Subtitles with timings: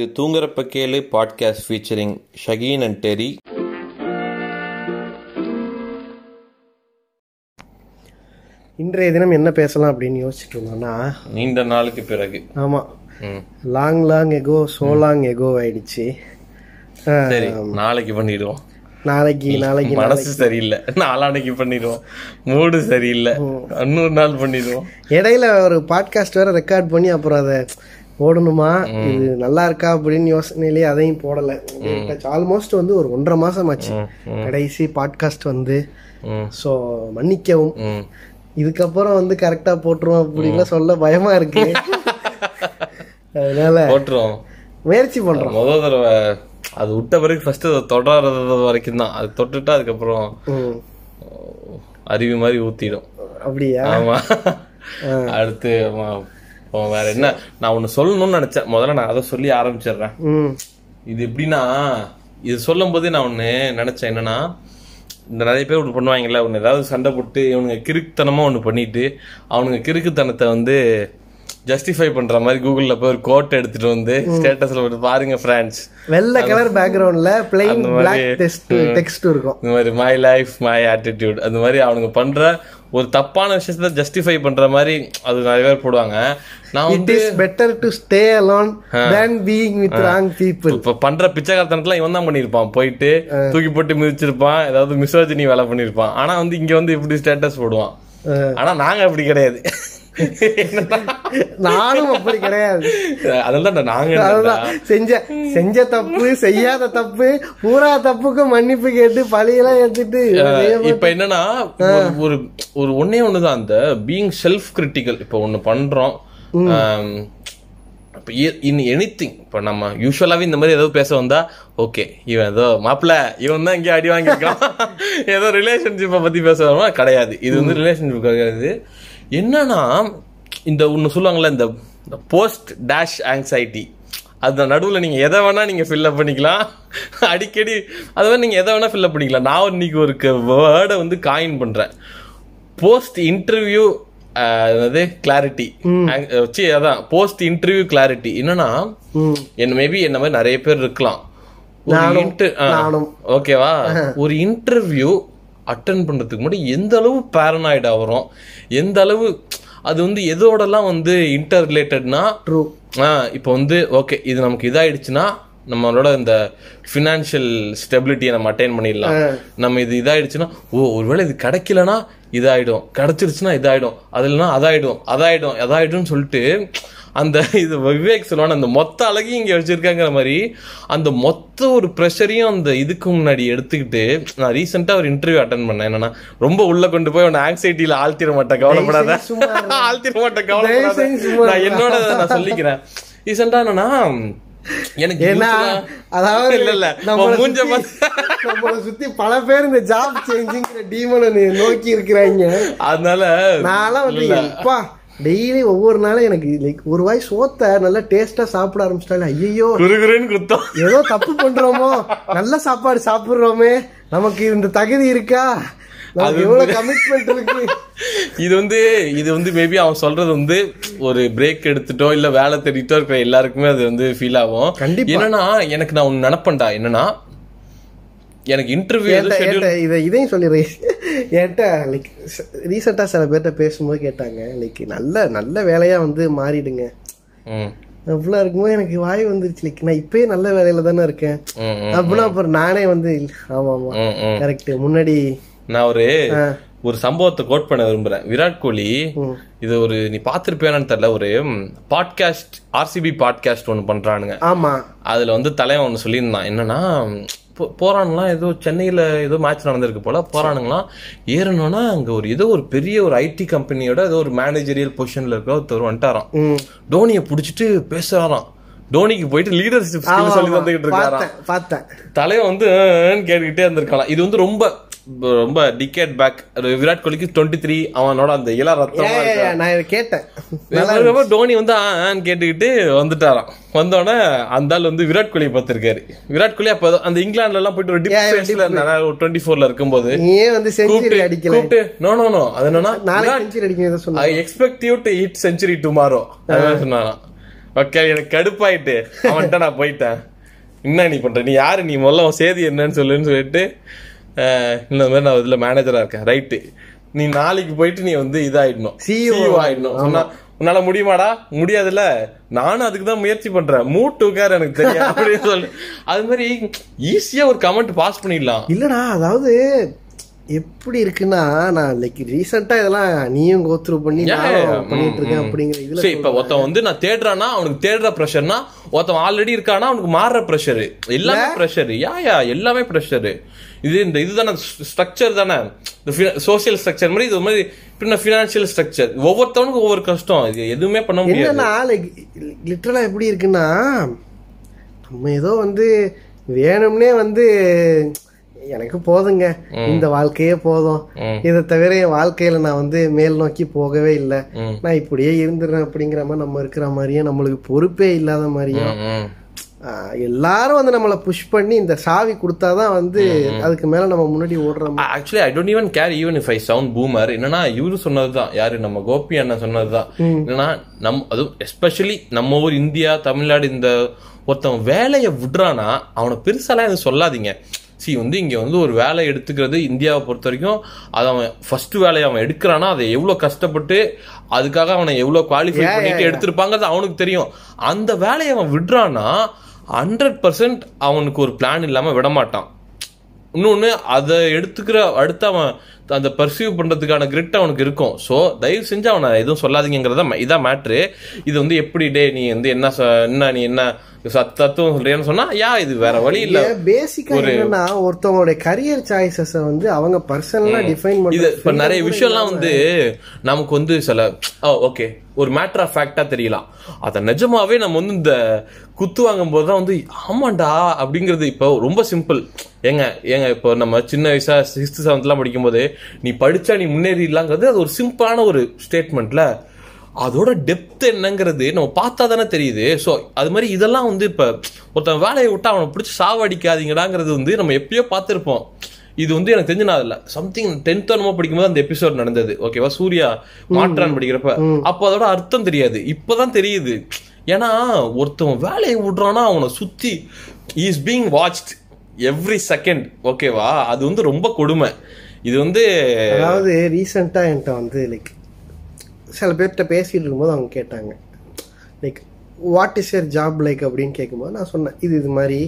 [0.00, 3.36] இது தூங்குறப்ப கேளு podcast featuring Shaheen and Terry
[8.76, 12.42] இன்றைய தினம் என்ன பேசலாம் அப்படின்னு யோசிச்சுட்டு இருந்தோம்னா நீண்ட நாளுக்கு பிறகு.
[12.54, 13.68] ஆமாம் ம்.
[13.68, 16.16] Long long ago so long ago ஆயிடுச்சு.
[17.02, 18.60] சரி நாளைக்கு பண்ணிடுவோம்.
[19.04, 20.78] நாளைக்கு நாளைக்கு மனசு சரியில்லை.
[20.78, 22.00] நாளானைக்கு பண்ணிடுவோம்.
[22.44, 23.32] மூடு சரியில்லை.
[23.80, 24.82] இன்னொரு நாள் பண்ணிடுவோம்.
[25.08, 27.64] இடையில ஒரு பாட்காஸ்ட் வேற ரெக்கார்ட் பண்ணி அப்புறம் அதை
[28.20, 28.70] போடணுமா?
[29.12, 31.52] இது நல்லா இருக்கா அப்படின்னு யோசனையிலேயே அதையும் போடல.
[32.36, 33.92] ஆல்மோஸ்ட் வந்து ஒரு ஒன்றரை மாசம் ஆச்சு.
[34.44, 35.78] கடைசி பாட்காஸ்ட் வந்து.
[36.60, 36.72] ஸோ
[37.16, 38.04] மன்னிக்கவும்.
[38.60, 41.64] இதுக்கப்புறம் வந்து கரெக்டா போட்டுருவோம் அப்படின்லாம் சொல்ல பயமா இருக்கு.
[43.40, 44.36] அதனால போட்டுருவோம்.
[44.88, 45.56] முயற்சி பண்றோம்.
[45.58, 46.12] முதல் தடவை
[46.80, 50.26] அது விட்ட பிறகு ஃபர்ஸ்ட் அதை தொடர்றது வரைக்கும் தான் அது தொட்டுட்டா அதுக்கப்புறம்.
[52.12, 53.06] அருவி மாதிரி ஊத்திடும்.
[53.46, 53.82] அப்படியா?
[53.96, 54.16] ஆமா.
[55.38, 55.70] அடுத்து
[56.94, 57.28] வேற என்ன?
[57.60, 58.68] நான் ஒண்ணு சொல்லணும்னு நினைச்சேன்.
[58.74, 60.16] முதல்ல நான் அதை சொல்லி ஆரம்பிச்சிடுறேன்.
[61.12, 61.62] இது எப்படின்னா
[62.48, 64.10] இது சொல்லும் போதே நான் ஒண்ணு நினைச்சேன்.
[64.12, 64.36] என்னன்னா
[65.32, 69.04] இந்த நிறைய பேர் ஒன்று பண்ணுவாங்கல்ல ஒன்று ஏதாவது சண்டை போட்டு இவனுங்க கிறுக்குத்தனமா ஒன்று பண்ணிட்டு
[69.54, 70.76] அவனுங்க கிறுக்குத்தனத்தை வந்து
[71.68, 75.80] ஜஸ்டிஃபை பண்ற மாதிரி கூகுள்ல போய் ஒரு கோட் எடுத்துட்டு வந்து ஸ்டேட்டஸ்ல போட்டு பாருங்க ஃப்ரெண்ட்ஸ்
[76.14, 78.22] வெள்ளை கலர் பேக்ரவுண்ட்ல பிளைன் பிளாக்
[78.98, 79.58] டெக்ஸ்ட் இருக்கும்.
[79.62, 82.48] இந்த மாதிரி மை லைஃப் மை ஆட்டிடியூட் அந்த மாதிரி அவனுங்க பண்ற
[82.96, 84.94] ஒரு தப்பான விஷயத்த ஜஸ்டிஃபை பண்ற மாதிரி
[85.28, 86.16] அது நிறைய பேர் போடுவாங்க.
[86.74, 88.70] நான் இட் வந்து is better to stay alone
[89.14, 93.10] than being with wrong people இப்ப பண்ற பிச்சைக்காரத்தனத்துல இவன் தான் பண்ணிருப்பான் போயிட்டு
[93.52, 94.60] தூக்கி போட்டு மிதிச்சிருப்பான்.
[94.70, 97.94] ஏதாவது மிஸ்வாஜினி வேலை பண்ணிருப்பான் ஆனா வந்து இங்க வந்து இப்படி ஸ்டேட்டஸ் போடுவான்?
[98.60, 99.60] ஆனா நாங்க அப்படி கிடையாது.
[101.66, 102.88] நானும் அப்படி கிடையாது.
[103.42, 105.10] அதெல்லாம் நாங்க செஞ்ச
[105.54, 107.28] செஞ்ச தப்பு செய்யாத தப்பு
[107.60, 110.22] பூரா தப்புக்கு மன்னிப்பு கேட்டு பழியெல்லாம் எடுத்துட்டு
[110.90, 111.40] இப்ப என்னன்னா
[112.18, 112.44] ஒரு-
[112.74, 116.16] ஒரு ஒன்னே ஒண்ணுதான் அந்த பீயிங் செல்ஃப் கிரிட்டிக்கல் இப்ப ஒண்ணு பண்றோம்
[118.62, 121.38] இன் எனிதிங் இப்ப நம்ம யூஸ்வலாவே இந்த மாதிரி ஏதோ பேச வந்தா
[121.78, 124.60] ஓகே இவன் ஏதோ மாப்பிள இவன் தான் இங்கே அடி வாங்கியிருக்கான்.
[125.34, 127.34] ஏதோ ரிலேஷன்ஷிப்பை பத்தி பேச வருமா கிடையாது.
[127.40, 128.70] இது வந்து ரிலேஷன்ஷிப் கிடையாது.
[129.38, 129.80] என்னன்னா
[130.70, 131.66] இந்த ஒண்ணு சொல்லுவாங்கல்ல இந்த
[132.34, 133.84] போஸ்ட் டேஷ் ஆங்ஸைட்டி
[134.46, 136.62] அது நடுவில் நீங்கள் எதை வேணா நீங்கள் ஃபில்அப் பண்ணிக்கலாம்.
[137.32, 137.74] அடிக்கடி
[138.16, 139.48] அது மாதிரி நீங்கள் எதை வேணா ஃபில்அப் பண்ணிக்கலாம்.
[139.50, 140.14] நான் இன்னைக்கு ஒரு
[140.50, 141.92] வேர்டை வந்து காயின் பண்ணுறேன்
[142.82, 143.84] போஸ்ட் இன்டர்வியூ
[144.42, 145.66] அதாவது கிளாரிட்டி
[146.42, 148.68] வச்சு அதான் போஸ்ட் இன்டர்வியூ கிளாரிட்டி என்னன்னா
[149.62, 151.20] என்ன மேபி என்ன மாதிரி நிறைய பேர் இருக்கலாம்.
[153.36, 153.72] ஓகேவா
[154.22, 155.12] ஒரு இன்டர்வியூ
[155.72, 158.26] அட்டன் பண்றதுக்கு முன்னாடி எந்த அளவு பேரனாய்டு ஆகிறோம்
[158.82, 159.28] எந்த அளவு
[159.90, 162.62] அது வந்து எதோடலாம் வந்து இன்டர் ரிலேட்டட்னா ட்ரூ
[163.38, 165.26] இப்போ வந்து ஓகே இது நமக்கு இதாயிடுச்சுன்னா
[165.70, 166.34] நம்மளோட இந்த
[166.90, 169.16] ஃபினான்ஷியல் ஸ்டெபிலிட்டியை நம்ம அட்டைன் பண்ணிடலாம்.
[169.56, 171.96] நம்ம இது இதாயிடுச்சுன்னா ஓ ஒருவேளை இது கிடைக்கலனா
[172.38, 172.82] இதாயிடும்.
[172.98, 173.96] கிடைச்சிருச்சுன்னா இதாயிடும்.
[174.10, 174.98] அது இல்லைன்னா அதாயிடும்.
[175.14, 175.56] அதாயிடும்.
[175.64, 176.42] அதாயிடும்னு சொல்லிட்டு
[177.12, 180.54] அந்த இது விவேக் சொல்லுவான அந்த மொத்த அழகையும் இங்க வச்சிருக்காங்கிற மாதிரி
[180.86, 185.88] அந்த மொத்த ஒரு ப்ரெஷரையும் அந்த இதுக்கு முன்னாடி எடுத்துக்கிட்டு நான் ரீசெண்டா ஒரு இன்டர்வியூ அட்டன் பண்ணேன்.
[185.88, 189.20] என்னன்னா ரொம்ப உள்ள கொண்டு போய் உன்னை ஆங்ஸைட்டியில ஆழ்த்திட மாட்டேன் கவலைப்படாத.
[189.68, 191.06] ஆழ்த்திட மாட்டேன் கவலைப்படாத.
[191.06, 192.80] நான் என்னோட நான் சொல்லிக்கிறேன்.
[193.24, 194.34] ரீசெண்டா என்னன்னா
[194.94, 197.60] எனக்கு ஏன்னா usual-ஆ- அதாவது இல்ல இல்ல மூஞ்ச
[198.44, 202.76] நம்மள சுத்தி பல பேர் இந்த ஜாப் சேஞ்சிங்கிற டீமனை நோக்கி இருக்கிறாங்க.
[202.76, 203.22] அதனால
[203.58, 204.26] நான்லாம் வந்து
[205.24, 209.68] டெய்லி ஒவ்வொரு நாளும் எனக்கு லைக் ஒரு வாய் சோத்த நல்லா டேஸ்டா சாப்பிட ஆரம்பிச்சிட்டாங்க ஐயோ
[210.32, 210.64] குத்தம்.
[210.86, 211.90] ஏதோ தப்பு பண்றோமோ?
[212.34, 213.72] நல்ல சாப்பாடு சாப்பிடுறோமே?
[214.10, 215.44] நமக்கு இந்த தகுதி இருக்கா?
[218.36, 218.78] இது வந்து
[219.10, 220.56] இது வந்து மேபி அவன் சொல்றது வந்து
[220.98, 224.70] ஒரு பிரேக் எடுத்துட்டோ இல்ல வேலை தேடிட்டோ இருக்கிற எல்லாருக்குமே அது வந்து ஃபீல் ஆகும்.
[225.14, 227.04] என்னன்னா எனக்கு நான் ஒன்னு நினைப்பேன்டா என்னன்னா
[228.46, 229.14] எனக்கு இன்டர்வியூ
[229.84, 230.70] இதை இதையும் சொல்லிடுறேன்
[231.30, 232.08] என்கிட்ட லைக்
[232.68, 236.84] ரீசெண்டாக சில பேர்கிட்ட பேசும்போது கேட்டாங்க லைக் நல்ல நல்ல வேலையா வந்து மாறிடுங்க.
[238.06, 241.38] அவ்வளோ இருக்கும்போது எனக்கு வாய் வந்துருச்சு லைக் நான் இப்பயே நல்ல வேலையில தானே இருக்கேன்.
[241.96, 243.10] அப்படின்னா அப்புறம் நானே வந்து
[243.48, 243.92] ஆமா ஆமா
[244.42, 246.04] கரெக்ட் முன்னாடி நான் ஒரு
[246.82, 248.28] ஒரு சம்பவத்தை கோட் பண்ண விரும்புறேன்.
[248.28, 249.12] விராட் கோலி
[249.60, 251.26] இது ஒரு நீ பாத்திருப்பியானு தெரியல ஒரு
[251.90, 254.32] பாட்காஸ்ட் ஆர்சிபி பாட்காஸ்ட் ஒன்னு பண்றானுங்க.
[254.38, 254.82] ஆமா.
[255.02, 256.46] அதுல வந்து தலைவன் ஒன்று சொல்லியிருந்தான்.
[256.46, 257.28] என்னன்னா
[257.78, 260.86] போறானுங்களாம் ஏதோ சென்னையில ஏதோ மேட்ச் நடந்திருக்கு போல போறானுங்களாம்
[261.26, 265.84] ஏறணும்னா அங்க ஒரு ஏதோ ஒரு பெரிய ஒரு ஐடி கம்பெனியோட ஏதோ ஒரு மேனேஜரியல் பொசிஷன்ல இருக்க ஒருத்தர்
[265.90, 266.56] வந்துட்டாராம்.
[266.90, 268.46] டோனியை பிடிச்சிட்டு பேசுறாராம்.
[268.94, 271.84] டோனிக்கு போயிட்டு லீடர்ஷிப் ஸ்கில் சொல்லி தந்துகிட்டு இருக்காராம் பார்த்தேன்
[272.20, 272.68] தலைவன் வந்து
[273.30, 274.12] கேட்டுக்கிட்டே இருந்திருக்கலாம்.
[274.14, 274.72] இது வந்து ரொம்ப
[275.42, 276.40] ரொம்ப டிகேட் பேக்
[276.80, 279.20] விராட் கோலிக்கு டுவெண்ட்டி த்ரீ அவனோட அந்த இள ரத்தமா
[279.60, 280.24] நான் இதை கேட்டேன்.
[281.32, 283.48] டோனி வந்து ஆன்னு கேட்டுக்கிட்டு வந்துட்டாராம்.
[283.78, 284.16] வந்தோடனே
[284.56, 286.02] அந்த ஆள் வந்து விராட் கோலியை பார்த்திருக்காரு.
[286.34, 288.04] விராட் கோலி அப்ப அந்த இங்கிலாந்துல எல்லாம் போயிட்டு ஒரு
[289.22, 291.54] டுவெண்ட்டி ஃபோர்ல இருக்கும்போது ஏன் வந்து செஞ்சுரி அடிக்கல.
[291.56, 296.22] கூப்பிட்டு நோ நோ நோ அது என்னன்னா நாளைக்கு century I expect you to hit century tomorrow
[296.84, 297.20] சொன்னாராம்.
[297.74, 299.04] ஓகே எனக்கு கடுப்பாயிட்டு.
[299.22, 300.18] அவன்கிட்ட நான் போயிட்டேன்.
[300.82, 301.42] என்ன நீ பண்ற?
[301.42, 301.84] நீ யாரு?
[301.84, 303.76] நீ முதல்ல உன் சேதி என்னன்னு சொல்லுன்னு சொல்லிட்டு
[304.88, 306.24] இந்த மாதிரி நான் இதுல மேனேஜரா இருக்கேன்.
[306.24, 306.72] ரைட்டு
[307.12, 308.96] நீ நாளைக்கு போயிட்டு நீ வந்து இதாயிடணும்.
[309.08, 309.98] CEO CEO ஆயிடணும்.
[309.98, 310.30] சொன்னா
[310.60, 311.36] உன்னால முடியுமாடா?
[311.50, 312.28] முடியாதுல்ல?
[312.48, 313.82] நானும் அதுக்கு தான் முயற்சி பண்றேன்.
[313.86, 315.66] மூட்டு உட்கார எனக்கு தெரியும் அப்படின்னு சொல்லி.
[316.04, 318.64] அது மாதிரி ஈஸியா ஒரு கமெண்ட் பாஸ் பண்ணிடலாம்.
[318.68, 319.52] இல்லடா அதாவது
[320.58, 321.40] எப்படி இருக்குன்னா
[321.76, 324.22] நான் லைக் ரீசெண்டா இதெல்லாம் நீயும் கோத்ரூ பண்ணி.
[324.90, 328.56] பண்ணிட்டு இருக்கேன் அப்படிங்கிற இதுல இப்ப ஒருத்தன் வந்து நான் தேடுறானா அவனுக்கு தேடுற ப்ரெஷர்னா
[328.94, 330.82] ஒருத்தன் ஆல்ரெடி இருக்கானா அவனுக்கு மாறுற ப்ரெஷர்
[331.18, 333.28] எல்லாமே ப்ரெஷர் யா யா எல்லாமே ப்ரெஷர்
[333.88, 334.52] இது இந்த இதுதானே
[334.88, 335.56] ஸ்ட்ரக்சர் தானே.
[336.46, 337.62] சோசியல் ஸ்ட்ரக்சர் மாதிரி இது மாதிரி
[338.00, 340.48] பின்ன ஃபினான்ஷியல் ஸ்ட்ரக்சர் ஒவ்வொருத்தவனுக்கும் ஒவ்வொரு கஷ்டம்.
[340.50, 341.46] இது எதுவுமே பண்ண முடியாது.
[341.46, 342.06] என்னன்னா லைக்
[342.70, 343.64] லிட்டரலா எப்படி இருக்குன்னா
[345.06, 345.86] நம்ம ஏதோ வந்து
[346.58, 347.46] வேணும்னே வந்து
[348.76, 349.46] எனக்கு போதுங்க.
[349.92, 351.02] இந்த வாழ்க்கையே போதும்.
[351.48, 354.40] இதை தவிர என் வாழ்க்கையில நான் வந்து மேல் நோக்கி போகவே இல்லை.
[354.84, 358.96] நான் இப்படியே இருந்துடுறேன் அப்படிங்கிற மாதிரி நம்ம இருக்கிற மாதிரியே நம்மளுக்கு பொறுப்பே இல்லாத மாதிரியும்
[360.24, 363.22] எல்லாரும் வந்து நம்மளை புஷ் பண்ணி இந்த சாவி கொடுத்தாதான் வந்து
[363.66, 364.98] அதுக்கு மேல நம்ம முன்னாடி ஓடுறோம்.
[365.16, 368.50] Actually I don't even care even if I sound boomer என்னன்னா இவரு சொன்னதுதான்.
[368.60, 368.78] யாரு?
[368.86, 370.10] நம்ம கோபி அண்ணன் சொன்னதுதான்.
[370.18, 370.68] என்னன்னா
[371.06, 373.90] நம் அதுவும் எஸ்பெஷலி நம்ம ஊர் இந்தியா தமிழ்நாடு இந்த
[374.48, 375.88] ஒருத்தன் வேலையை விடுறானா
[376.20, 377.52] அவனை பெருசாலாம் எதுவும் சொல்லாதீங்க.
[378.00, 380.80] சி வந்து இங்க வந்து ஒரு வேலை எடுத்துக்கிறது இந்தியாவை பொறுத்த வரைக்கும்
[381.10, 383.98] அதை அவன் ஃபர்ஸ்ட் வேலையை அவன் எடுக்கிறானா அதை எவ்வளவு கஷ்டப்பட்டு
[384.50, 387.50] அதுக்காக அவனை எவ்வளவு குவாலிஃபை பண்ணிட்டு எடுத்திருப்பாங்கிறது அவனுக்கு தெரியும்.
[387.84, 389.26] அந்த வேலையை அவன் விடுறானா
[389.92, 392.68] ஹண்ட்ரட் பர்சன்ட் அவனுக்கு ஒரு பிளான் இல்லாம விட மாட்டான்
[393.54, 395.70] இன்னொன்னு அதை எடுத்துக்கிற அடுத்து அவன்
[396.10, 398.14] அந்த பர்சீவ் பண்றதுக்கான கிரிட் அவனுக்கு இருக்கும்.
[398.26, 401.00] ஸோ தயவு செஞ்சு அவனை எதுவும் சொல்லாதீங்கிறத இதான் மேட்ரு
[401.44, 402.88] இது வந்து எப்படி டே நீ வந்து என்ன
[403.28, 403.82] என்ன நீ என்ன
[404.32, 406.58] சத் தத்துவம் சொல்றியான்னு சொன்னா யா இது வேற வழி இல்ல.
[406.88, 412.72] பேசிக்கா என்னன்னா ஒருத்தவங்களுடைய கரியர் சாய்ஸஸ் வந்து அவங்க பர்சனலா டிஃபைன் பண்ணி இப்ப நிறைய விஷயம்லாம் வந்து
[413.42, 414.26] நமக்கு வந்து சில
[414.88, 416.66] ஓகே ஒரு மேட்டர் ஆஃப் ஃபேக்டா தெரியலாம்.
[417.00, 418.32] அத நிஜமாவே நம்ம வந்து இந்த
[418.94, 420.70] குத்து வாங்கும் போது தான் வந்து ஆமாண்டா
[421.02, 422.40] அப்படிங்கிறது இப்போ ரொம்ப சிம்பிள்
[422.82, 425.82] ஏங்க ஏங்க இப்போ நம்ம சின்ன வயசா சிக்ஸ்த் செவன்த்லாம் படிக்கும்போது
[426.24, 429.44] நீ படிச்சா நீ முன்னேறிடலாங்கிறது அது ஒரு சிம்பிளான ஒரு ஸ்டேட்மெண்ட்ல
[430.24, 432.84] அதோட டெப்த் என்னங்கிறது நம்ம பார்த்தா தானே தெரியுது.
[433.04, 433.10] ஸோ
[433.40, 434.46] அது மாதிரி இதெல்லாம் வந்து இப்போ
[434.94, 438.64] ஒருத்தன் வேலையை விட்டு அவனை பிடிச்சி சாவடிக்காதீங்கடாங்கிறது வந்து நம்ம எப்பயோ பார்த்துருப்போம்.
[439.22, 442.52] இது வந்து எனக்கு தெரிஞ்சு நான் இல்ல சம்திங் டென்த் என்னமோ படிக்கும்போது அந்த எபிசோட் நடந்தது.
[442.66, 443.28] ஓகேவா சூர்யா
[443.76, 444.52] மாற்றான் படிக்கிறப்ப.
[444.90, 445.98] அப்போ அதோட அர்த்தம் தெரியாது.
[446.14, 446.94] இப்பதான் தெரியுது.
[447.54, 447.70] ஏன்னா
[448.20, 450.12] ஒருத்தன் வேலையை விடுறானா அவனை சுத்தி
[450.86, 451.72] is being watched
[452.30, 454.90] every second ஓகேவா அது வந்து ரொம்ப கொடுமை.
[455.42, 455.82] இது வந்து
[456.36, 458.30] அதாவது ரீசெண்டா என்கிட்ட வந்து லைக்
[459.38, 461.12] சில பேர்கிட்ட பேசிட்டு இருக்கும்போது அவங்க கேட்டாங்க.
[462.02, 462.18] Like
[462.74, 465.60] what is your job like அப்படின்னு கேட்கும்போது நான் சொன்னேன் இது இது மாதிரி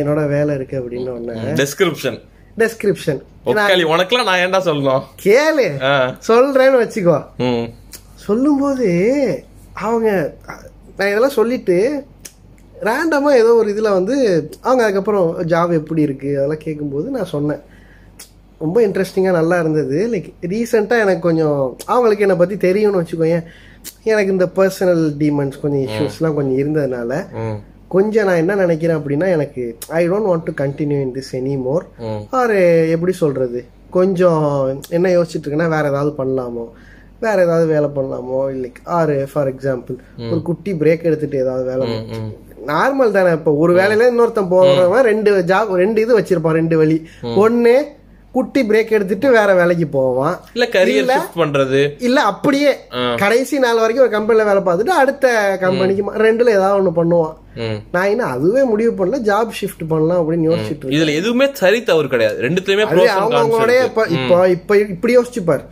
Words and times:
என்னோட 0.00 0.22
வேலை 0.28 0.52
இருக்கு 0.54 0.76
அப்படின்னு 0.80 1.12
ஒன்னு 1.16 1.54
டெஸ்கிரிப்ஷன் 1.60 2.18
டெஸ்கிரிப்ஷன் 2.56 3.20
ஒக்காளி 3.50 3.84
உனக்கெல்லாம் 3.92 4.28
நான் 4.28 4.42
ஏன்டா 4.44 4.60
சொல்லணும்? 4.68 5.02
கேளு. 5.24 5.66
சொல்றேன்னு 6.28 6.80
வச்சுக்கோ. 6.82 7.18
சொல்லும்போது 8.26 8.88
அவங்க 9.86 10.08
நான் 10.98 11.10
இதெல்லாம் 11.10 11.38
சொல்லிட்டு 11.38 11.76
ரேண்டமா 12.88 13.30
ஏதோ 13.42 13.52
ஒரு 13.60 13.68
இதுல 13.74 13.90
வந்து 13.98 14.16
அவங்க 14.66 14.82
அதுக்கப்புறம் 14.84 15.28
ஜாப் 15.52 15.72
எப்படி 15.80 16.02
இருக்கு? 16.08 16.30
அதெல்லாம் 16.38 16.64
கேட்கும்போது 16.66 17.08
நான் 17.16 17.32
சொன்னேன். 17.34 17.62
ரொம்ப 18.60 18.78
இன்ட்ரெஸ்டிங்காக 18.86 19.38
நல்லா 19.40 19.56
இருந்தது. 19.60 19.98
லைக் 20.12 20.28
ரீசெண்டாக 20.52 21.04
எனக்கு 21.04 21.26
கொஞ்சம் 21.28 21.76
அவங்களுக்கு 21.92 22.24
என்னை 22.26 22.36
பற்றி 22.38 22.56
தெரியும்னு 22.66 23.00
வச்சுக்கோயேன். 23.00 23.44
எனக்கு 24.12 24.32
இந்த 24.36 24.46
பர்சனல் 24.56 25.04
டீமன்ஸ் 25.22 25.60
கொஞ்சம் 25.62 25.84
இஷ்யூஸ்லாம் 25.88 26.36
கொஞ்சம் 26.38 26.58
இருந்ததுனால 26.62 27.20
கொஞ்சம் 27.94 28.26
நான் 28.28 28.40
என்ன 28.42 28.54
நினைக்கிறேன் 28.54 28.98
அப்படின்னா 28.98 29.26
எனக்கு 29.34 29.62
I 29.98 30.00
don't 30.10 30.28
want 30.30 30.46
to 30.48 30.52
continue 30.64 30.98
in 31.04 31.14
this 31.18 31.30
anymore. 31.66 31.84
Or 32.40 32.54
எப்படி 32.94 33.12
சொல்றது? 33.22 33.60
கொஞ்சம் 33.90 34.42
என்ன 34.88 35.12
யோசிச்சுட்டு 35.16 35.46
இருக்கேன்னா 35.46 35.68
வேற 35.76 35.84
ஏதாவது 35.92 36.12
பண்ணலாமோ? 36.18 36.64
வேற 37.20 37.36
ஏதாவது 37.46 37.66
வேலை 37.74 37.88
பண்ணலாமோ? 37.94 38.40
இல்லை 38.54 38.70
ஆர் 38.98 39.14
ஃபார் 39.32 39.50
எக்ஸாம்பிள் 39.54 39.96
ஒரு 40.30 40.40
குட்டி 40.48 40.72
பிரேக் 40.72 41.06
எடுத்துட்டு 41.10 41.42
ஏதாவது 41.44 41.64
வேலை 41.70 41.86
நார்மல் 42.72 43.14
தானே 43.16 43.30
இப்போ 43.38 43.50
ஒரு 43.62 43.72
வேலையில 43.80 44.08
இன்னொருத்தன் 44.12 44.52
போறவன் 44.52 45.06
ரெண்டு 45.10 45.30
ஜாப் 45.52 45.72
ரெண்டு 45.82 46.02
இது 46.04 46.18
வச்சிருப்பான் 46.18 46.58
ரெண்டு 46.60 46.76
வழி. 46.82 46.98
ஒன்னு 47.44 47.74
குட்டி 48.36 48.60
பிரேக் 48.68 48.94
எடுத்துட்டு 48.96 49.28
வேற 49.36 49.50
வேலைக்கு 49.58 49.86
போவான். 49.94 50.34
இல்ல 50.54 50.64
கரியர் 50.72 51.12
பண்றது. 51.42 51.80
இல்ல 52.08 52.18
அப்படியே 52.32 52.70
கடைசி 53.22 53.58
நாள் 53.64 53.80
வரைக்கும் 53.82 54.04
ஒரு 54.06 54.14
கம்பெனில 54.16 54.44
வேலை 54.48 54.62
பார்த்துட்டு 54.66 55.00
அடுத்த 55.02 55.26
கம்பெனிக்கு 55.60 56.04
ரெண்டுல 56.26 56.54
ஏதாவது 56.58 56.78
ஒண்ணு 56.80 56.92
பண்ணுவான். 56.98 57.36
நான் 57.94 58.10
இன்னும் 58.10 58.32
அதுவே 58.34 58.62
முடிவு 58.72 58.92
பண்ணல 58.98 59.18
ஜாப் 59.30 59.56
ஷிஃப்ட் 59.60 59.88
பண்ணலாம் 59.92 60.20
அப்படின்னு 60.20 60.48
யோசிச்சுட்டு 60.50 60.94
இதுல 60.96 61.14
எதுவுமே 61.20 61.48
சரி 61.62 61.80
தவறு 61.82 62.08
கிடையாது. 62.08 62.38
ரெண்டுத்துலயுமே. 62.46 62.86
இப்ப 63.86 64.06
இப்போ 64.18 64.36
இப்ப 64.56 64.78
இப்படி 64.94 65.16
யோசிச்சுப்பார் 65.18 65.64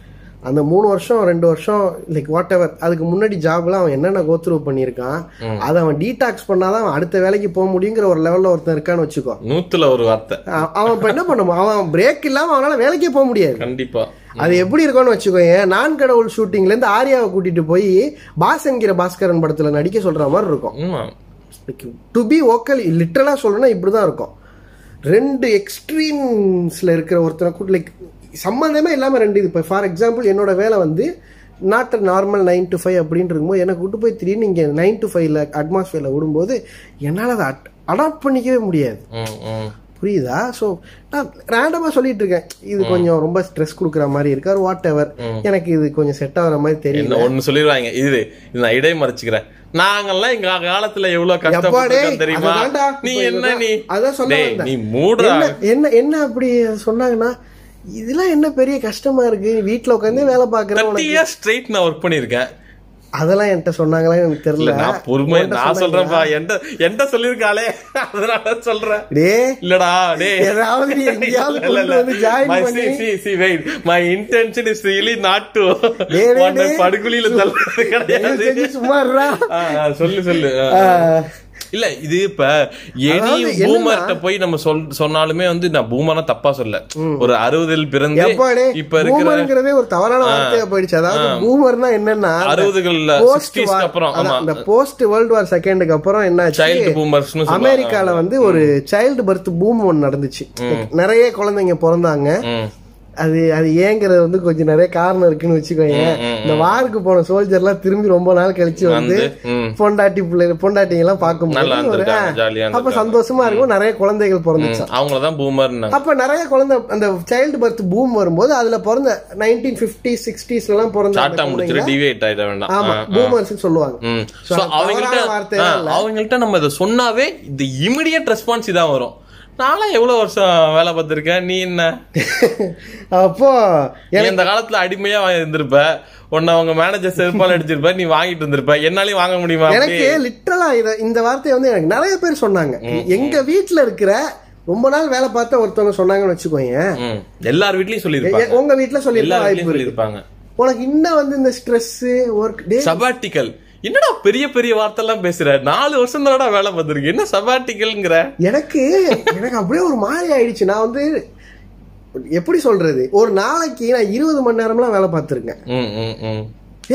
அந்த 0.48 0.60
மூணு 0.70 0.86
வருஷம் 0.88 1.20
ரெண்டு 1.24 1.46
வருஷம் 1.46 1.84
லைக் 2.14 2.28
வாட் 2.34 2.52
எவர் 2.56 2.72
அதுக்கு 2.80 3.04
முன்னாடி 3.04 3.36
ஜாப்ல 3.46 3.76
அவன் 3.78 3.94
என்னென்ன 3.96 4.20
கோத்ரூ 4.20 4.56
பண்ணியிருக்கான் 4.66 5.20
அதை 5.58 5.78
அவன் 5.82 5.98
டீடாக்ஸ் 6.02 6.46
பண்ணாதான் 6.48 6.82
அவன் 6.82 6.96
அடுத்த 6.98 7.20
வேலைக்கு 7.20 7.48
போக 7.56 7.66
முடியுங்கிற 7.72 8.04
ஒரு 8.12 8.20
லெவல்ல 8.26 8.52
ஒருத்தன் 8.52 8.76
இருக்கான்னு 8.76 9.04
வச்சுக்கோ. 9.04 9.34
நூத்துல 9.50 9.88
ஒரு 9.94 10.04
வார்த்தை. 10.04 10.38
அவன் 10.72 10.94
இப்ப 10.96 11.08
என்ன 11.08 11.24
பண்ணுவான் 11.30 11.62
அவன் 11.64 11.90
பிரேக் 11.92 12.28
இல்லாம 12.30 12.54
அவனால 12.56 12.78
வேலைக்கே 12.84 13.10
போக 13.16 13.26
முடியாது. 13.30 13.56
கண்டிப்பா. 13.56 14.04
அது 14.36 14.56
எப்படி 14.56 14.82
இருக்கும்னு 14.82 15.14
வச்சுக்கோங்க 15.14 15.66
நான் 15.66 16.00
கடவுள் 16.02 16.34
ஷூட்டிங்ல 16.36 16.72
இருந்து 16.72 16.90
ஆர்யாவை 16.96 17.28
கூட்டிட்டு 17.34 17.62
போய் 17.66 17.92
பாஸ் 18.44 18.66
என்கிற 18.66 18.94
பாஸ்கரன் 18.94 19.44
படத்துல 19.44 19.76
நடிக்க 19.78 19.98
சொல்ற 19.98 20.30
மாதிரி 20.30 20.50
இருக்கும். 20.52 20.76
டு 22.12 22.26
பி 22.32 22.38
ஓக்கல் 22.54 22.82
லிட்டரலா 23.00 23.36
சொல்லணும்னா 23.42 23.70
இப்படிதான் 23.76 24.08
இருக்கும். 24.08 24.34
ரெண்டு 25.14 25.46
எக்ஸ்ட்ரீம்ஸ்ல 25.56 26.92
இருக்கிற 26.96 27.20
ஒருத்தனை 27.20 27.50
கூட 27.56 27.70
லைக் 27.74 27.90
சம்மந்தமே 28.44 28.92
இல்லாம 28.96 29.18
ரெண்டு 29.24 29.40
இது. 29.40 29.50
இப்போ 29.52 29.64
ஃபார் 29.70 29.88
எக்ஸாம்பிள் 29.90 30.30
என்னோட 30.32 30.54
வேலை 30.62 30.78
வந்து 30.84 31.06
not 31.72 31.94
normal 32.10 32.44
nine 32.50 32.68
to 32.72 32.78
five 32.82 32.98
அப்படின்னு 33.02 33.32
இருக்கும்போது 33.32 33.62
எனக்கு 33.64 33.82
விட்டு 33.84 33.98
போய் 34.02 34.18
திடீர்னு 34.20 34.48
இங்கே 34.50 34.64
நைன் 34.80 35.00
டு 35.02 35.08
ஃபைவ்ல 35.12 35.42
அட்மாஸ்பியர்ல 35.60 36.12
விடும்போது 36.14 36.54
என்னால் 37.08 37.34
அதை 37.36 37.48
அடாப்ட் 37.92 38.24
பண்ணிக்கவே 38.24 38.60
முடியாது. 38.68 38.98
புரியுதா? 40.00 40.38
ஸோ 40.58 40.66
நான் 41.12 41.28
ரேண்டமாக 41.54 41.92
சொல்லிட்டு 41.96 42.22
இருக்கேன். 42.22 42.46
இது 42.72 42.80
கொஞ்சம் 42.90 43.20
ரொம்ப 43.24 43.38
ஸ்ட்ரெஸ் 43.46 43.76
கொடுக்குற 43.78 44.06
மாதிரி 44.14 44.30
இருக்காரு 44.34 44.58
வாட் 44.64 44.88
எவர் 44.90 45.10
எனக்கு 45.48 45.70
இது 45.76 45.86
கொஞ்சம் 45.98 46.18
செட் 46.20 46.38
ஆகுற 46.42 46.58
மாதிரி 46.64 46.78
தெரியல. 46.86 47.20
ஒண்ணு 47.26 47.46
சொல்லிடுவாங்க. 47.48 47.90
இது 48.00 48.08
இது 48.08 48.20
நான் 48.64 48.76
இடை 48.78 48.92
மறைச்சுக்கிறேன் 49.02 49.46
நாங்கெல்லாம் 49.80 50.34
எங்க 50.36 50.50
காலத்துல 50.68 51.08
எவ்வளவு 51.16 51.34
எப்பாடே, 51.36 51.54
கஷ்டப்பட்டிருக்கோம் 51.56 52.22
தெரியுமா? 52.24 52.52
நீ 53.06 53.14
என்ன. 53.30 53.54
நீ? 53.62 53.70
அதான் 53.94 54.16
என்ன 55.30 55.50
என்ன 55.72 55.88
என்ன 56.00 56.20
அப்படி 56.28 56.48
சொன்னாங்கன்னா 56.86 57.30
இதெல்லாம் 57.92 58.30
என்ன 58.30 58.50
பெரிய 58.50 58.80
கஷ்டமா 58.80 59.24
இருக்கு? 59.24 59.62
வீட்ல 59.62 59.94
உட்காந்து 59.94 60.24
வேலை 60.24 60.46
இயர்ஸ் 61.16 61.34
ஸ்ட்ரைட் 61.36 61.68
நான் 61.68 61.82
ஒர்க் 61.82 62.04
பண்ணிருக்கேன் 62.04 62.48
அதெல்லாம் 63.10 63.46
என்கிட்ட 63.46 63.72
சொன்னாங்களா 63.78 64.14
எனக்கு 64.16 64.52
தெரியல. 64.52 64.74
நான் 64.74 65.00
பொறுமை 65.04 65.46
நான் 65.46 65.74
சொல்றேன்ப்பா. 65.74 66.20
என்கிட்ட 66.36 66.58
என்கிட்ட 66.78 67.04
சொல்லிருக்காளே 67.12 67.64
அதனால 67.92 68.60
சொல்றேன். 68.60 69.00
டே. 69.10 69.50
இல்லடா 69.60 70.16
டேய் 70.18 70.38
ஏதாவது 70.38 71.04
எங்கேயாவது 71.04 71.60
கொண்டு 71.60 71.86
வந்து 71.86 72.12
ஜாயின் 72.14 72.46
பண்ணி. 72.46 72.80
wait. 73.36 73.84
My 73.84 74.14
intention 74.14 74.66
is 74.72 74.76
really 74.82 75.14
not 75.28 75.42
to 75.54 75.80
டேய், 75.96 76.32
டேய், 76.32 76.48
உன்னை 76.48 76.52
டேய். 76.52 76.76
படுகுழியில 76.76 77.28
தள்ளுறது 77.40 77.82
கிடையாது. 77.82 78.70
சும்மா 78.70 79.02
சொல்லு 79.92 80.22
சொல்லு. 80.22 80.70
இல்ல 81.74 81.86
இது 82.06 82.16
இப்ப 82.28 82.44
எனி 83.12 83.36
பூமர்ட்ட 83.60 84.14
போய் 84.24 84.36
நம்ம 84.42 84.56
சொல் 84.64 84.82
சொன்னாலுமே 84.98 85.46
வந்து 85.52 85.66
நான் 85.76 85.88
பூமர்னா 85.92 86.24
தப்பா 86.32 86.50
சொல்ல 86.58 86.82
ஒரு 87.24 87.34
அறுபதில் 87.44 87.88
பிறந்து 87.94 88.26
இப்ப 88.82 89.00
இருக்கிற 89.00 89.12
பூமர்ங்கிறதே 89.12 89.74
ஒரு 89.80 89.88
தவறான 89.94 90.22
வார்த்தையா 90.30 90.66
போயிடுச்சு. 90.72 90.98
அதாவது 91.00 91.26
பூமர்னா 91.44 91.90
என்னன்னா 91.98 92.32
அறுபதுகள்ல 92.52 93.18
அப்புறம் 93.88 94.14
இந்த 94.40 94.56
போஸ்ட் 94.70 95.04
வேர்ல்டு 95.12 95.34
வார் 95.36 95.52
செகண்டுக்கு 95.54 95.96
அப்புறம் 95.98 96.24
என்னாச்சு? 96.30 96.60
சைல்டு 96.62 96.96
பூமர்ஸ்னு 96.98 97.30
சொல்லுவாங்க. 97.30 97.60
அமெரிக்கால 97.60 98.14
வந்து 98.20 98.38
ஒரு 98.48 98.62
சைல்டு 98.92 99.24
பர்த் 99.28 99.52
பூம் 99.60 99.84
ஒன்னு 99.90 100.06
நடந்துச்சு. 100.06 100.44
நிறைய 101.02 101.24
குழந்தைங்க 101.38 101.76
பிறந்தாங்க. 101.84 102.30
அது 103.22 103.40
அது 103.54 103.68
ஏங்கிறது 103.86 104.20
வந்து 104.20 104.42
கொஞ்சம் 104.42 104.66
நிறைய 104.66 104.88
காரணம் 104.96 105.26
இருக்குன்னு 105.28 105.58
வச்சுக்கோங்க 105.58 106.00
இந்த 106.42 106.54
வாருக்கு 106.62 106.98
போன 106.98 107.24
சோல்ஜர் 107.28 107.58
எல்லாம் 107.60 107.80
திரும்பி 107.80 108.08
ரொம்ப 108.08 108.30
நாள் 108.34 108.52
கழிச்சு 108.52 108.86
வந்து. 108.88 109.16
பொண்டாட்டி 109.80 110.22
பிள்ளை 110.30 110.46
பொண்டாட்டிங்க 110.64 111.04
எல்லாம் 111.04 111.22
பார்க்கும்போது 111.24 111.60
அப்ப 112.78 112.90
சந்தோஷமா 112.98 113.46
இருக்கும் 113.46 113.72
நிறைய 113.74 113.92
குழந்தைகள் 113.94 114.44
பிறந்துச்சு. 114.48 114.82
அவங்களதான் 114.98 115.38
பூமர்னாங்க 115.40 115.98
அப்ப 115.98 116.14
நிறைய 116.14 116.42
குழந்தை 116.46 116.78
அந்த 116.88 117.06
சைல்டு 117.32 117.60
பர்த் 117.64 117.82
பூம் 117.90 118.12
வரும்போது 118.12 118.54
அதுல 118.54 118.80
பிறந்த 118.80 119.10
நைன்டீன் 119.38 119.78
பிப்டி 119.82 120.14
சிக்ஸ்டீஸ்ல 120.26 120.74
எல்லாம் 120.76 120.90
பிறந்த 120.90 121.20
ஆமா 122.78 122.96
பூமர்ஸ் 123.16 123.62
சொல்லுவாங்க. 123.66 123.96
அவங்கள்ட்ட 125.98 126.38
நம்ம 126.38 126.56
இதை 126.56 126.70
சொன்னாவே 126.78 127.26
இந்த 127.50 127.64
இமிடியட் 127.88 128.30
ரெஸ்பான்ஸ் 128.34 128.70
இதான் 128.72 128.92
வரும். 128.92 129.14
நான்லாம் 129.58 129.92
எவ்வளவு 129.92 130.18
வருஷம் 130.18 130.74
வேலை 130.74 130.90
பார்த்திருக்கேன்? 130.92 131.44
நீ 131.50 131.60
என்ன? 131.60 131.82
அப்போ 133.22 133.50
இந்த 134.10 134.44
காலத்துல 134.48 134.80
அடிமையா 134.84 135.20
வாங்கி 135.24 135.42
இருந்திருப்ப. 135.42 135.80
உன்னை 136.30 136.54
அவங்க 136.54 136.72
மேனேஜர் 136.74 137.16
செருப்பால் 137.18 137.54
அடிச்சிருப்ப. 137.56 137.94
நீ 137.94 138.04
வாங்கிட்டு 138.04 138.42
இருந்திருப்ப 138.44 138.74
என்னாலையும் 138.88 139.20
வாங்க 139.22 139.36
முடியுமா? 139.38 139.68
எனக்கு 139.70 140.06
லிட்டரலா 140.26 140.68
இத 140.80 140.96
இந்த 141.06 141.22
வார்த்தையை 141.22 141.54
வந்து 141.58 141.72
எனக்கு 141.72 141.92
நிறைய 141.94 142.16
பேர் 142.16 142.42
சொன்னாங்க. 142.44 142.76
எங்க 143.16 143.42
வீட்ல 143.42 143.82
இருக்கிற 143.82 144.12
ரொம்ப 144.66 144.88
நாள் 144.88 145.08
வேலை 145.08 145.28
பார்த்த 145.28 145.62
ஒருத்தவங்க 145.64 145.94
சொன்னாங்கன்னு 146.00 146.34
வச்சுக்கோங்க. 146.34 146.80
எல்லார் 147.52 147.78
வீட்லயும் 147.80 148.04
சொல்லியிருப்பாங்க. 148.06 148.48
உங்க 148.60 148.74
வீட்ல 148.74 149.00
சொல்லியிருக்க 149.00 149.36
எல்லார் 149.36 149.46
வாய்ப்பு 149.46 149.72
சொல்லியிருப்பாங்க. 149.72 150.20
உனக்கு 150.56 150.82
இன்னும் 150.82 151.14
வந்து 151.14 151.36
இந்த 151.36 151.52
ஸ்ட்ரெஸ் 151.58 151.94
ஒர்க் 152.42 152.62
சபாட்டிக்கல் 152.90 153.50
என்னடா 153.86 154.10
பெரிய 154.26 154.44
பெரிய 154.56 154.72
வார்த்தை 154.78 155.02
எல்லாம் 155.04 155.24
பேசுற? 155.24 155.48
நாலு 155.70 155.94
வருஷம் 156.00 156.26
தானடா 156.26 156.48
வேலை 156.56 156.70
பார்த்திருக்கு. 156.76 157.12
என்ன 157.12 157.24
சபாட்டிக்கல்ங்கிற 157.34 158.18
எனக்கு 158.50 158.82
எனக்கு 159.38 159.60
அப்படியே 159.60 159.82
ஒரு 159.88 159.98
மாதிரி 160.04 160.28
ஆயிடுச்சு. 160.36 160.70
நான் 160.72 160.84
வந்து 160.86 161.04
எப்படி 162.38 162.58
சொல்றது? 162.66 163.02
ஒரு 163.20 163.30
நாளைக்கு 163.40 163.86
நான் 163.94 164.12
இருபது 164.16 164.42
மணி 164.44 164.60
நேரம்லாம் 164.62 164.94
வேலை 164.96 165.08
பார்த்துருக்கேன். 165.14 165.62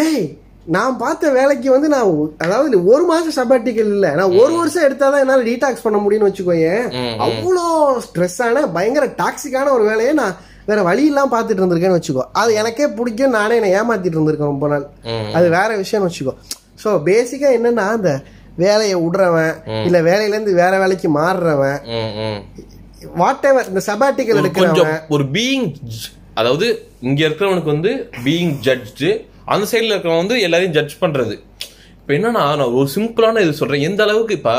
ஏய் 0.05 0.23
நான் 0.75 0.97
பார்த்த 1.01 1.29
வேலைக்கு 1.37 1.67
வந்து 1.73 1.87
நான் 1.93 2.09
அதாவது 2.45 2.75
ஒரு 2.91 3.03
மாசம் 3.11 3.35
சபாட்டிக்கல் 3.37 3.91
இல்ல. 3.95 4.07
நான் 4.19 4.35
ஒரு 4.41 4.53
வருஷம் 4.59 4.85
எடுத்தாதான் 4.87 5.23
என்னால 5.25 5.45
டீடாக்ஸ் 5.47 5.85
பண்ண 5.85 5.99
முடியும்னு 6.03 6.29
வச்சுக்கோங்க 6.29 6.71
அவ்வளோ 7.27 7.65
ஸ்ட்ரெஸ்ஸான 8.05 8.65
பயங்கர 8.77 9.07
டாக்ஸிக்கான 9.21 9.71
ஒரு 9.77 9.85
வேலையை 9.91 10.13
நான் 10.21 10.37
வேற 10.69 10.79
வழி 10.87 11.03
இல்லாம 11.09 11.31
பார்த்துட்டு 11.33 11.61
இருந்திருக்கேன்னு 11.61 11.99
வச்சுக்கோ. 11.99 12.25
அது 12.41 12.51
எனக்கே 12.61 12.87
பிடிக்கும். 12.97 13.35
நானே 13.37 13.55
என்னை 13.59 13.71
ஏமாத்திட்டு 13.79 14.17
இருந்திருக்கேன் 14.17 14.51
ரொம்ப 14.53 14.67
நாள். 14.73 14.85
அது 15.37 15.47
வேற 15.57 15.69
விஷயம்னு 15.83 16.09
வச்சுக்கோ. 16.09 16.33
ஸோ 16.83 16.89
பேசிக்கா 17.09 17.49
என்னன்னா 17.57 17.85
அந்த 17.97 18.11
வேலையை 18.63 18.95
விடுறவன் 19.03 19.53
இல்ல 19.87 19.97
வேலையில 20.09 20.35
இருந்து 20.35 20.53
வேற 20.61 20.73
வேலைக்கு 20.83 21.09
மாறுறவன் 21.19 21.79
வாட் 23.21 23.45
எவர் 23.49 23.69
இந்த 23.71 23.81
சபாட்டிக்கல் 23.89 24.39
எடுக்கிறவன். 24.41 24.99
ஒரு 25.15 25.23
பீயிங் 25.35 25.67
அதாவது 26.39 26.67
இங்க 27.09 27.21
இருக்கிறவனுக்கு 27.27 27.73
வந்து 27.75 27.91
பீயிங் 28.25 28.53
ஜட்ஜ் 28.67 29.05
அந்த 29.53 29.65
சைடுல 29.71 29.93
இருக்கிறவன் 29.93 30.21
வந்து 30.23 30.37
எல்லாரையும் 30.47 30.75
ஜட்ஜ் 30.77 30.95
பண்றது. 31.03 31.35
இப்ப 32.01 32.13
என்னன்னா 32.17 32.43
நான் 32.59 32.75
ஒரு 32.79 32.87
சிம்பிளான 32.95 33.41
இது 33.45 33.53
சொல்றேன். 33.61 33.85
எந்த 33.89 34.01
அளவுக்கு 34.05 34.37
இப்ப 34.39 34.51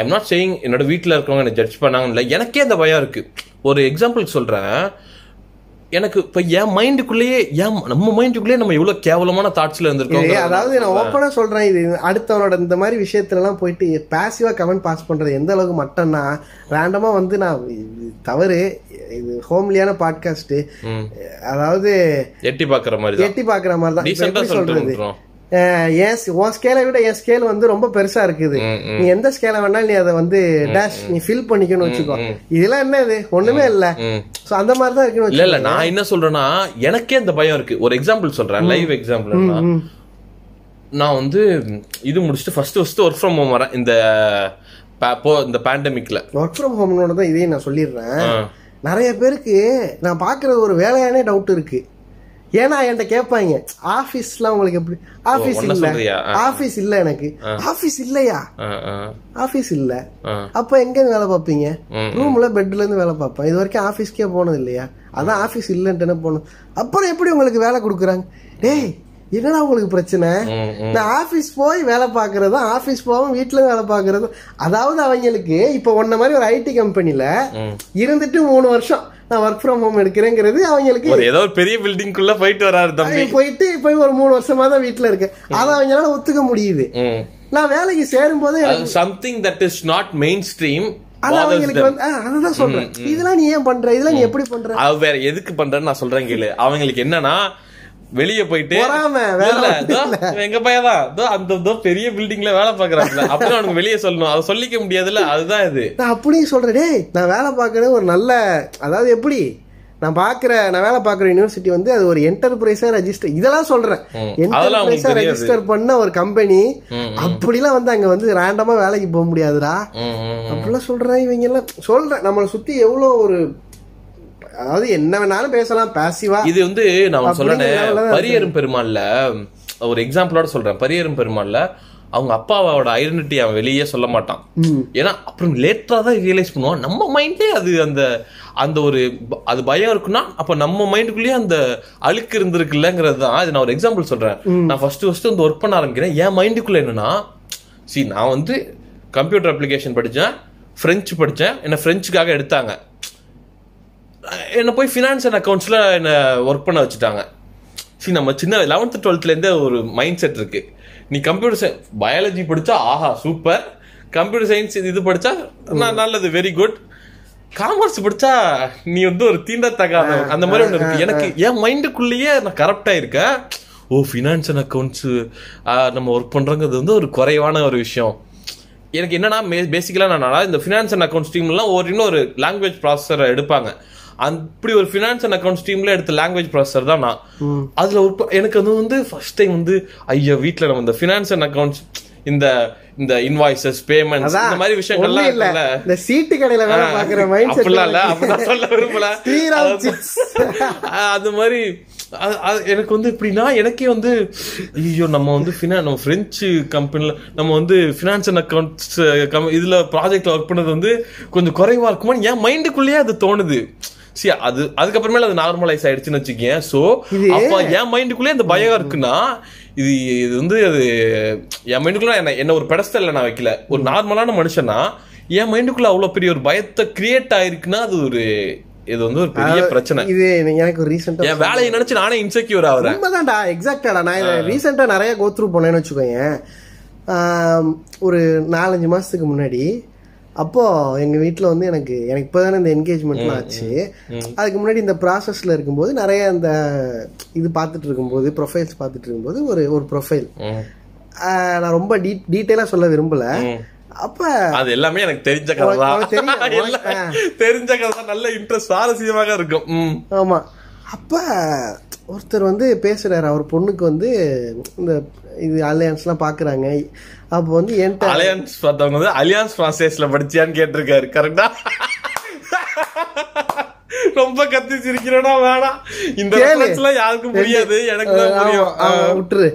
ஐம் 0.00 0.12
நாட் 0.14 0.28
சேயிங் 0.32 0.54
என்னோட 0.66 0.84
வீட்ல 0.90 1.14
இருக்கிறவங்க 1.16 1.44
என்ன 1.44 1.56
ஜட்ஜ் 1.60 1.76
பண்ணாங்கன்னு 1.82 2.14
இல்லை 2.14 2.24
எனக்கே 2.36 2.64
அந்த 2.66 2.76
பயம் 2.82 3.00
இருக்கு. 3.02 3.22
ஒரு 3.68 3.80
எக்ஸாம்பிள் 3.90 4.32
சொல்றேன். 4.36 4.76
எனக்கு 5.92 6.18
இப்ப 6.20 6.40
என் 6.54 6.72
மைண்டுக்குள்ளேயே 6.76 7.38
என் 7.56 7.76
நம்ம 7.86 8.12
மைண்டுக்குள்ளேயே 8.18 8.60
நம்ம 8.60 8.74
எவ்வளவு 8.74 9.00
கேவலமான 9.00 9.50
தாட்ஸ்ல 9.58 9.88
இருந்திருக்கோம் 9.88 10.30
அதாவது 10.42 10.80
நான் 10.80 10.96
ஓப்பனா 10.96 11.28
சொல்றேன் 11.30 11.66
இது 11.66 11.82
அடுத்தவனோட 12.02 12.58
இந்த 12.58 12.76
மாதிரி 12.76 12.96
விஷயத்துல 13.02 13.40
எல்லாம் 13.42 13.58
போயிட்டு 13.58 13.88
பாசிவா 14.10 14.52
கமெண்ட் 14.52 14.86
பாஸ் 14.86 15.08
பண்றது 15.08 15.32
எந்த 15.32 15.52
அளவுக்கு 15.52 15.76
மட்டம்னா 15.82 16.22
ரேண்டமா 16.70 17.10
வந்து 17.12 17.38
நான் 17.38 17.60
தவறு 18.22 18.60
இது 19.10 19.34
ஹோம்லியான 19.48 19.94
பாட்காஸ்ட் 19.98 20.56
அதாவது 21.44 21.92
எட்டி 22.42 22.66
பாக்குற 22.66 22.98
மாதிரி 22.98 23.24
எட்டி 23.24 23.44
பாக்குற 23.44 23.76
மாதிரி 23.76 23.96
தான் 23.96 24.10
இப்ப 24.10 25.14
ஸ்- 25.56 26.30
உன் 26.30 26.52
ஸ்கேலை 26.60 26.84
விட 26.84 27.00
என் 27.00 27.14
ஸ்கேல் 27.14 27.44
வந்து 27.44 27.66
ரொம்ப 27.66 27.90
பெருசா 27.92 28.20
இருக்குது. 28.20 28.58
நீ 28.98 29.06
எந்த 29.06 29.32
ஸ்கேலை 29.40 29.58
வேணாலும் 29.58 29.84
நீ 29.84 29.92
அதை 29.92 30.12
வந்து 30.12 30.68
டேஷ் 30.72 31.08
நீ 31.08 31.18
ஃபில் 31.26 31.48
பண்ணிக்கணும்னு 31.50 31.88
வச்சுக்கோ. 31.88 32.16
இதெல்லாம் 32.48 32.80
என்ன 32.80 33.02
இது? 33.02 33.26
ஒண்ணுமே 33.30 33.64
இல்ல. 33.64 33.96
சோ 34.50 34.54
அந்த 34.54 34.74
மாதிரி 34.74 34.96
தான் 34.96 35.04
இருக்குன்னு 35.04 35.30
இல்ல 35.30 35.42
இல்ல 35.42 35.58
நான் 35.58 35.84
என்ன 35.84 36.00
சொல்றேன்னா 36.10 36.44
எனக்கே 36.78 37.16
அந்த 37.16 37.32
பயம் 37.32 37.54
இருக்கு. 37.54 37.78
ஒரு 37.78 37.96
எக்ஸாம்பிள் 37.96 38.28
சொல்றேன். 38.28 38.64
லைவ் 38.64 38.90
எக்ஸாம்பிள்னா 38.90 39.60
ம். 39.62 39.82
நான் 40.90 41.14
வந்து 41.14 41.64
இது 42.02 42.20
முடிச்சுட்டு 42.20 42.54
first 42.54 42.76
first 42.76 43.00
work 43.00 43.18
from 43.20 43.36
home 43.36 43.52
வரேன். 43.54 43.74
இந்த 43.74 43.92
போ 45.22 45.42
இந்த 45.46 45.58
பேண்டமிக்ல 45.64 46.18
ஒர்க் 46.34 46.58
ஃப்ரம் 46.58 46.76
ஹோம்னோட 46.78 47.14
தான் 47.14 47.26
இதையும் 47.26 47.50
நான் 47.50 47.64
சொல்லிடுறேன். 47.64 48.44
நிறைய 48.82 49.14
பேருக்கு 49.14 49.56
நான் 50.00 50.18
பாக்குறது 50.18 50.58
ஒரு 50.58 50.78
வேலையானே 50.78 51.26
டவுட் 51.26 51.50
இருக்கு. 51.50 51.78
ஏன்னா 52.62 52.76
என்கிட்ட 52.86 53.04
கேட்பாங்க 53.12 53.54
ஆபீஸ்லாம் 53.98 54.54
உங்களுக்கு 54.54 54.80
எப்படி? 54.80 54.98
ஆபீஸ் 55.32 55.60
இல்ல. 55.66 55.88
ஆபீஸ் 56.46 56.76
இல்ல 56.82 56.98
எனக்கு. 57.04 57.28
ஆபீஸ் 57.70 57.98
இல்லையா? 58.04 58.38
ஆபீஸ் 59.44 59.70
இல்ல. 59.78 59.92
அப்ப 60.60 60.80
எங்க 60.84 60.96
இருந்து 60.98 61.14
வேலை 61.16 61.28
பார்ப்பீங்க? 61.34 61.68
ரூம்ல 62.18 62.48
பெட்ல 62.58 62.82
இருந்து 62.82 63.00
வேலை 63.02 63.14
பார்ப்பேன். 63.22 63.48
இது 63.50 63.56
வரைக்கும் 63.60 63.86
ஆபீஸ்க்கே 63.90 64.28
போனது 64.36 64.58
இல்லையா? 64.62 64.84
அதான் 65.18 65.40
ஆபீஸ் 65.46 65.70
இல்லன்ட்டு 65.76 66.20
போகணும் 66.26 66.46
அப்புறம் 66.82 67.10
எப்படி 67.14 67.32
உங்களுக்கு 67.36 67.64
வேலை 67.66 67.80
கொடுக்குறாங்க? 67.86 68.24
டேய் 68.60 68.86
என்னடா 69.36 69.60
உங்களுக்கு 69.64 69.92
பிரச்சனை? 69.94 70.30
நான் 70.94 71.10
ஆபீஸ் 71.20 71.48
போய் 71.60 71.80
வேலை 71.90 72.06
பார்க்கறதும் 72.18 72.66
ஆபீஸ் 72.76 73.04
போகாம 73.06 73.32
வீட்டுல 73.38 73.62
வேலை 73.70 73.82
பார்க்கறதும் 73.92 74.34
அதாவது 74.66 75.00
அவங்களுக்கு 75.06 75.58
இப்ப 75.78 75.94
ஒன்ன 76.02 76.18
மாதிரி 76.20 76.38
ஒரு 76.40 76.46
ஐடி 76.56 76.74
கம்பெனில 76.74 77.24
இருந்துட்டு 78.04 78.40
மூணு 78.52 78.68
வருஷம். 78.74 79.04
நான் 79.34 79.44
ஒர்க் 79.44 79.62
ஃப்ரம் 79.62 79.82
ஹோம் 79.82 80.00
எடுக்கிறேங்கிறது 80.00 80.60
அவங்களுக்கு 80.68 81.26
ஏதோ 81.26 81.40
ஒரு 81.40 81.52
பெரிய 81.52 81.76
பில்டிங்குள்ள 81.80 82.34
போயிட்டு 82.38 82.64
வராரு 82.66 82.92
தம்பி. 82.94 83.24
போயிட்டு 83.32 83.68
போய் 83.82 84.02
ஒரு 84.04 84.12
மூணு 84.12 84.32
வருஷமா 84.36 84.66
தான் 84.68 84.84
வீட்டுல 84.84 85.08
இருக்கு. 85.08 85.28
அதை 85.54 85.70
அவங்களால 85.76 86.10
ஒத்துக்க 86.14 86.42
முடியுது. 86.48 86.86
நான் 87.50 87.70
வேலைக்கு 87.70 88.04
சேரும் 88.08 88.40
போது 88.40 88.60
something 88.94 89.40
that 89.42 89.62
is 89.62 89.80
not 89.86 90.12
mainstream 90.48 90.86
அது 91.22 91.36
அவங்களுக்கு 91.42 91.84
வந்து 91.84 92.02
ஆ, 92.02 92.08
அதுதான் 92.22 92.56
சொல்றேன். 92.58 92.88
இதெல்லாம் 93.06 93.36
நீ 93.36 93.44
ஏன் 93.50 93.62
பண்ற? 93.62 93.92
இதெல்லாம் 93.92 94.16
நீ 94.16 94.22
எப்படி 94.22 94.44
பண்ற? 94.48 94.88
வேற 95.04 95.14
எதுக்கு 95.28 95.52
பண்றேன்னு 95.54 95.88
நான் 95.90 96.00
சொல்றேன் 96.00 96.28
கேளு. 96.28 96.48
அவங்களுக்கு 96.58 97.04
என்னன்னா 97.04 97.34
வெளிய 98.20 98.40
போயிட்டு 98.50 98.76
எங்க 100.46 100.58
பையன் 100.66 100.88
தான். 101.18 101.32
அந்த 101.36 101.74
பெரிய 101.88 102.06
பில்டிங்ல 102.16 102.52
வேலை 102.60 102.72
பாக்குறாங்க 102.80 103.26
அப்புறம் 103.34 103.56
அவனுக்கு 103.56 103.80
வெளியே 103.80 103.98
சொல்லணும். 104.04 104.30
அதை 104.32 104.42
சொல்லிக்க 104.50 104.78
முடியாதுல்ல. 104.84 105.22
அதுதான் 105.34 105.66
இது. 105.70 105.84
நான் 106.00 106.14
அப்படியும் 106.16 106.52
சொல்றேன் 106.54 106.78
டேய் 106.80 107.02
நான் 107.18 107.32
வேலை 107.34 107.50
பார்க்கறது 107.60 107.96
ஒரு 107.98 108.06
நல்ல 108.14 108.32
அதாவது 108.86 109.10
எப்படி? 109.18 109.40
நான் 110.02 110.16
பாக்குற 110.20 110.52
நான் 110.72 110.84
வேலை 110.86 110.98
பார்க்குற 111.04 111.26
யூனிவர்சிட்டி 111.32 111.70
வந்து 111.74 111.90
அது 111.96 112.04
ஒரு 112.12 112.20
என்டர்பிரைஸா 112.30 112.88
ரெஜிஸ்டர் 112.96 113.36
இதெல்லாம் 113.38 113.68
சொல்றேன். 113.70 114.00
என்டர்பிரைஸா. 114.44 115.12
ரெஜிஸ்டர் 115.18 115.62
பண்ண 115.70 115.96
ஒரு 116.02 116.10
கம்பெனி 116.20 116.60
அப்படிலாம் 117.26 117.76
வந்து 117.78 117.92
அங்க 117.94 118.08
வந்து 118.14 118.34
ரேண்டமா 118.40 118.74
வேலைக்கு 118.84 119.08
போக 119.14 119.24
முடியாதுடா. 119.30 119.74
அப்படிலாம் 120.52 120.88
சொல்றேன் 120.90 121.22
இவங்க 121.26 121.46
எல்லாம் 121.50 121.70
சொல்றேன். 121.90 122.24
நம்மளை 122.26 122.48
சுத்தி 122.54 122.74
எவ்வளவு 122.86 123.18
ஒரு 123.26 123.38
அதாவது 124.60 124.86
என்ன 124.98 125.18
வேணாலும் 125.22 125.56
பேசலாம் 125.56 125.94
பாசிவா 125.96 126.40
இது 126.50 126.60
வந்து 126.68 126.84
நான் 127.14 127.38
சொல்றேன் 127.40 128.14
பரியரும் 128.16 128.54
பெருமாள்ல 128.58 129.00
ஒரு 129.90 130.00
எக்ஸாம்பிளோட 130.06 130.48
சொல்றேன். 130.54 130.78
பரியரும் 130.82 131.18
பெருமாள்ல 131.18 131.60
அவங்க 132.16 132.32
அப்பாவோட 132.38 132.88
ஐடென்டிட்டி 133.00 133.36
அவன் 133.44 133.58
வெளியே 133.60 133.84
சொல்ல 133.92 134.06
மாட்டான். 134.14 134.40
ஏன்னா 134.98 135.12
அப்புறம் 135.28 135.54
லேட்டரா 135.62 135.98
தான் 136.08 136.18
ரியலைஸ் 136.26 136.52
பண்ணுவான். 136.54 136.82
நம்ம 136.84 137.08
மைண்ட்லயே 137.16 137.54
அது 137.60 137.70
அந்த 137.86 138.02
அந்த 138.64 138.78
ஒரு 138.88 139.00
அது 139.52 139.60
பயம் 139.70 139.92
இருக்குன்னா 139.94 140.22
அப்ப 140.40 140.54
நம்ம 140.64 140.86
மைண்டுக்குள்ளேயே 140.92 141.34
அந்த 141.40 141.56
அழுக்கு 142.08 142.38
இருந்திருக்குல்லங்கிறது 142.40 143.18
தான். 143.24 143.38
இது 143.42 143.54
நான் 143.54 143.64
ஒரு 143.66 143.74
எக்ஸாம்பிள் 143.76 144.10
சொல்றேன். 144.12 144.38
நான் 144.68 144.80
ஃபர்ஸ்ட் 144.82 145.06
ஃபர்ஸ்ட் 145.06 145.28
வந்து 145.30 145.44
ஒர்க் 145.46 145.62
பண்ண 145.64 145.80
ஆரம்பிக்கிறேன். 145.80 146.14
என் 146.24 146.36
மைண்டுக்குள்ள 146.40 146.82
என்னன்னா 146.84 147.10
சி 147.92 148.02
நான் 148.14 148.32
வந்து 148.36 148.56
கம்ப்யூட்டர் 149.18 149.52
அப்ளிகேஷன் 149.54 149.96
படிச்சேன் 150.00 150.34
ஃப்ரெஞ்சு 150.80 151.14
படிச்சேன். 151.22 151.56
என்ன 151.66 151.78
ஃப்ரெஞ்சுக்காக 151.82 152.30
எடுத்தாங்க. 152.36 152.72
என்ன 154.60 154.72
போய் 154.76 154.90
ஃபினான்ஸ் 154.94 155.24
அண்ட் 155.28 155.38
அக்கௌண்ட்ஸ்ல 155.40 155.78
என்ன 155.98 156.10
ஒர்க் 156.50 156.66
பண்ண 156.68 156.78
வச்சுட்டாங்க. 156.84 157.22
சரி 158.02 158.14
நம்ம 158.18 158.32
சின்ன 158.42 158.60
லெவன்த் 158.72 159.02
டுவெல்த்ல 159.04 159.32
இருந்தே 159.32 159.52
ஒரு 159.66 159.78
மைண்ட் 159.98 160.20
செட் 160.22 160.38
இருக்கு. 160.40 160.60
நீ 161.12 161.18
கம்ப்யூட்டர் 161.28 161.60
சயின்ஸ் 161.62 161.88
பயாலஜி 162.02 162.42
படிச்சா 162.50 162.76
ஆஹா 162.92 163.10
சூப்பர் 163.24 163.64
கம்ப்யூட்டர் 164.16 164.50
சயின்ஸ் 164.52 164.76
இது 164.90 165.00
படிச்சா 165.08 165.32
நான் 165.82 166.00
நல்லது 166.02 166.28
வெரி 166.38 166.52
குட் 166.60 166.76
காமர்ஸ் 167.60 167.98
படிச்சா 168.04 168.32
நீ 168.94 169.00
வந்து 169.10 169.24
ஒரு 169.30 169.38
தீண்டத்தகாத 169.48 170.12
அந்த 170.34 170.44
மாதிரி 170.50 170.64
ஒண்ணு 170.66 170.78
இருக்கு. 170.78 171.02
எனக்கு 171.06 171.26
என் 171.46 171.60
மைண்டுக்குள்ளேயே 171.64 172.32
நான் 172.44 172.60
கரெக்டா 172.62 172.94
இருக்கேன் 173.00 173.34
ஓ 173.94 174.04
ஃபினான்ஸ் 174.10 174.48
அண்ட் 174.52 174.62
அக்கௌண்ட்ஸ் 174.64 175.06
நம்ம 175.96 176.12
ஒர்க் 176.16 176.34
பண்றோங்கிறது 176.36 176.80
வந்து 176.82 176.94
ஒரு 177.00 177.08
குறைவான 177.18 177.62
ஒரு 177.68 177.76
விஷயம். 177.84 178.14
எனக்கு 178.98 179.16
என்னன்னா 179.18 179.40
பேசிக்கலா 179.74 180.06
நான் 180.24 180.46
இந்த 180.50 180.60
ஃபினான்ஸ் 180.64 180.94
அண்ட் 180.96 181.06
அக்கௌண்ட்ஸ் 181.06 181.34
டீம்லாம் 181.34 181.72
ஒரு 181.76 181.88
இன்னொரு 181.94 182.22
லாங்குவேஜ் 182.44 182.80
ப்ராசஸரை 182.84 183.26
எடுப்பாங்க. 183.34 183.70
அப்படி 184.18 184.72
ஒரு 184.74 184.88
ஃபினான்ஸ் 184.90 185.24
அண்ட் 185.24 185.34
அக்கௌண்ட்ஸ் 185.34 185.66
டீம்ல 185.66 185.90
எடுத்த 185.90 186.14
லாங்குவேஜ் 186.14 186.52
ப்ராசஸர் 186.52 186.84
தான் 186.84 187.00
நான். 187.00 187.20
அதுல 187.74 188.00
ஒரு 188.02 188.14
எனக்கு 188.32 188.58
அது 188.58 188.74
வந்து 188.74 188.98
ஃபர்ஸ்ட் 189.10 189.36
டைம் 189.36 189.52
வந்து 189.52 189.76
ஐயோ 190.12 190.36
வீட்ல 190.42 190.66
நம்ம 190.66 190.84
இந்த 190.84 190.96
ஃபினான்ஸ் 190.98 191.32
அண்ட் 191.32 191.46
அக்கௌண்ட்ஸ் 191.46 191.82
இந்த 192.24 192.46
இந்த 192.98 193.14
இன்வாய்சஸ் 193.22 193.80
பேமெண்ட்ஸ் 193.88 194.34
இந்த 194.42 194.58
மாதிரி 194.60 194.76
விஷயங்கள்லாம் 194.78 195.26
இல்ல. 195.30 195.46
இந்த 195.80 195.96
சீட்டு 196.04 196.34
கடையில 196.34 196.64
வேலை 196.70 196.84
பாக்குற 196.94 197.22
மைண்ட் 197.32 197.52
அப்படிலாம் 197.54 197.88
இல்ல. 197.88 198.02
அப்படிதான் 198.12 198.44
சொல்ல 198.44 198.66
விரும்பல. 198.72 199.06
அது 201.10 201.30
மாதிரி 201.32 201.60
எனக்கு 202.66 202.92
வந்து 202.92 203.10
எப்படின்னா 203.12 203.44
எனக்கே 203.56 203.88
வந்து 203.88 204.10
ஐயோ 204.82 205.06
நம்ம 205.08 205.32
வந்து 205.32 205.52
ஃபினா 205.52 205.78
நம்ம 205.80 205.98
பிரெஞ்சு 206.04 206.48
கம்பெனில 206.68 207.10
நம்ம 207.34 207.50
வந்து 207.52 207.78
ஃபினான்ஸ் 207.98 208.30
அண்ட் 208.30 208.42
அக்கௌண்ட்ஸ் 208.44 208.94
இதுல 209.58 209.78
ப்ராஜெக்ட்ல 209.94 210.34
ஒர்க் 210.34 210.50
பண்ணது 210.50 210.70
வந்து 210.70 210.92
கொஞ்சம் 211.30 211.56
குறைவா 211.56 211.90
இருக்குமா 211.90 212.16
என் 212.28 212.42
மைண்டுக்குள்ளேயே 212.44 212.98
அது 212.98 213.14
தோணுது. 213.20 213.58
சி 214.16 214.26
அது 214.48 214.62
அதுக்கப்புறமேல 214.80 215.28
அது 215.28 215.40
நார்மலைஸ் 215.42 215.86
ஆயிடுச்சுன்னு 215.88 216.20
வச்சுக்கேன் 216.20 216.60
சோ 216.70 216.80
அப்ப 217.36 217.54
என் 217.78 217.90
மைண்டுக்குள்ளேயே 217.92 218.36
அந்த 218.36 218.46
பயம் 218.52 218.76
இருக்குன்னா 218.78 219.14
இது 219.80 219.92
இது 220.24 220.34
வந்து 220.40 220.58
அது 220.68 220.82
என் 221.72 221.82
மைண்டுக்குள்ள 221.84 222.14
என்ன 222.20 222.34
என்ன 222.42 222.54
ஒரு 222.58 222.66
பெடஸ்டல்ல 222.72 223.14
நான் 223.16 223.26
வைக்கல. 223.28 223.52
ஒரு 223.72 223.82
நார்மலான 223.90 224.34
மனுஷனா 224.40 224.78
என் 225.40 225.50
மைண்டுக்குள்ள 225.52 225.88
அவ்வளவு 225.90 226.14
பெரிய 226.16 226.30
ஒரு 226.34 226.42
பயத்தை 226.48 226.84
கிரியேட் 226.98 227.34
ஆயிருக்குன்னா 227.38 227.80
அது 227.86 227.96
ஒரு 228.08 228.22
இது 228.92 229.00
வந்து 229.06 229.22
ஒரு 229.24 229.32
பெரிய 229.38 229.60
பிரச்சனை. 229.72 230.00
இது 230.12 230.24
எனக்கு 230.62 230.88
ரீசெண்டா 230.90 231.28
என் 231.30 231.42
வேலையை 231.44 231.68
நினைச்சு 231.76 232.00
நானே 232.00 232.16
இன்செக்யூர் 232.24 232.68
ஆகுறேன். 232.72 232.96
உண்மைதான்டா 232.96 233.36
எக்ஸாக்டாடா 233.54 234.02
நான் 234.08 234.20
இதை 234.22 234.34
ரீசெண்டா 234.50 234.86
நிறைய 234.94 235.12
கோத்ரூ 235.22 235.48
போனேன்னு 235.54 235.80
வச்சுக்கோங்க 235.80 236.20
ஒரு 238.06 238.20
நாலஞ்சு 238.54 238.90
மாசத்துக்கு 238.94 239.26
முன்னாடி 239.26 239.62
அப்போ 240.34 240.62
எங்க 240.98 241.18
வீட்ல 241.18 241.48
வந்து 241.48 241.66
எனக்கு 241.66 242.06
எனக்கு 242.06 242.28
இப்போதானே 242.28 242.56
இந்த 242.56 242.70
என்கேஜ்மெண்ட்லாம் 242.74 243.36
ஆச்சு. 243.36 243.68
அதுக்கு 244.34 244.58
முன்னாடி 244.58 244.76
இந்த 244.76 244.92
ப்ராசஸ்ல 244.94 245.52
இருக்கும்போது 245.52 245.92
நிறைய 245.92 246.28
இந்த 246.28 246.50
இது 247.32 247.48
பார்த்துட்டு 247.54 247.86
இருக்கும்போது 247.86 248.30
ப்ரொஃபைல்ஸ் 248.30 248.80
பார்த்துட்டு 248.80 249.06
இருக்கும்போது 249.06 249.44
ஒரு 249.46 249.72
ஒரு 249.72 249.84
ப்ரொஃபைல் 249.90 250.26
நான் 251.62 251.76
ரொம்ப 251.78 251.98
டீ 251.98 252.12
டீட்டெயிலாக 252.32 252.64
சொல்ல 252.64 252.88
விரும்பல. 252.88 253.26
அப்ப 253.98 254.20
அது 254.58 254.70
எல்லாமே 254.70 255.00
எனக்கு 255.00 255.30
தெரிஞ்ச 255.30 255.50
கதை 255.54 255.74
தான். 255.78 255.92
தெரிஞ்ச 257.44 257.70
கதை 257.78 257.92
தான். 257.92 258.10
நல்ல 258.12 258.28
இன்ட்ரெஸ்ட் 258.38 258.70
சுவாரஸ்யமாக 258.70 259.34
இருக்கும். 259.34 259.66
ஆமா. 260.20 260.38
அப்ப 260.92 261.12
ஒருத்தர் 262.08 262.42
வந்து 262.42 262.80
பேசுறாரு. 262.82 263.22
அவர் 263.24 263.52
பொண்ணுக்கு 263.52 263.82
வந்து 263.82 264.08
இந்த 264.76 264.92
இது 265.38 265.62
அலையன்ஸ்லாம் 265.64 266.24
பாக்குறாங்க. 266.24 266.66
அப்போ 267.36 267.50
வந்து 267.58 267.74
என்கிட்ட 267.84 268.12
அலையன்ஸ் 268.14 268.54
பார்த்தவங்க 268.64 268.98
வந்து 269.00 269.14
அலியான்ஸ் 269.22 269.58
பிரான்சேஸ்ல 269.58 270.08
படிச்சியான்னு 270.14 270.58
கேட்டிருக்காரு 270.60 271.08
கரெக்டா 271.16 271.46
ரொம்ப 274.18 274.40
கத்தி 274.52 274.76
சிரிக்கிறோனா 274.84 275.32
வேணாம் 275.44 275.78
இந்த 276.22 276.34
எல்லாம் 276.46 276.96
யாருக்கும் 276.98 277.36
புரியாது 277.38 277.76
எனக்கு 277.92 278.16
விட்டுரு. 279.18 279.48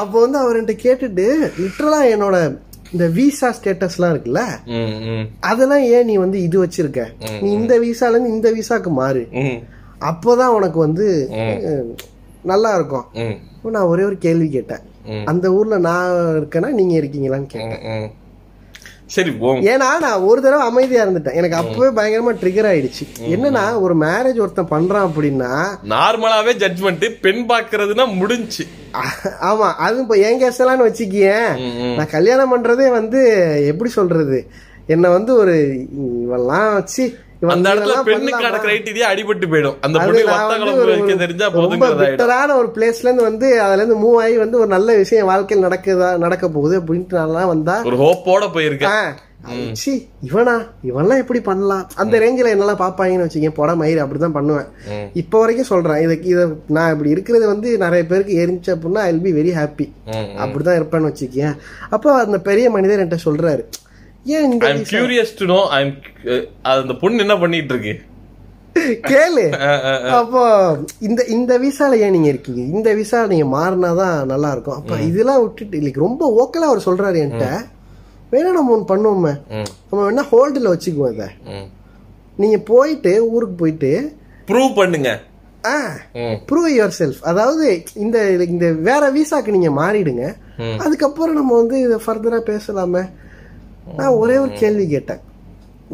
அப்போ 0.00 0.16
வந்து 0.24 0.38
அவர் 0.42 0.56
என்கிட்ட 0.58 0.76
கேட்டுட்டு 0.86 1.26
லிட்டரலா 1.58 2.00
என்னோட 2.14 2.36
இந்த 2.94 3.06
விசா 3.16 3.48
ஸ்டேட்டஸ்லாம் 3.56 4.12
இருக்குல்ல 4.14 4.42
அதெல்லாம் 5.50 5.84
ஏன் 5.94 6.08
நீ 6.10 6.16
வந்து 6.24 6.38
இது 6.46 6.56
வச்சிருக்க? 6.64 7.04
நீ 7.42 7.48
இந்த 7.60 7.76
விசால 7.84 8.14
இருந்து 8.14 8.34
இந்த 8.36 8.50
விசாக்கு 8.58 8.90
மாறு. 9.00 9.22
அப்போதான் 10.10 10.56
உனக்கு 10.58 10.78
வந்து 10.86 11.06
நல்லா 12.52 12.70
இருக்கும். 12.78 13.06
நான் 13.76 13.90
ஒரே 13.92 14.02
ஒரு 14.10 14.16
கேள்வி 14.26 14.48
கேட்டேன். 14.56 14.84
அந்த 15.24 15.52
ஊர்ல 15.52 15.78
நான் 15.78 16.12
இருக்கேன்னா 16.40 16.70
நீங்க 16.80 16.94
இருக்கீங்களான்னு 17.00 17.46
கேட்டேன். 17.46 18.12
சரி 19.14 19.30
ஏன்னா 19.70 19.88
நான் 20.04 20.24
ஒரு 20.28 20.40
தடவை 20.42 20.66
அமைதியா 20.66 21.04
இருந்துட்டேன். 21.04 21.36
எனக்கு 21.40 21.56
அப்பவே 21.56 21.88
பயங்கரமா 21.98 22.32
ட்ரிகர் 22.42 22.68
ஆயிடுச்சு. 22.70 23.04
என்னன்னா 23.34 23.64
ஒரு 23.80 23.94
மேரேஜ் 23.96 24.40
ஒருத்தன் 24.44 24.70
பண்றான் 24.70 25.06
அப்படின்னா 25.08 25.50
நார்மலாவே 25.92 26.54
ஜட்ஜ்மெண்ட் 26.62 27.04
பெண் 27.20 27.42
பாக்குறதுன்னா 27.50 28.06
முடிஞ்சு. 28.20 28.64
ஆமா 29.48 29.68
அது 29.86 30.00
இப்ப 30.00 30.16
என் 30.28 30.38
கேஸ் 30.38 30.60
எல்லாம் 30.60 30.84
வச்சுக்கியேன் 30.86 31.50
நான் 31.96 32.14
கல்யாணம் 32.16 32.52
பண்றதே 32.54 32.86
வந்து 32.98 33.20
எப்படி 33.66 33.90
சொல்றது? 33.90 34.40
என்ன 34.86 35.08
வந்து 35.08 35.34
ஒரு 35.34 35.56
இவெல்லாம் 36.24 36.72
வச்சு 36.72 37.04
அந்த 37.52 37.74
இடத்துல 37.74 37.94
பெண்ணுக்கான? 38.08 38.60
கிரைட்டீரியா 38.64 39.06
அடிபட்டு 39.12 39.46
போயிடும். 39.52 39.76
அந்த 39.80 39.98
பொண்ணு 39.98 40.24
வைக்க 40.90 41.14
தெரிஞ்சா 41.24 41.48
பிட்டரான 42.02 42.56
ஒரு 42.60 42.70
பிளேஸ்ல 42.76 43.08
இருந்து 43.08 43.28
வந்து 43.30 43.48
அதுல 43.66 43.82
இருந்து 43.82 44.00
மூவ் 44.04 44.22
ஆகி 44.22 44.36
வந்து 44.44 44.58
ஒரு 44.62 44.70
நல்ல 44.76 44.96
விஷயம் 45.02 45.30
வாழ்க்கையில் 45.32 45.66
நடக்குதா 45.68 46.10
நடக்க 46.24 46.48
போகுது 46.56 46.74
அப்படின்ட்டு 46.80 47.20
நான்லாம் 47.20 47.52
வந்தா 47.54 47.76
ஒரு 47.92 48.00
ஹோப்போட 48.06 48.48
போயிருக்கேன் 48.56 49.12
இவனா? 50.28 50.54
இவன்லாம் 50.88 51.20
எப்படி 51.22 51.40
பண்ணலாம்? 51.48 51.82
அந்த 52.02 52.18
ரேஞ்சில 52.22 52.52
என்னெல்லாம் 52.52 52.80
பாப்பாங்கன்னு 52.82 53.24
வச்சுக்கேன். 53.24 53.56
போட 53.58 53.70
மயிர் 53.80 54.00
அப்படிதான் 54.04 54.36
பண்ணுவேன். 54.36 54.68
இப்போ 55.20 55.38
வரைக்கும் 55.38 55.68
சொல்றேன். 55.70 56.00
இதுக்கு 56.04 56.28
இதை 56.34 56.44
நான் 56.76 56.92
இப்படி 56.92 57.10
இருக்கிறது 57.14 57.46
வந்து 57.46 57.68
நிறைய 57.84 58.02
பேருக்கு 58.10 58.38
எரிஞ்சு 58.44 58.70
அப்படின்னா 58.74 59.02
ஐ 59.08 59.12
பி 59.26 59.32
வெரி 59.40 59.52
ஹாப்பி 59.60 59.86
அப்படிதான் 60.44 60.78
இருப்பேன்னு 60.78 61.10
வச்சுக்கேன். 61.10 61.54
அப்போ 61.96 62.12
அந்த 62.24 62.38
பெரிய 62.48 62.70
மனிதர் 62.76 63.02
என்கிட்ட 63.02 63.18
சொல்றாரு. 63.28 63.64
ஏன் 64.32 64.52
I 64.66 64.70
am 64.72 64.84
curious 64.90 65.32
to 65.38 65.46
know 65.52 65.60
I 65.76 65.80
am 65.84 65.94
அந்த 66.72 66.94
பொண்ணு 67.02 67.24
என்ன 67.26 67.36
பண்ணிட்டு 67.42 67.74
இருக்கு 67.74 67.94
கேளு 69.10 69.42
அப்போ 70.18 70.42
இந்த 71.08 71.20
இந்த 71.34 71.52
விசால 71.64 71.98
ஏன் 72.04 72.14
நீங்க 72.14 72.28
இருக்கீங்க? 72.32 72.62
இந்த 72.76 72.88
விசா 73.00 73.18
நீங்க 73.32 73.46
மாறினாதான் 73.56 74.16
நல்லா 74.32 74.48
இருக்கும் 74.54 74.78
அப்ப 74.78 74.96
இதெல்லாம் 75.10 75.42
விட்டுட்டு 75.42 75.78
இல்லைக்கு 75.80 76.04
ரொம்ப 76.06 76.22
ஓக்கலா 76.40 76.70
அவர் 76.70 76.86
சொல்றாரு 76.86 77.20
என்கிட்ட. 77.22 77.48
வேணா 78.32 78.52
நம்ம 78.56 78.72
ஒன்று 78.76 78.90
பண்ணுவோமே. 78.92 79.32
நம்ம 79.88 80.00
வேணா 80.06 80.24
ஹோல்டில் 80.32 80.72
வச்சுக்குவோம் 80.72 81.12
இதை. 81.14 81.28
நீங்க 82.42 82.58
போயிட்டு 82.72 83.12
ஊருக்கு 83.34 83.56
போயிட்டு 83.62 83.92
ப்ரூவ் 84.48 84.72
பண்ணுங்க. 84.80 85.10
ஆ 85.72 85.74
ப்ரூவ் 86.48 86.70
யுவர் 86.76 86.96
செல்ஃப் 87.00 87.20
அதாவது 87.32 87.66
இந்த 88.04 88.18
இந்த 88.52 88.66
வேற 88.88 89.04
விசாக்கு 89.18 89.56
நீங்க 89.56 89.70
மாறிடுங்க. 89.82 90.24
அதுக்கப்புறம் 90.84 91.38
நம்ம 91.40 91.52
வந்து 91.60 91.76
இதை 91.86 91.98
ஃபர்தரா 92.06 92.40
பேசலாமே. 92.52 93.04
நான் 93.96 94.08
ஒரே 94.08 94.36
ஒரு 94.36 94.52
கேள்வி 94.52 94.88
கேட்டேன். 94.88 95.18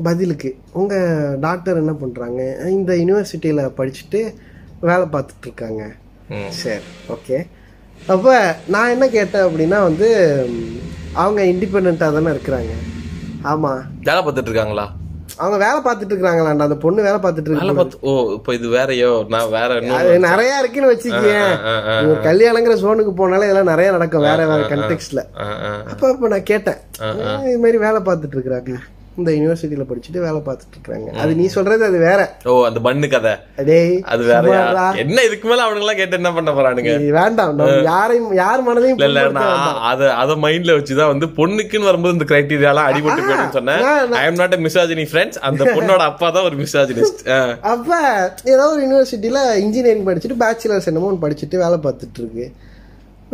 பதிலுக்கு. 0.02 0.56
உங்க 0.72 0.94
டாக்டர் 1.40 1.76
என்ன 1.76 1.92
பண்றாங்க? 1.92 2.56
இந்த 2.70 2.94
யூனிவர்சிட்டியில 2.94 3.70
படிச்சுட்டு 3.78 4.34
வேலை 4.80 5.06
பார்த்துட்டு 5.12 5.42
இருக்காங்க. 5.42 5.92
ம். 6.28 6.48
சரி 6.48 6.82
ஓகே 7.08 7.46
அப்ப 8.06 8.56
நான் 8.68 8.90
என்ன 8.90 9.08
கேட்டேன் 9.08 9.42
அப்படின்னா 9.42 9.82
வந்து 9.82 10.48
அவங்க 11.12 11.42
இண்டிபெண்ட்டாக 11.42 11.96
தானே 11.96 12.26
இருக்கிறாங்க. 12.26 12.70
ஆமா. 13.44 13.82
வேலை 14.02 14.24
பார்த்துட்டு 14.24 14.42
இருக்காங்களா? 14.42 14.92
அவங்க 15.42 15.56
வேலை 15.64 15.78
பார்த்துட்டு 15.86 16.14
இருக்காங்களாண்டா 16.14 16.66
அந்த 16.68 16.76
பொண்ணு 16.84 17.06
வேலை 17.06 17.18
பார்த்துட்டு 17.24 17.50
இருக்கு. 17.50 17.98
ஓ 18.08 18.12
இப்போ 18.36 18.50
இது 18.58 18.68
வேறயோ? 18.76 19.10
நான் 19.34 19.52
வேற 19.56 19.80
நிறைய 20.28 20.60
இருக்குன்னு 20.62 20.92
வச்சுக்கேன் 20.92 21.50
கல்யாணங்கிற 22.28 22.76
ஜோனுக்கு 22.84 23.12
போனாலே 23.20 23.48
இதெல்லாம் 23.48 23.72
நிறைய 23.72 23.90
நடக்கும். 23.96 24.26
வேற 24.30 24.46
வேற 24.52 24.62
கண்டெக்ட்ல. 24.72 25.22
அப்ப 25.92 26.02
அப்ப 26.12 26.32
நான் 26.34 26.48
கேட்டேன். 26.52 26.80
இது 27.50 27.60
மாதிரி 27.64 27.80
வேலை 27.86 28.00
பார்த்துட்டு 28.08 28.36
இருக்கிறாங்க? 28.38 28.74
இந்த 29.18 29.30
யூனிவர்சிட்டியில 29.34 29.84
படிச்சுட்டு 29.86 30.20
வேலை 30.24 30.40
பார்த்துட்டு 30.44 30.76
இருக்காங்க 30.76 31.08
அது 31.22 31.32
நீ 31.38 31.46
சொல்றது 31.54 31.82
அது 31.86 31.98
வேற. 32.04 32.20
ஓ 32.46 32.52
அந்த 32.66 32.80
பண்ணு 32.84 33.06
கதை. 33.08 33.32
டேய் 33.68 33.96
அது 34.12 34.22
சும்மாடா. 34.28 34.84
என்ன 35.02 35.24
இதுக்கு 35.28 35.46
மேல 35.50 35.64
அவனுங்க 35.64 35.84
எல்லாம் 35.84 35.98
கேட்டு 36.00 36.18
என்ன 36.18 36.30
பண்ண 36.36 36.52
போறானுங்க? 36.52 36.92
வேண்டாம். 37.18 37.58
யாரையும் 37.88 38.30
யார் 38.40 38.64
மனதையும் 38.68 39.00
இல்ல 39.00 39.24
அத 39.90 40.12
அத 40.22 40.36
மைண்ட்ல 40.44 40.76
வச்சுதான் 40.78 41.12
வந்து 41.12 41.28
பொண்ணுக்குன்னு 41.38 41.90
வரும்போது 41.90 42.16
இந்த 42.16 42.28
கிரைட்டீரியா 42.30 42.72
எல்லாம் 42.72 42.88
அடிபட்டு 42.90 43.26
போயிடும்னு 43.26 43.56
சொன்னேன். 43.58 43.82
I 44.20 44.24
am 44.28 44.40
not 44.40 44.56
a 44.56 44.62
misogyny 44.66 45.06
friends 45.10 45.40
அந்த 45.48 45.62
பொண்ணோட 45.76 46.02
அப்பா 46.10 46.30
தான் 46.30 46.48
ஒரு 46.48 46.58
மிசாஜினிஸ்ட் 46.62 47.22
அப்ப 47.72 47.90
ஏதோ 48.54 48.64
ஒரு 48.72 48.80
யூனிவர்சிட்டியில 48.86 49.38
இன்ஜினியரிங் 49.64 50.08
படிச்சுட்டு 50.08 50.40
பேச்சுலர்ஸ் 50.42 50.90
என்னமோ 50.92 51.14
படிச்சுட்டு 51.22 51.64
வேலை 51.64 51.78
பார்த்துட்டு 51.86 52.20
இருக்கு 52.22 52.46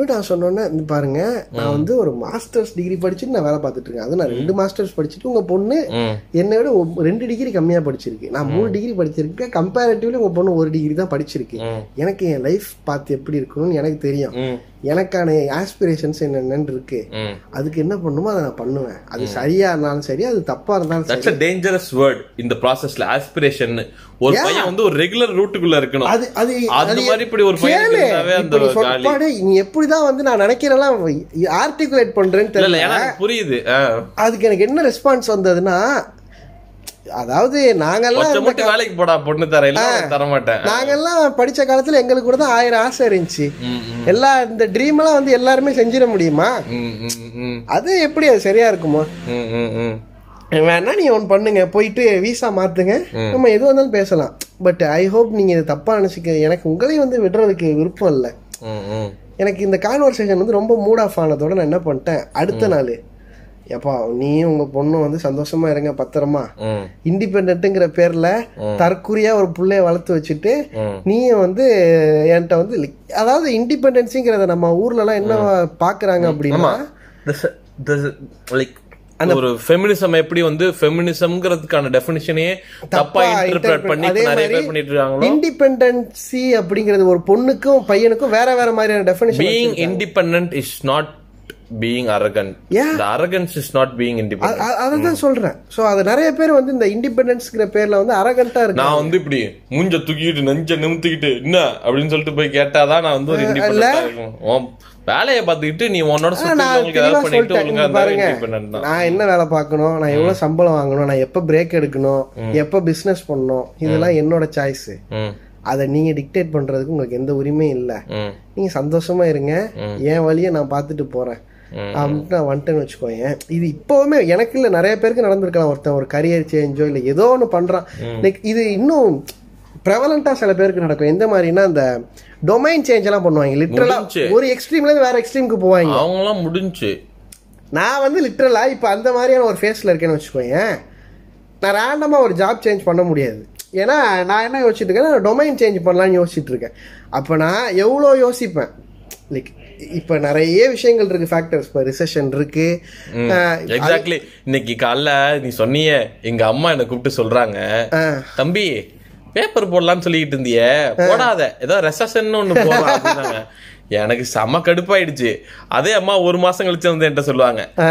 நான் 0.04 0.26
சொன்னோன்னே 0.28 0.84
பாருங்க 0.86 1.46
நான் 1.52 1.70
வந்து 1.70 1.96
ஒரு 1.96 2.12
மாஸ்டர்ஸ் 2.24 2.72
டிகிரி 2.74 2.96
படிச்சுட்டு 3.02 3.34
நான் 3.36 3.46
வேலை 3.48 3.58
பார்த்துட்டு 3.62 3.88
இருக்கேன். 3.88 4.06
அது 4.06 4.16
நான் 4.16 4.28
ரெண்டு 4.28 4.54
மாஸ்டர்ஸ் 4.60 4.94
படிச்சுட்டு 4.96 5.30
உங்க 5.30 5.42
பொண்ணு 5.42 5.78
என்னை 6.30 6.56
விட 6.56 6.70
ரெண்டு 6.96 7.26
டிகிரி 7.26 7.50
கம்மியா 7.50 7.80
படிச்சிருக்கு. 7.80 8.30
நான் 8.30 8.50
மூணு 8.50 8.70
டிகிரி 8.70 8.92
படிச்சிருக்கேன். 8.98 9.52
கம்பேரிட்டிவ்லி 9.58 10.20
உங்க 10.22 10.28
பொண்ணு 10.28 10.54
ஒரு 10.54 10.70
டிகிரி 10.70 10.94
தான் 10.94 11.12
படிச்சிருக்கு. 11.14 11.58
எனக்கு 11.94 12.26
என் 12.26 12.40
லைஃப் 12.40 12.68
பார்த்து 12.84 13.14
எப்படி 13.14 13.40
இருக்கணும்னு 13.40 13.72
எனக்கு 13.72 13.98
தெரியும். 13.98 14.58
எனக்கான 14.92 15.30
ஆஸ்பிரேஷன்ஸ் 15.58 16.20
என்னென்னு 16.26 16.72
இருக்கு. 16.72 16.98
அதுக்கு 17.50 17.78
என்ன 17.84 17.94
பண்ணுமோ 17.96 18.30
அதை 18.32 18.42
நான் 18.42 18.58
பண்ணுவேன். 18.62 18.98
அது 19.08 19.26
சரியா 19.26 19.68
இருந்தாலும் 19.72 20.04
சரி 20.08 20.24
அது 20.24 20.40
தப்பா 20.50 20.76
இருந்தாலும் 20.76 21.06
சரி. 21.06 21.36
டேஞ்சரஸ் 21.44 21.90
வேர்ட் 22.00 22.20
இந்த 22.36 22.56
ப்ராசஸ்ல 22.62 23.06
ஆஸ்பிரேஷன் 23.16 23.74
ஒரு 24.18 24.34
பையன் 24.44 24.68
வந்து 24.70 24.84
ஒரு 24.88 24.96
ரெகுலர் 25.02 25.32
ரூட்டுக்குள்ள 25.38 25.76
இருக்கணும். 25.82 26.10
அது 26.14 26.26
அது 26.42 26.52
அது 26.80 27.00
மாதிரி 27.08 27.24
இப்படி 27.28 27.42
ஒரு 27.42 27.58
பையன் 27.62 29.48
நீ 29.48 29.54
எப்படிதான் 29.64 30.06
வந்து 30.08 30.22
நான் 30.28 30.44
நினைக்கிறேன்லாம் 30.44 31.00
ஆர்டிகுலேட் 31.62 32.12
பண்றேன்னு 32.20 32.54
தெரியல. 32.56 33.00
புரியுது. 33.22 33.58
அதுக்கு 34.14 34.46
எனக்கு 34.50 34.68
என்ன 34.68 34.84
ரெஸ்பான்ஸ் 34.90 35.32
வந்ததுன்னா 35.36 35.78
அதாவது 37.20 37.58
நாங்கெல்லாம் 37.82 38.32
வேலைக்கு 38.70 38.94
போடா 39.00 39.14
பொண்ணு 39.26 39.46
தர 39.54 39.70
தர 40.12 40.24
மாட்டேன். 40.32 40.60
நாங்கெல்லாம் 40.70 41.20
படிச்ச 41.38 41.60
காலத்துல 41.70 42.00
எங்களுக்கு 42.02 42.28
கூட 42.28 42.38
தான் 42.42 42.54
ஆயிரம் 42.56 42.84
ஆசை 42.86 43.08
இருந்துச்சு. 43.08 43.46
எல்லா 44.12 44.30
இந்த 44.50 44.66
ட்ரீம் 44.76 44.98
எல்லாம் 45.02 45.18
வந்து 45.18 45.36
எல்லாருமே 45.38 45.72
செஞ்சிட 45.80 46.06
முடியுமா? 46.12 46.48
அது 47.76 47.90
எப்படி 48.08 48.28
அது 48.32 48.46
சரியா 48.48 48.68
இருக்குமோ. 48.72 49.02
வேணா 50.68 50.92
நீ 51.00 51.06
ஒன்று 51.14 51.32
பண்ணுங்க 51.34 51.62
போயிட்டு 51.76 52.04
விசா 52.24 52.48
மாத்துங்க. 52.58 52.96
நம்ம 53.32 53.48
எது 53.56 53.64
வந்தாலும் 53.68 53.96
பேசலாம். 53.98 54.34
பட் 54.66 54.82
ஐ 55.00 55.02
ஹோப் 55.14 55.30
நீங்க 55.38 55.52
இது 55.56 55.64
தப்பா 55.72 55.98
நினைச்சுக்க 56.00 56.38
எனக்கு 56.46 56.64
உங்களையும் 56.72 57.04
வந்து 57.04 57.18
விடுறதுக்கு 57.24 57.68
விருப்பம் 57.80 58.12
இல்லை. 58.14 58.30
எனக்கு 59.42 59.60
இந்த 59.66 59.78
கான்வர்சேஷன் 59.86 60.40
வந்து 60.42 60.58
ரொம்ப 60.60 60.74
மூட் 60.86 61.02
ஆஃப் 61.04 61.18
ஆனதோட 61.22 61.52
நான் 61.56 61.68
என்ன 61.70 61.80
பண்ணிட்டேன் 61.86 62.22
அடுத்த 62.42 62.68
நாள். 62.74 62.94
எப்பா 63.74 63.94
நீயும் 64.18 64.50
உங்க 64.50 64.64
பொண்ணும் 64.74 65.04
வந்து 65.04 65.18
சந்தோஷமா 65.24 65.70
இருங்க 65.70 65.90
பத்திரமா. 65.92 66.42
இண்டிபெண்ட்டுங்கிற 67.10 67.86
பேர்ல 67.98 68.28
தற்குறியா 68.82 69.32
ஒரு 69.40 69.48
புள்ளைய 69.58 69.82
வளர்த்து 69.82 70.16
வச்சுட்டு. 70.16 70.52
நீயும் 71.04 71.40
வந்து 71.40 71.66
என்கிட்ட 72.34 72.56
வந்து 72.56 72.76
அதாவது 73.14 73.48
இண்டிபெண்டன்ஸிங்கிறத 73.58 74.46
நம்ம 74.46 74.72
ஊர்ல 74.76 75.04
எல்லாம் 75.04 75.20
என்ன 75.22 75.36
பாக்குறாங்க 75.84 76.26
அப்படின்னா 76.32 76.72
like 78.52 78.74
ஒரு 79.36 79.50
ஃபெமினிசம் 79.66 80.14
எப்படி 80.20 80.40
வந்து 80.42 80.64
ஃபெமினிசம்ங்கிறதுக்கான 80.78 81.90
டெஃபினிஷனே 81.94 82.48
தப்பா 82.88 83.22
இன்டர்பிரட் 83.50 83.86
பண்ணி 83.90 84.08
நிறைய 84.08 84.48
பேர் 84.50 84.66
பண்ணிட்டு 84.68 84.92
இருக்காங்களோ 84.92 85.28
இண்டிபெண்டன்சி 85.28 86.42
அப்படிங்கிறது 86.60 87.04
ஒரு 87.12 87.22
பொண்ணுக்கும் 87.30 87.80
பையனுக்கும் 87.88 88.34
வேற 88.38 88.48
வேற 88.54 88.72
மாதிரியான 88.72 89.06
definition 89.12 89.46
being 89.46 89.74
independent 89.86 90.52
is 90.62 90.74
not 90.84 91.08
being 91.82 92.08
arrogant 92.16 92.50
the 93.00 93.06
arrogance 93.14 93.54
is 93.60 93.70
not 93.76 93.92
being 94.00 94.18
independent 94.22 94.80
அதை 94.84 94.96
தான் 95.06 95.20
சொல்றேன். 95.24 95.56
சோ 95.76 95.80
அது 95.90 96.02
நிறைய 96.10 96.28
பேர் 96.40 96.56
வந்து 96.58 96.74
இந்த 96.76 96.88
இண்டிபெண்டன்ஸ்ங்கிற 96.94 97.66
பேர்ல 97.76 98.00
வந்து 98.02 98.16
அரகண்டா 98.22 98.64
இருக்கு 98.64 98.82
நான் 98.82 98.98
வந்து 99.02 99.18
இப்படி 99.20 99.40
மூஞ்ச 99.76 100.02
தூக்கிட்டு 100.08 100.48
நெஞ்ச 100.50 100.76
நிமித்திக்கிட்டு 100.84 101.30
என்ன 101.44 101.62
அப்படின்னு 101.84 102.12
சொல்லிட்டு 102.14 102.36
போய் 102.40 102.56
கேட்டாதான் 102.58 103.04
நான் 103.06 103.18
வந்து 103.18 103.34
ஒரு 103.36 103.44
இண்டிபெண்டன்டா 103.46 103.92
வேலையை 105.10 105.42
பார்த்துக்கிட்டு 105.48 105.86
நீ 105.94 105.98
உன்னோட 106.12 106.36
பண்ணிட்டு 107.24 107.90
பாருங்க. 107.96 108.24
நான் 108.86 109.04
என்ன 109.10 109.22
வேலை 109.30 109.44
பார்க்கணும்? 109.52 109.94
நான் 110.02 110.14
எவ்வளவு 110.14 110.40
சம்பளம் 110.40 110.76
வாங்கணும்? 110.78 111.08
நான் 111.10 111.22
எப்ப 111.26 111.42
பிரேக் 111.50 111.76
எடுக்கணும்? 111.80 112.24
எப்ப 112.62 112.80
பிசினஸ் 112.88 113.22
பண்ணணும்? 113.28 113.66
இதெல்லாம் 113.84 114.16
என்னோட 114.20 114.46
சாய்ஸ் 114.56 114.88
அதை 115.72 115.84
நீங்க 115.94 116.10
டிக்டேட் 116.18 116.50
பண்றதுக்கு 116.56 116.92
உங்களுக்கு 116.94 117.18
எந்த 117.20 117.32
உரிமையும் 117.40 117.76
இல்ல. 117.78 117.92
நீங்க 118.54 118.70
சந்தோஷமா 118.80 119.24
இருங்க. 119.32 119.54
என் 120.10 120.26
வழியை 120.26 120.50
நான் 120.56 120.72
பார்த்துட்டு 120.74 121.06
போறேன். 121.14 121.40
அப்படின்ட்டு 121.72 122.34
நான் 122.36 122.48
வந்துட்டேன்னு 122.50 122.82
வச்சுக்கோங்க 122.82 123.30
இது 123.56 123.66
இப்போவுமே 123.76 124.26
எனக்கு 124.26 124.54
இல்ல 124.58 124.68
நிறைய 124.68 124.98
பேருக்கு 124.98 125.26
நடந்திருக்கலாம். 125.26 125.72
ஒருத்தன் 125.72 125.96
ஒரு 126.00 126.06
கரியர் 126.14 126.50
சேஞ்சோ 126.52 126.86
இல்ல 126.90 126.98
ஏதோ 126.98 127.26
ஒன்று 127.28 127.48
பண்றான். 127.56 127.86
லைக் 128.24 128.38
இது 128.42 128.72
இன்னும் 128.72 129.24
ப்ரெவலண்டா 129.88 130.32
சில 130.32 130.52
பேருக்கு 130.54 130.84
நடக்கும். 130.84 131.12
எந்த 131.14 131.26
மாதிரினா 131.26 131.64
அந்த 131.70 132.00
டொமைன் 132.46 132.86
சேஞ்ச் 132.88 133.08
எல்லாம் 133.08 133.26
பண்ணுவாங்க. 133.26 133.56
முடிஞ்சுச்சு. 133.74 134.24
ஒரு 134.36 134.46
எக்ஸ்ட்ரீம்ல 134.54 134.90
இருந்து 134.90 135.06
வேற 135.08 135.16
எக்ஸ்ட்ரீமுக்கு 135.22 135.58
போவாங்க. 135.66 135.94
அவங்களாம் 136.02 136.42
முடிஞ்சு. 136.46 136.90
நான் 137.70 138.02
வந்து 138.02 138.18
லிட்டரலா 138.26 138.68
இப்போ 138.74 138.88
அந்த 138.88 139.12
மாதிரியான 139.12 139.44
ஒரு 139.44 139.58
ஃபேஸில் 139.62 139.90
இருக்கேன்னு 139.92 140.16
வச்சுக்கோங்க 140.16 140.58
நான் 141.60 141.76
ரேண்டமாக 141.80 142.26
ஒரு 142.26 142.34
ஜாப் 142.34 142.64
சேஞ்ச் 142.66 142.88
பண்ண 142.88 143.02
முடியாது. 143.02 143.46
ஏன்னா 143.82 143.96
நான் 144.30 144.44
என்ன 144.46 144.58
யோசிச்சுட்டு 144.64 144.92
இருக்கேன் 144.92 145.24
டொமைன் 145.28 145.60
சேஞ்ச் 145.62 145.86
பண்ணலாம்னு 145.86 146.18
யோசிச்சுட்டு 146.20 146.52
இருக்கேன். 146.54 146.74
அப்போ 147.10 147.36
நான் 147.36 147.74
எவ்வளோ 147.74 148.10
யோசிப்பேன்? 148.24 148.70
லைக் 149.34 149.50
இப்போ 149.96 150.14
நிறைய 150.18 150.68
விஷயங்கள் 150.70 151.08
இருக்கு 151.08 151.30
ஃபேக்டர்ஸ் 151.30 151.68
இப்போ 151.68 151.82
ரிசெஷன் 151.82 152.30
இருக்கு. 152.34 152.66
எக்ஸாக்ட்லி 153.76 154.18
இன்னைக்கு 154.46 154.74
காலைல 154.82 155.10
நீ 155.40 155.50
சொன்னியே 155.58 155.98
எங்க 156.22 156.44
அம்மா 156.46 156.70
என்ன 156.70 156.86
கூப்பிட்டு 156.86 157.18
சொல்றாங்க 157.18 157.58
தம்பி 158.36 158.66
பேப்பர் 159.34 159.72
போடலாம்னு 159.72 160.00
சொல்லிட்டு 160.00 160.36
இருந்தியே 160.36 160.68
போடாத. 161.02 161.40
ஏதோ 161.60 161.76
ரெசன் 161.80 162.12
ஒண்ணு 162.34 162.54
போடலாம் 162.62 163.46
எனக்கு 163.96 164.24
செம 164.26 164.58
கடுப்பாயிடுச்சு. 164.60 165.28
அதே 165.68 165.92
அம்மா 165.92 166.14
ஒரு 166.20 166.38
மாசம் 166.38 166.66
கழிச்சு 166.66 166.88
வந்து 166.88 167.06
என்கிட்ட 167.06 167.28
சொல்லுவாங்க 167.28 167.60
"ஆ, 167.78 167.86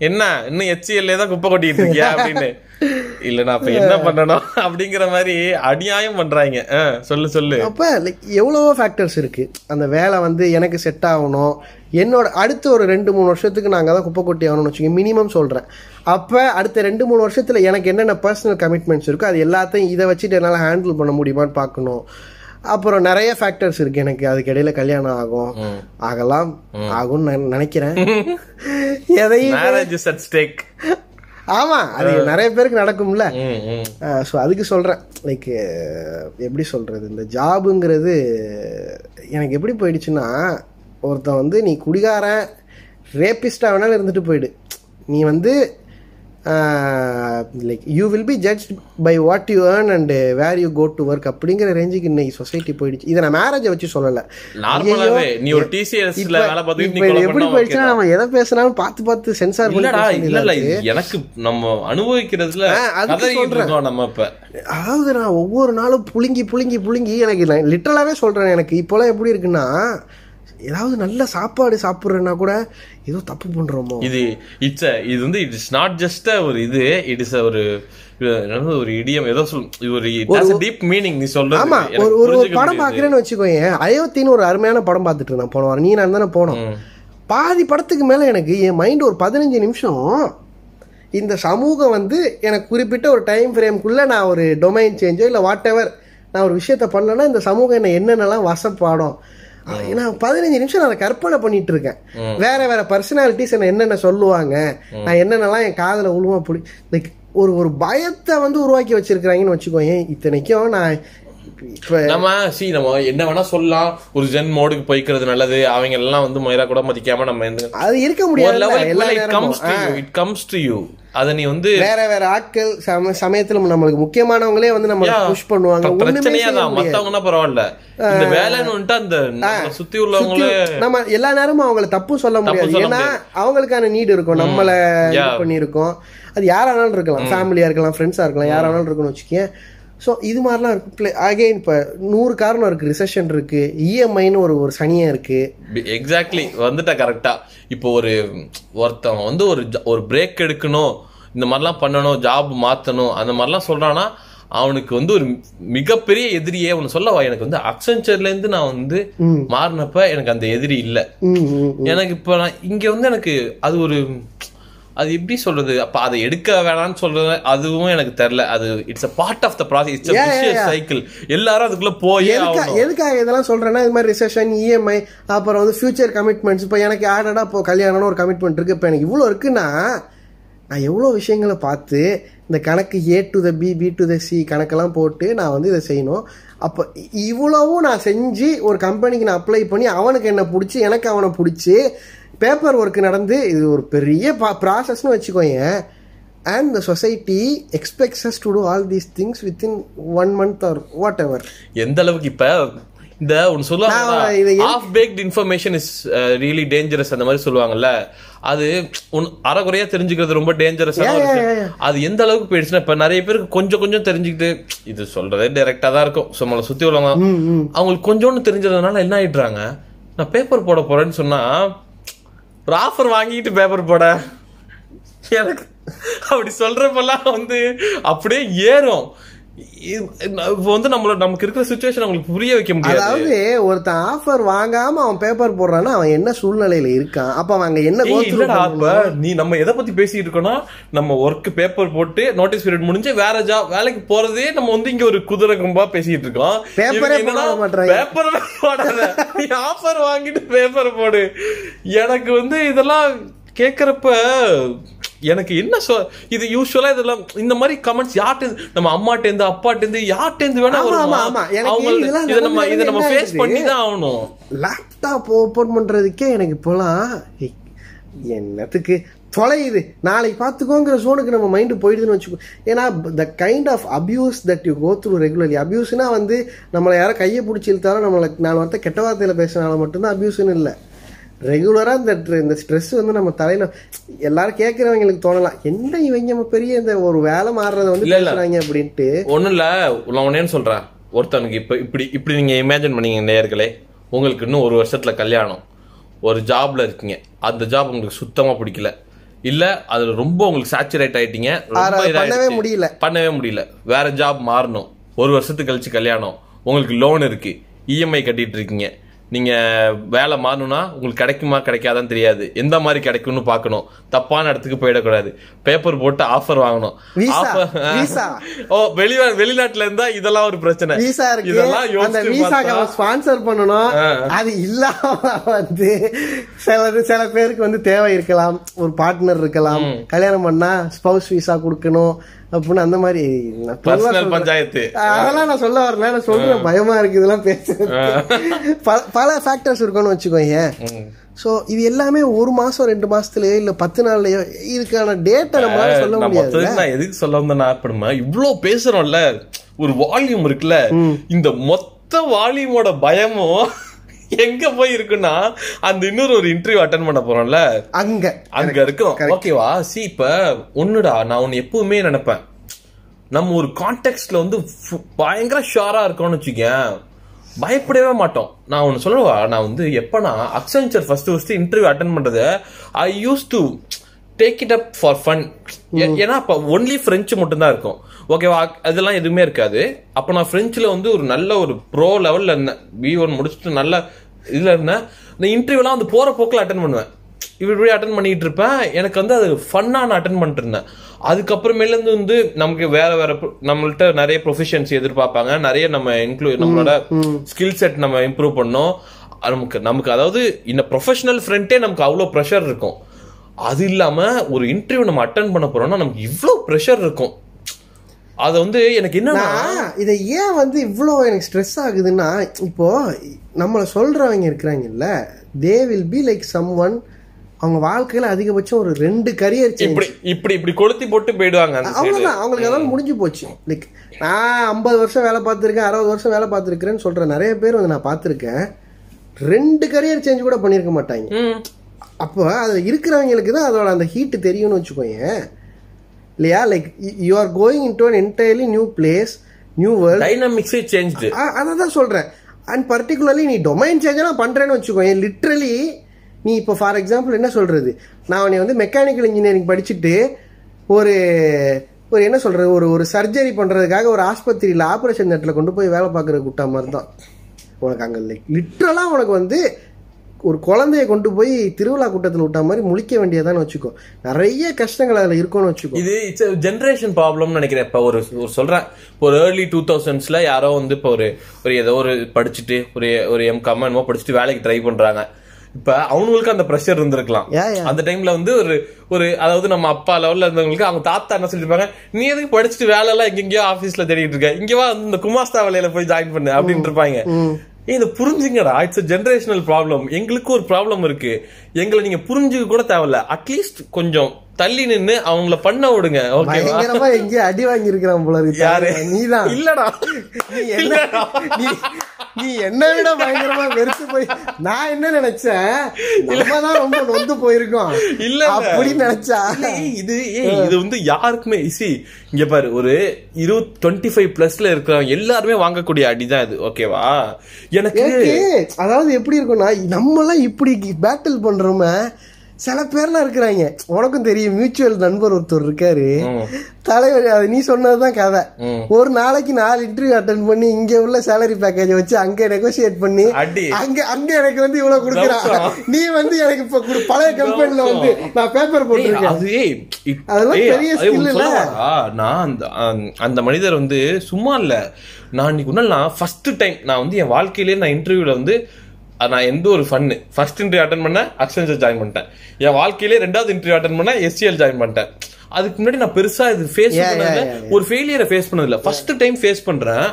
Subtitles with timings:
[0.00, 0.22] என்ன?
[0.48, 2.08] இன்னும் எச்சிஎல்லே தான் குப்பை கொட்டிட்டு இருக்கியா?
[2.14, 2.48] அப்படின்னு.
[3.24, 6.66] இல்ல நான் இப்ப என்ன பண்ணணும் அப்படிங்கிற மாதிரி அநியாயம் பண்றாங்க.
[7.00, 7.62] சொல்லு சொல்லு.
[7.62, 9.50] அப்போ லைக் எவ்வளவோ ஃபேக்டர்ஸ் இருக்கு.
[9.66, 11.56] அந்த வேலை வந்து எனக்கு செட் ஆகணும்.
[11.92, 14.96] என்னோட அடுத்த ஒரு ரெண்டு மூணு வருஷத்துக்கு நாங்கள் தான் குப்பை கொட்டி ஆகணும்னு வச்சுக்கோங்க.
[15.00, 15.64] மினிமம் சொல்கிறேன்
[16.02, 20.60] அப்போ அடுத்த ரெண்டு மூணு வருஷத்தில் எனக்கு என்னென்ன பர்சனல் கமிட்மெண்ட்ஸ் இருக்கோ அது எல்லாத்தையும் இதை வச்சுட்டு என்னால்
[20.60, 22.06] ஹேண்டில் பண்ண முடியுமான்னு பார்க்கணும்.
[22.62, 24.00] அப்புறம் நிறைய ஃபேக்டர்ஸ் இருக்கு.
[24.00, 25.54] எனக்கு அதுக்கு இடையில கல்யாணம் ஆகும்.
[25.98, 26.60] ஆகலாம்.
[26.74, 27.94] ஆகும்னு நான் நினைக்கிறேன்.
[29.06, 29.58] எதையும்
[31.48, 33.24] மேரேஜ் இஸ் அட் ஸ்டேக் ஆமா அது நிறைய பேருக்கு நடக்கும்ல.
[34.28, 35.48] ஸோ அதுக்கு சொல்கிறேன் லைக்
[36.38, 38.14] எப்படி சொல்கிறது இந்த ஜாபுங்கிறது
[39.30, 40.26] எனக்கு எப்படி போயிடுச்சுன்னா
[41.00, 42.44] ஒருத்தன் வந்து நீ குடிகாரன்
[43.14, 44.50] ரேப்பிஸ்டாக வேணாலும் இருந்துட்டு போயிடு.
[45.06, 45.52] நீ வந்து
[47.68, 48.64] like you will be judge
[49.02, 53.06] by what you earn and where you go to work அப்படிங்கிற ரேஞ்சுக்கு இன்னைக்கு சொசைட்டி போயிடுச்சு.
[53.12, 54.22] இதை நான் மேரேஜை வச்சு சொல்லலை.
[55.42, 61.94] நீ ஒரு டிசிஎஸ்ல வேலை எப்படி போயிடுச்சுன்னா நம்ம எதை பேசினாலும் பார்த்து பார்த்து சென்சார் பண்ணி எனக்கு நம்ம
[61.94, 62.72] அனுபவிக்கிறதுல
[63.88, 64.32] நம்ம இப்ப.
[64.76, 68.76] அதாவது நான் ஒவ்வொரு நாளும் புழுங்கி புழுங்கி புழுங்கி எனக்கு நான் லிட்டரலாகவே சொல்கிறேன் எனக்கு.
[68.82, 69.64] இப்போலாம் எப்படி இருக்குன்னா
[70.64, 72.52] ஏதாவது நல்ல சாப்பாடு சாப்பிட்றேன்னா கூட
[73.10, 74.20] ஏதோ தப்பு பண்ணுறோமோ இது
[74.60, 77.62] இட்ஸ் இது வந்து இட் இஸ் நாட் ஜஸ்ட் ஒரு இது இட் இஸ் ஒரு
[78.76, 80.10] ஒரு இடியம் ஏதோ சொல் இது ஒரு
[80.62, 81.60] டீப் மீனிங் நீ சொல்றது.
[81.62, 82.80] ஆமா ஒரு ஒரு படம்.
[82.82, 86.60] பார்க்குறேன்னு வச்சுக்கோயேன் அயோத்தின்னு ஒரு அருமையான படம் பார்த்துட்டு இருந்தேன் போன வாரம் நீ நான் தானே போனோம்.
[87.30, 90.00] பாதி படத்துக்கு மேலே எனக்கு என் மைண்ட் ஒரு பதினஞ்சு நிமிஷம்
[91.12, 95.90] இந்த சமூகம் வந்து எனக்கு குறிப்பிட்ட ஒரு டைம் ஃப்ரேம்குள்ளே நான் ஒரு டொமைன் சேஞ்சோ இல்லை வாட் எவர்
[96.34, 99.16] நான் ஒரு விஷயத்த பண்ணலன்னா இந்த சமூகம் என்ன என்னென்னலாம் வசப்பாடும்
[99.66, 101.98] ஏன்னா பதினஞ்சு நிமிஷம் நான் கற்பனை பண்ணிட்டு இருக்கேன்
[102.38, 104.54] வேற வேற பர்சனாலிட்டிஸ் என்ன என்னென்ன சொல்லுவாங்க.
[105.04, 110.68] நான் என்னென்னலாம் என் காதில் உழுவா பிடி லைக் ஒரு ஒரு பயத்தை வந்து உருவாக்கி வச்சிருக்கிறாங்கன்னு வச்சுக்கோங்க இத்தனைக்கும்
[110.68, 110.96] நான்
[112.12, 113.90] நம்ம சி நம்ம என்ன வேணா சொல்லலாம்.
[114.12, 115.60] ஒரு ஜென் மோடுக்கு போய்க்கிறது நல்லது.
[115.68, 117.50] அவங்க எல்லாம் வந்து மயிரா கூட மதிக்காம நம்ம
[117.84, 119.16] அது இருக்க முடியாது
[120.02, 120.78] இட் கம்ஸ் டு யூ
[121.20, 125.88] அத நீ வந்து வேற வேற ஆட்கள் சம சமயத்துல நம்மளுக்கு முக்கியமானவங்களே வந்து நம்ம புஷ் பண்ணுவாங்க.
[126.02, 126.76] பிரச்சனையே தான்.
[126.76, 127.64] மத்தவங்கன்னா பரவாயில்ல.
[128.12, 129.16] இந்த வேலைன்னு வந்துட்டு அந்த
[129.70, 130.48] சுத்தி உள்ளவங்களே
[130.78, 132.80] நம்ம எல்லா நேரமும் அவங்கள தப்பு சொல்ல முடியாது.
[132.86, 133.02] ஏன்னா
[133.42, 134.42] அவங்களுக்கான நீடு இருக்கும்.
[134.44, 134.70] நம்மள.
[135.42, 135.92] பண்ணியிருக்கோம்.
[136.36, 137.28] அது யாரானாலும் இருக்கலாம்.
[137.32, 138.52] ஃபேமிலியா இருக்கலாம் ஃப்ரெண்ட்ஸா இருக்கலாம்.
[138.54, 139.50] யாரானாலும் இருக்கும்னு வச்சுக்கேன்
[140.04, 140.92] ஸோ இது மாதிரிலாம் இருக்கு.
[140.98, 141.74] ப்ளே அகைன் இப்போ
[142.12, 145.38] நூறு காரணம் இருக்கு ரிசெஷன் இருக்கு இஎம்ஐன்னு ஒரு ஒரு சனியா இருக்கு.
[145.96, 147.32] எக்ஸாக்ட்லி வந்துட்டா கரெக்டா
[147.70, 148.12] இப்போ ஒரு
[148.80, 149.62] ஒருத்தவங்க வந்து ஒரு
[149.92, 150.92] ஒரு பிரேக் எடுக்கணும்
[151.34, 154.04] இந்த மாதிரிலாம் பண்ணணும் ஜாப் மாத்தணும் அந்த மாதிரிலாம் சொல்றானா
[154.60, 155.26] அவனுக்கு வந்து ஒரு
[155.76, 158.98] மிகப்பெரிய எதிரியே ஒன்று சொல்லவா எனக்கு வந்து அக்சென்ச்சர்ல இருந்து நான் வந்து
[159.54, 160.98] மாறினப்ப எனக்கு அந்த எதிரி இல்ல.
[161.92, 163.98] எனக்கு இப்போ நான் இங்க வந்து எனக்கு அது ஒரு
[165.00, 165.74] அது எப்படி சொல்றது?
[165.84, 168.44] அப்ப அதை எடுக்க வேணாம்னு சொல்றது அதுவும் எனக்கு தெரியல.
[168.54, 170.68] அது it's a part of the process it's.
[170.70, 171.00] Cycle
[171.36, 172.34] எல்லாரும் அதுக்குள்ள போயே
[172.84, 174.98] எதுக்காக இதெல்லாம் சொல்றேன்னா இது மாதிரி ரிசெஷன் இஎம்ஐ
[175.36, 178.76] அப்புறம் வந்து ஃபியூச்சர் கமிட்மெண்ட்ஸ் இப்போ எனக்கு ஆடடா இப்போ கல்யாணம்னு ஒரு கமிட்மெண்ட் இருக்கு.
[178.78, 179.66] இப்போ எனக்கு இவ்வளோ இருக்குன்னா
[180.68, 181.98] நான் எவ்வளோ விஷயங்களை பார்த்து
[182.48, 185.80] இந்த கணக்கு A to the B B to the C கணக்கெல்லாம் போட்டு நான் வந்து இதை
[185.88, 186.24] செய்யணும்.
[186.66, 186.82] அப்போ
[187.30, 191.76] இவ்வளவும் நான் செஞ்சு ஒரு கம்பெனிக்கு நான் அப்ளை பண்ணி அவனுக்கு என்ன பிடிச்சி எனக்கு அவனை பிடிச்சி
[192.44, 195.66] பேப்பர் ஒர்க் நடந்து இது ஒரு பெரிய ப்ராசஸ்னு வச்சுக்கோங்க
[196.54, 197.42] and the society
[197.78, 199.76] expects to do all these things within
[200.22, 200.80] one month or
[201.26, 201.44] whatever
[201.84, 202.48] எந்த அளவுக்கு இப்ப
[203.22, 205.90] இந்த ஒன்னு சொல்லுவாங்க half baked information is
[206.44, 207.90] really dangerous அந்த மாதிரி சொல்லுவாங்கல்ல.
[208.50, 208.66] அது
[209.16, 211.68] உன் அறகுறையா தெரிஞ்சுக்கிறது ரொம்ப yeah.
[211.86, 214.48] அது எந்த அளவுக்கு போயிடுச்சுன்னா இப்ப நிறைய பேருக்கு கொஞ்சம் கொஞ்சம் தெரிஞ்சுக்கிட்டு
[214.92, 216.28] இது சொல்றதே டைரக்டா தான் இருக்கும்.
[216.40, 217.12] நம்மளை சுத்தி உள்ளவங்க.
[217.76, 219.60] அவங்களுக்கு கொஞ்சோண்டு தெரிஞ்சதுனால என்ன ஆயிடுறாங்க?
[220.16, 221.40] நான் பேப்பர் போட போறேன்னு சொன்னா
[222.66, 224.22] ஒரு ஆஃபர் வாங்கிட்டு பேப்பர் போட.
[225.30, 225.66] எனக்கு
[226.22, 229.12] அப்படி சொல்றப்பெல்லாம் வந்து அப்படியே ஏறும்.
[230.68, 233.00] வந்து நம்மள நமக்கு இருக்கிற சுச்சுவேஷன் அவங்களுக்கு புரிய வைக்க முடியாது.
[233.00, 233.38] அதாவது
[233.68, 237.32] ஒருத்தன் ஆஃபர் வாங்காம அவன் பேப்பர் போடுறான்னா அவன் என்ன சூழ்நிலையில இருக்கான்?
[237.40, 238.56] அப்ப அவன் அங்க என்ன இல்லடா?
[238.68, 238.92] அப்ப
[239.24, 240.54] நீ நம்ம எதை பத்தி பேசிட்டு இருக்கோம்னா
[240.98, 245.20] நம்ம ஒர்க் பேப்பர் போட்டு நோட்டீஸ் பீரியட் முடிஞ்சு வேற ஜாப் வேலைக்கு போறதே நம்ம வந்து இங்க ஒரு
[245.32, 247.92] குதிரை கும்பா பேசிட்டு இருக்கோம் பேப்பரே போட மாட்றாங்க.
[247.94, 249.10] பேப்பர் போடாத
[249.40, 251.22] நீ ஆஃபர் வாங்கிட்டு பேப்பர் போடு.
[252.04, 253.12] எனக்கு வந்து இதெல்லாம்
[253.60, 254.16] கேக்குறப்ப
[255.22, 255.94] எனக்கு என்ன சொ
[256.28, 260.82] இது யூஸ்வலா இதெல்லாம் இந்த மாதிரி கமெண்ட்ஸ் யார்கிட்ட நம்ம அம்மாட்ட இருந்து அப்பாட்ட இருந்து யார்கிட்ட இருந்து வேணா
[261.72, 261.90] அவங்க
[262.28, 263.34] இதை நம்ம இதை நம்ம ஃபேஸ்?
[263.36, 264.22] பண்ணி தான் ஆகணும்.
[264.64, 267.10] லேப்டாப் ஓபன் பண்றதுக்கே எனக்கு இப்போலாம்
[268.38, 268.96] என்னத்துக்கு?
[269.36, 272.38] தொலையுது நாளைக்கு பார்த்துக்கோங்கிற ஜோனுக்கு நம்ம மைண்டு போயிடுதுன்னு வச்சுக்கோ.
[272.70, 272.82] ஏன்னா
[273.20, 276.36] the kind of abuse that you go through regularly அபியூஸ்னா வந்து
[276.74, 280.74] நம்மளை யாரோ கையை பிடிச்சி இழுத்தாலும் நம்மளை நாலு வார்த்தை கெட்ட வார்த்தையில பேசினால மட்டும்தான் அபியூஸ்னு இல்லை.
[281.42, 283.72] ரெகுலரா இந்த இந்த ஸ்ட்ரெஸ் வந்து நம்ம தலையில
[284.18, 285.62] எல்லாரும் கேட்கறவங்களுக்கு தோணலாம்.
[285.62, 288.06] என்ன இவங்க நம்ம பெரிய இந்த ஒரு வேலை மாறுறத வந்து.
[288.06, 288.62] பேசுறாங்க?
[288.62, 289.24] அப்படின்ட்டு.
[289.24, 289.96] ஒண்ணும் இல்ல.
[290.06, 293.68] நான் ஒன்னேன்னு ஒருத்தனுக்கு இப்ப இப்படி இப்படி நீங்க இமேஜின் பண்ணீங்க நேயர்களே.
[294.10, 295.62] உங்களுக்கு இன்னும் ஒரு வருஷத்துல கல்யாணம்.
[296.20, 297.20] ஒரு ஜாப்ல இருக்கீங்க.
[297.40, 298.94] அந்த ஜாப் உங்களுக்கு சுத்தமா பிடிக்கல.
[299.42, 301.60] இல்ல அதுல ரொம்ப உங்களுக்கு சேச்சுரேட் ஆயிட்டீங்க.
[301.74, 302.90] பண்ணவே முடியல.
[303.00, 303.66] பண்ணவே முடியல.
[303.84, 304.88] வேற ஜாப் மாறணும்.
[305.16, 306.38] ஒரு வருஷத்துக்கு கழிச்சு கல்யாணம்.
[306.64, 307.58] உங்களுக்கு லோன் இருக்கு.
[307.86, 308.92] இஎம்ஐ கட்டிட்டு இருக்கீங்க.
[309.34, 309.52] நீங்க
[310.10, 312.44] வேலை மாறணும்னா உங்களுக்கு கிடைக்குமா கிடைக்காதான்னு தெரியாது.
[312.54, 313.84] எந்த மாதிரி கிடைக்கும்னு பார்க்கணும்.
[314.14, 315.30] தப்பான இடத்துக்கு போயிடக்கூடாது.
[315.62, 316.94] பேப்பர் போட்டு ஆஃபர் வாங்கணும்.
[318.76, 320.96] ஓ வெளி வெளிநாட்டுல இருந்தா இதெல்லாம் ஒரு பிரச்சனை.
[321.52, 323.90] இதெல்லாம் அந்த விசாக்கு ஸ்பான்சர் பண்ணணும்.
[324.38, 325.90] அது இல்லாம வந்து
[326.56, 328.60] சில சில பேருக்கு வந்து தேவை இருக்கலாம்.
[328.74, 330.06] ஒரு பார்ட்னர் இருக்கலாம்.
[330.06, 332.14] கல்யாணம் பண்ணா ஸ்பௌஸ் விசா கொடுக்கணும்.
[332.52, 333.22] அப்படின்னு அந்த மாதிரி.
[334.30, 334.82] பஞ்சாயத்து.
[335.10, 336.10] அதெல்லாம் நான் சொல்ல வரல.
[336.10, 337.86] நான் சொல்றேன் பயமா இருக்கு இதெல்லாம் பேசுறது.
[339.12, 340.58] பல- ஃபேக்டர்ஸ் இருக்கும்னு வச்சுக்கோங்க
[341.42, 344.40] சோ இது எல்லாமே ஒரு மாசம் ரெண்டு மாசத்துலயோ இல்ல பத்து நாள்லயோ
[344.72, 349.20] இதுக்கான டேட்டை நம்மளால சொல்ல முடியாது நான் எதுக்கு சொல்ல வந்தேன்னா அப்படிமா இவ்ளோ பேசுறோம்ல
[349.76, 350.78] ஒரு வால்யூம் இருக்குல்ல
[351.28, 351.90] இந்த மொத்த
[352.32, 353.62] வால்யூமோட பயமும்
[354.36, 357.90] எங்க போய் இருக்குன்னா அந்த இன்னொரு ஒரு இன்டர்வியூ அட்டன் பண்ண போறோம்ல?
[357.90, 358.42] அங்க.
[358.50, 362.40] அங்க இருக்கிறோம் ஓகேவா சி இப்ப ஒண்ணுடா நான் ஒன்னு எப்பவுமே நினைப்பேன்.
[363.28, 364.64] நம்ம ஒரு கான்டெக்ட்ல வந்து
[365.16, 367.00] பயங்கர ஷாரா இருக்கோம்னு வச்சுக்கேன்.
[367.60, 368.56] பயப்படவே மாட்டோம்.
[368.66, 369.46] நான் ஒன்னு சொல்லவா?
[369.46, 372.60] நான் வந்து எப்பனா Accenture first first interview attend பண்றது
[372.92, 373.76] I use to
[374.40, 375.42] take it up for fun
[376.22, 377.98] ஏன்னா அப்ப ஒன்லி பிரெஞ்சு மட்டும் தான் இருக்கும்
[378.34, 379.80] ஓகேவா அதெல்லாம் எதுவுமே இருக்காது.
[380.18, 382.80] அப்ப நான் பிரெஞ்சுல வந்து ஒரு நல்ல ஒரு ப்ரோ லெவல்ல இருந்தேன்.
[383.02, 383.94] பி ஒன் முடிச்சுட்டு நல்ல
[384.56, 385.02] இதுல இருந்தேன்.
[385.36, 387.10] இந்த இன்டர்வியூலாம் வந்து போற போக்கில் அட்டன் பண்ணுவேன்.
[387.58, 388.78] இப்படி இப்படி அட்டன் பண்ணிட்டு இருப்பேன்.
[388.98, 390.86] எனக்கு வந்து அது ஃபன்னா நான் அட்டன் பண்ணிட்டு இருந்தேன்.
[391.30, 393.32] அதுக்கப்புறமேல இருந்து வந்து நமக்கு வேற வேற
[393.70, 395.52] நம்மள்ட்ட நிறைய ப்ரொஃபஷன்ஸ் எதிர்பார்ப்பாங்க.
[395.66, 396.92] நிறைய நம்ம இன்க்ளூ நம்மளோட
[397.52, 398.92] ஸ்கில் செட் நம்ம இம்ப்ரூவ் பண்ணோம்.
[399.54, 400.40] நமக்கு நமக்கு அதாவது
[400.72, 402.98] இந்த ப்ரொஃபஷனல் ஃப்ரெண்டே நமக்கு அவ்வளோ ப்ரெஷர் இருக்கும்.
[403.68, 407.32] அது இல்லாம ஒரு இன்டர்வியூ நம்ம அட்டன் பண்ண போறோம்னா நமக்கு இவ்வளோ ப்ரெஷர் இருக்கும்.
[408.46, 409.48] அது வந்து எனக்கு என்னன்னா
[410.02, 412.28] இதை ஏன் வந்து இவ்வளோ எனக்கு ஸ்ட்ரெஸ் ஆகுதுன்னா
[412.68, 412.86] இப்போ
[413.62, 415.08] நம்மளை சொல்றவங்க இருக்கிறாங்கல்ல
[415.64, 416.46] they will be like
[416.84, 416.96] someone
[417.62, 421.76] அவங்க வாழ்க்கையில அதிகபட்சம் ஒரு ரெண்டு கரியர் சேஞ்ச் இப்படி இப்படி இப்படி கொளுத்தி போட்டு போயிடுவாங்க.
[421.90, 422.38] அவ்வளவுதான்.
[422.40, 423.44] அவங்களுக்கு அதெல்லாம் முடிஞ்சு போச்சு.
[423.70, 423.86] லைக்
[424.22, 428.64] நான் ஐம்பது வருஷம் வேலை பார்த்துருக்கேன் அறுபது வருஷம் வேலை பார்த்துருக்கிறேன்னு சொல்ற நிறைய பேர் வந்து நான் பார்த்துருக்கேன்
[429.52, 431.28] ரெண்டு கரியர் சேஞ்ச் கூட பண்ணியிருக்க மாட்டாங்க.
[432.24, 435.26] அப்போ அதில் இருக்கிறவங்களுக்கு தான் அதோட அந்த ஹீட் தெரியும்னு வச்சுக்கோங்க
[436.38, 436.60] இல்லையா?
[436.72, 436.86] Like
[437.28, 439.32] you are going into an entirely new place
[439.80, 441.24] new world டைனமிக்ஸே change
[441.58, 442.28] அதை தான் சொல்றேன்.
[442.72, 445.74] அண்ட் பர்டிகுலர்லி நீ டொமைன் சேஞ்செல்லாம் பண்றேன்னு வச்சுக்கோ லிட்ரலி
[446.46, 447.90] நீ இப்போ ஃபார் எக்ஸாம்பிள் என்ன சொல்றது?
[448.30, 450.14] நான் உன்னை வந்து மெக்கானிக்கல் இன்ஜினியரிங் படிச்சுட்டு
[450.96, 451.14] ஒரு
[452.12, 452.68] ஒரு என்ன சொல்றது?
[452.76, 457.08] ஒரு ஒரு சர்ஜரி பண்றதுக்காக ஒரு ஆஸ்பத்திரியில் ஆப்ரேஷன் தேட்டரில் கொண்டு போய் வேலை பார்க்குற குட்டா மாதிரி தான்
[457.84, 458.20] உனக்கு அங்கே
[458.56, 459.58] லிட்ரலாக உனக்கு வந்து
[460.48, 463.90] ஒரு குழந்தைய கொண்டு போய் திருவிழா கூட்டத்தில் விட்டா மாதிரி முழிக்க வேண்டியதான்னு வச்சுக்கோ.
[464.28, 465.98] நிறைய கஷ்டங்கள் அதில் இருக்கும்னு வச்சுக்கோ.
[466.02, 467.86] இது இட்ஸ் ஜென்ரேஷன் ப்ராப்ளம்னு நினைக்கிறேன்.
[467.88, 468.86] இப்போ ஒரு ஒரு சொல்றேன்.
[469.26, 471.28] ஒரு ஏர்லி டூ தௌசண்ட்ஸ்ல யாரோ வந்து இப்போ ஒரு
[471.64, 475.22] ஒரு ஏதோ ஒரு படிச்சுட்டு ஒரு ஒரு எம் கம்மன்மோ படிச்சுட்டு வேலைக்கு ட்ரை பண்றாங்க.
[475.78, 477.46] இப்ப அவங்களுக்கு அந்த ப்ரெஷர் இருந்திருக்கலாம்.
[477.90, 478.74] அந்த டைம்ல வந்து ஒரு
[479.14, 481.86] ஒரு அதாவது நம்ம அப்பா லெவல்ல இருந்தவங்களுக்கு அவங்க தாத்தா என்ன சொல்லிருப்பாங்க?
[482.18, 484.50] நீ எதுக்கு படிச்சுட்டு வேலை எல்லாம் எங்கெங்கயோ ஆபீஸ்ல தேடிட்டு இருக்க?
[484.62, 486.50] இங்க வா வந்து இந்த குமாஸ்தா வேலையில போய் ஜாயின் பண்ணு.
[486.58, 487.22] அப்படின்னு இருப்பாங்க.
[487.86, 488.82] இதை புரிஞ்சுங்கடா.
[488.82, 491.48] இட்ஸ் ஜெனரேஷனல் ப்ராப்ளம் எங்களுக்கு ஒரு ப்ராப்ளம் இருக்கு.
[491.72, 493.20] எங்களை நீங்க புரிஞ்சுக்க கூட தேவையில்ல.
[493.36, 496.20] அட்லீஸ்ட் கொஞ்சம் தள்ளி நின்னு அவங்கள பண்ண விடுங்க.
[496.38, 498.58] ஓகேவா எங்கேயோ அடி வாங்கி இருக்கிறான் போல இருக்கு.
[498.58, 499.04] யாரு?
[499.04, 499.48] நீதான்.
[499.48, 499.86] இல்லடா.
[502.36, 504.26] நீ என்ன விட பயங்கரமா வெறுத்து போய்
[504.60, 505.74] நான் என்ன நினைச்சேன்?
[506.28, 507.92] நம்ம தான் ரொம்ப நொந்து போயிருக்கோம்.
[508.26, 509.40] இல்ல அப்படின்னு நினைச்சா?
[510.00, 510.16] இது
[510.56, 511.88] இது வந்து யாருக்குமே சி
[512.32, 512.94] இங்க பாரு ஒரு
[513.36, 516.58] இருபது டுவெண்ட்டி ஃபைவ் பிளஸ்ல இருக்கிறவங்க எல்லாருமே வாங்கக்கூடிய அடிதான் இது.
[516.68, 517.04] ஓகேவா
[517.72, 518.34] எனக்கு எனக்கு
[518.84, 521.94] அதாவது எப்படி இருக்கும்னா நம்ம எல்லாம் இப்படி பேட்டில் பண்றோமே
[522.62, 526.08] சில பேர்லாம் இருக்கிறாங்க உனக்கும் தெரியும் மியூச்சுவல் நண்பர் ஒருத்தர் இருக்காரு.
[526.82, 528.40] தலைவர் அது நீ சொன்னதுதான் கதை.
[528.88, 533.24] ஒரு நாளைக்கு நாலு இன்டர்வியூ அட்டன் பண்ணி இங்க உள்ள சேலரி பேக்கேஜ் வச்சு அங்க நெகோசியேட் பண்ணி.
[533.78, 535.44] அங்க அங்க எனக்கு வந்து இவ்வளவு கொடுக்குறான்.
[535.86, 539.32] நீ வந்து எனக்கு இப்ப பழைய கம்பெனில வந்து நான் பேப்பர் போட்டிருக்கேன்
[540.26, 541.48] அதெல்லாம் பெரிய உனக்கு இல்ல?
[542.14, 542.64] நான் அந்த
[543.20, 544.76] அந்த- மனிதர் வந்து சும்மா இல்ல
[545.30, 548.56] நான் இன்னைக்கு நான் ஃபர்ஸ்ட் டைம் நான் வந்து என் வாழ்க்கையிலேயே நான் இன்டர்வியூல வந்து
[549.28, 552.26] நான் எந்த ஒரு ஃபன்னு ஃபர்ஸ்ட் இன்டர்வியூ அட்டன் பண்ண அக்சென்சர் ஜாயின் பண்ணிட்டேன்.
[552.58, 555.06] என் வாழ்க்கையிலே ரெண்டாவது இன்டர்வியூ அட்டன் பண்ண எஸ்சிஎல் ஜாயின் பண்ணிட்டேன்.
[555.48, 558.80] அதுக்கு முன்னாடி நான் பெருசா இது ஃபேஸ் பண்ணதில்ல ஒரு ஃபெயிலியரை ஃபேஸ் பண்ணதில்ல.
[558.80, 560.06] ஃபர்ஸ்ட் டைம் ஃபேஸ் பண்றேன்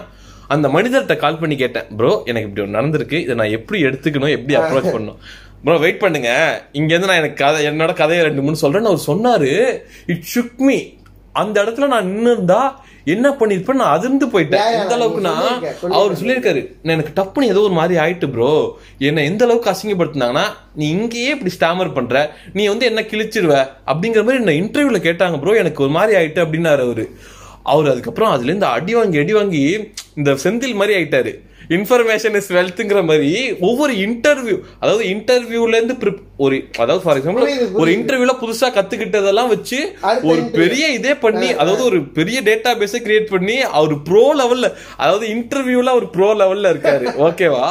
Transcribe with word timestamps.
அந்த 0.47 0.67
மனிதர்கிட்ட 0.67 1.17
கால் 1.17 1.37
பண்ணி 1.37 1.55
கேட்டேன் 1.55 1.85
ப்ரோ 1.97 2.23
எனக்கு 2.25 2.47
இப்படி 2.49 2.67
ஒன்று 2.67 2.79
நடந்திருக்கு. 2.79 3.13
இதை 3.13 3.35
நான் 3.35 3.49
எப்படி 3.49 3.83
எடுத்துக்கணும்? 3.83 4.29
எப்படி 4.29 4.55
அப்ரோச் 4.57 4.93
பண்ணணும்? 4.95 5.19
ப்ரோ 5.63 5.77
வெயிட் 5.77 5.99
பண்ணுங்க. 5.99 6.61
இங்க 6.71 6.93
இருந்து 6.93 7.07
நான் 7.07 7.17
எனக்கு 7.17 7.45
கதை 7.45 7.67
என்னோட 7.67 7.93
கதையை 7.93 8.25
ரெண்டு 8.25 8.41
மூணு 8.41 8.57
சொல்றேன்னு 8.61 8.91
அவர் 8.91 9.07
சொன்னாரு. 9.07 9.81
இட் 10.05 10.23
ஷுக் 10.35 10.57
மீ 10.57 10.83
அந்த 11.31 11.63
இடத்துல 11.63 11.87
நான் 11.87 12.07
நின்னு 12.07 12.31
இருந்தா 12.31 12.81
என்ன 13.15 13.27
பண்ணிருப்பேன் 13.39 13.79
நான் 13.81 13.95
அதிர்ந்து 13.97 14.25
போயிட்டேன். 14.33 14.65
எந்த 14.79 14.93
அளவுக்கு 14.97 15.21
நீ 15.23 15.27
நான் 15.27 15.41
சொல்லியிருக்க, 15.41 15.95
அவர் 15.97 16.19
சொல்லியிருக்காரு 16.21 16.61
நான் 16.83 16.95
எனக்கு 16.97 17.13
டப்புன்னு 17.19 17.51
ஏதோ 17.53 17.63
ஒரு 17.67 17.75
மாதிரி 17.79 17.99
ஆயிட்டு 18.05 18.29
ப்ரோ 18.35 18.51
என்ன 19.09 19.23
எந்த 19.31 19.43
அளவுக்கு 19.47 19.71
அசிங்கப்படுத்தினாங்கன்னா 19.73 20.45
நீ 20.81 20.87
இங்கேயே 20.97 21.31
இப்படி 21.35 21.53
ஸ்டாமர் 21.57 21.95
பண்ற. 21.97 22.23
நீ 22.57 22.65
வந்து 22.73 22.87
என்ன 22.91 23.03
கிழிச்சிருவ? 23.11 23.55
அப்படிங்கிற 23.91 24.23
மாதிரி 24.27 24.41
என்ன 24.43 24.55
இன்டர்வியூல 24.61 25.01
கேட்டாங்க 25.09 25.39
ப்ரோ 25.43 25.57
எனக்கு 25.63 25.83
ஒரு 25.87 25.93
மாதிரி 25.97 26.17
ஆயிட்டு 26.21 26.43
அப்படின்னாரு 26.45 26.83
அவரு. 26.87 27.05
அவர் 27.73 27.91
அதுக்கப்புறம் 27.93 28.33
அதுல 28.33 28.51
இருந்து 28.51 28.69
அடி 28.75 28.93
வாங்கி 28.99 29.17
அடி 29.23 29.33
வாங்கி 29.39 29.63
இந்த 30.19 30.31
செந்தில் 30.43 30.79
மாதிரி 30.81 30.93
ஆயிட்டாரு. 30.99 31.33
இன்ஃபர்மேஷன் 31.69 32.35
இஸ் 32.37 32.51
வெல்த்ங்கிற 32.51 32.99
மாதிரி 33.05 33.31
ஒவ்வொரு 33.61 33.93
இன்டர்வியூ 34.05 34.55
அதாவது 34.79 35.03
இன்டர்வியூல 35.09 35.75
இருந்து 35.75 35.95
prep- 35.99 36.21
ஒரு 36.37 36.55
அதாவது 36.77 37.01
ஃபார் 37.03 37.17
எக்ஸாம்பிள். 37.17 37.45
ஒரு 37.79 37.89
இன்டர்வியூல 37.91 38.33
புதுசா 38.39 38.67
கத்துக்கிட்டதெல்லாம் 38.75 39.49
வச்சு 39.49 39.79
ஒரு. 40.23 40.41
பெரிய 40.57 40.85
இதே 40.93 41.13
பண்ணி 41.17 41.49
அதாவது 41.55 41.83
ஒரு 41.83 41.99
பெரிய 42.13 42.37
டேட்டா 42.41 42.71
பேஸை 42.77 42.99
கிரியேட் 43.01 43.29
பண்ணி 43.29 43.57
அவர் 43.73 43.95
ப்ரோ 44.03 44.23
லெவல்ல 44.39 44.67
அதாவது 44.97 45.25
இன்டர்வியூல 45.33 45.93
ஒரு 45.93 46.09
ப்ரோ 46.09 46.29
லெவல்ல 46.35 46.71
இருக்காரு. 46.73 47.05
ஓகேவா 47.27 47.65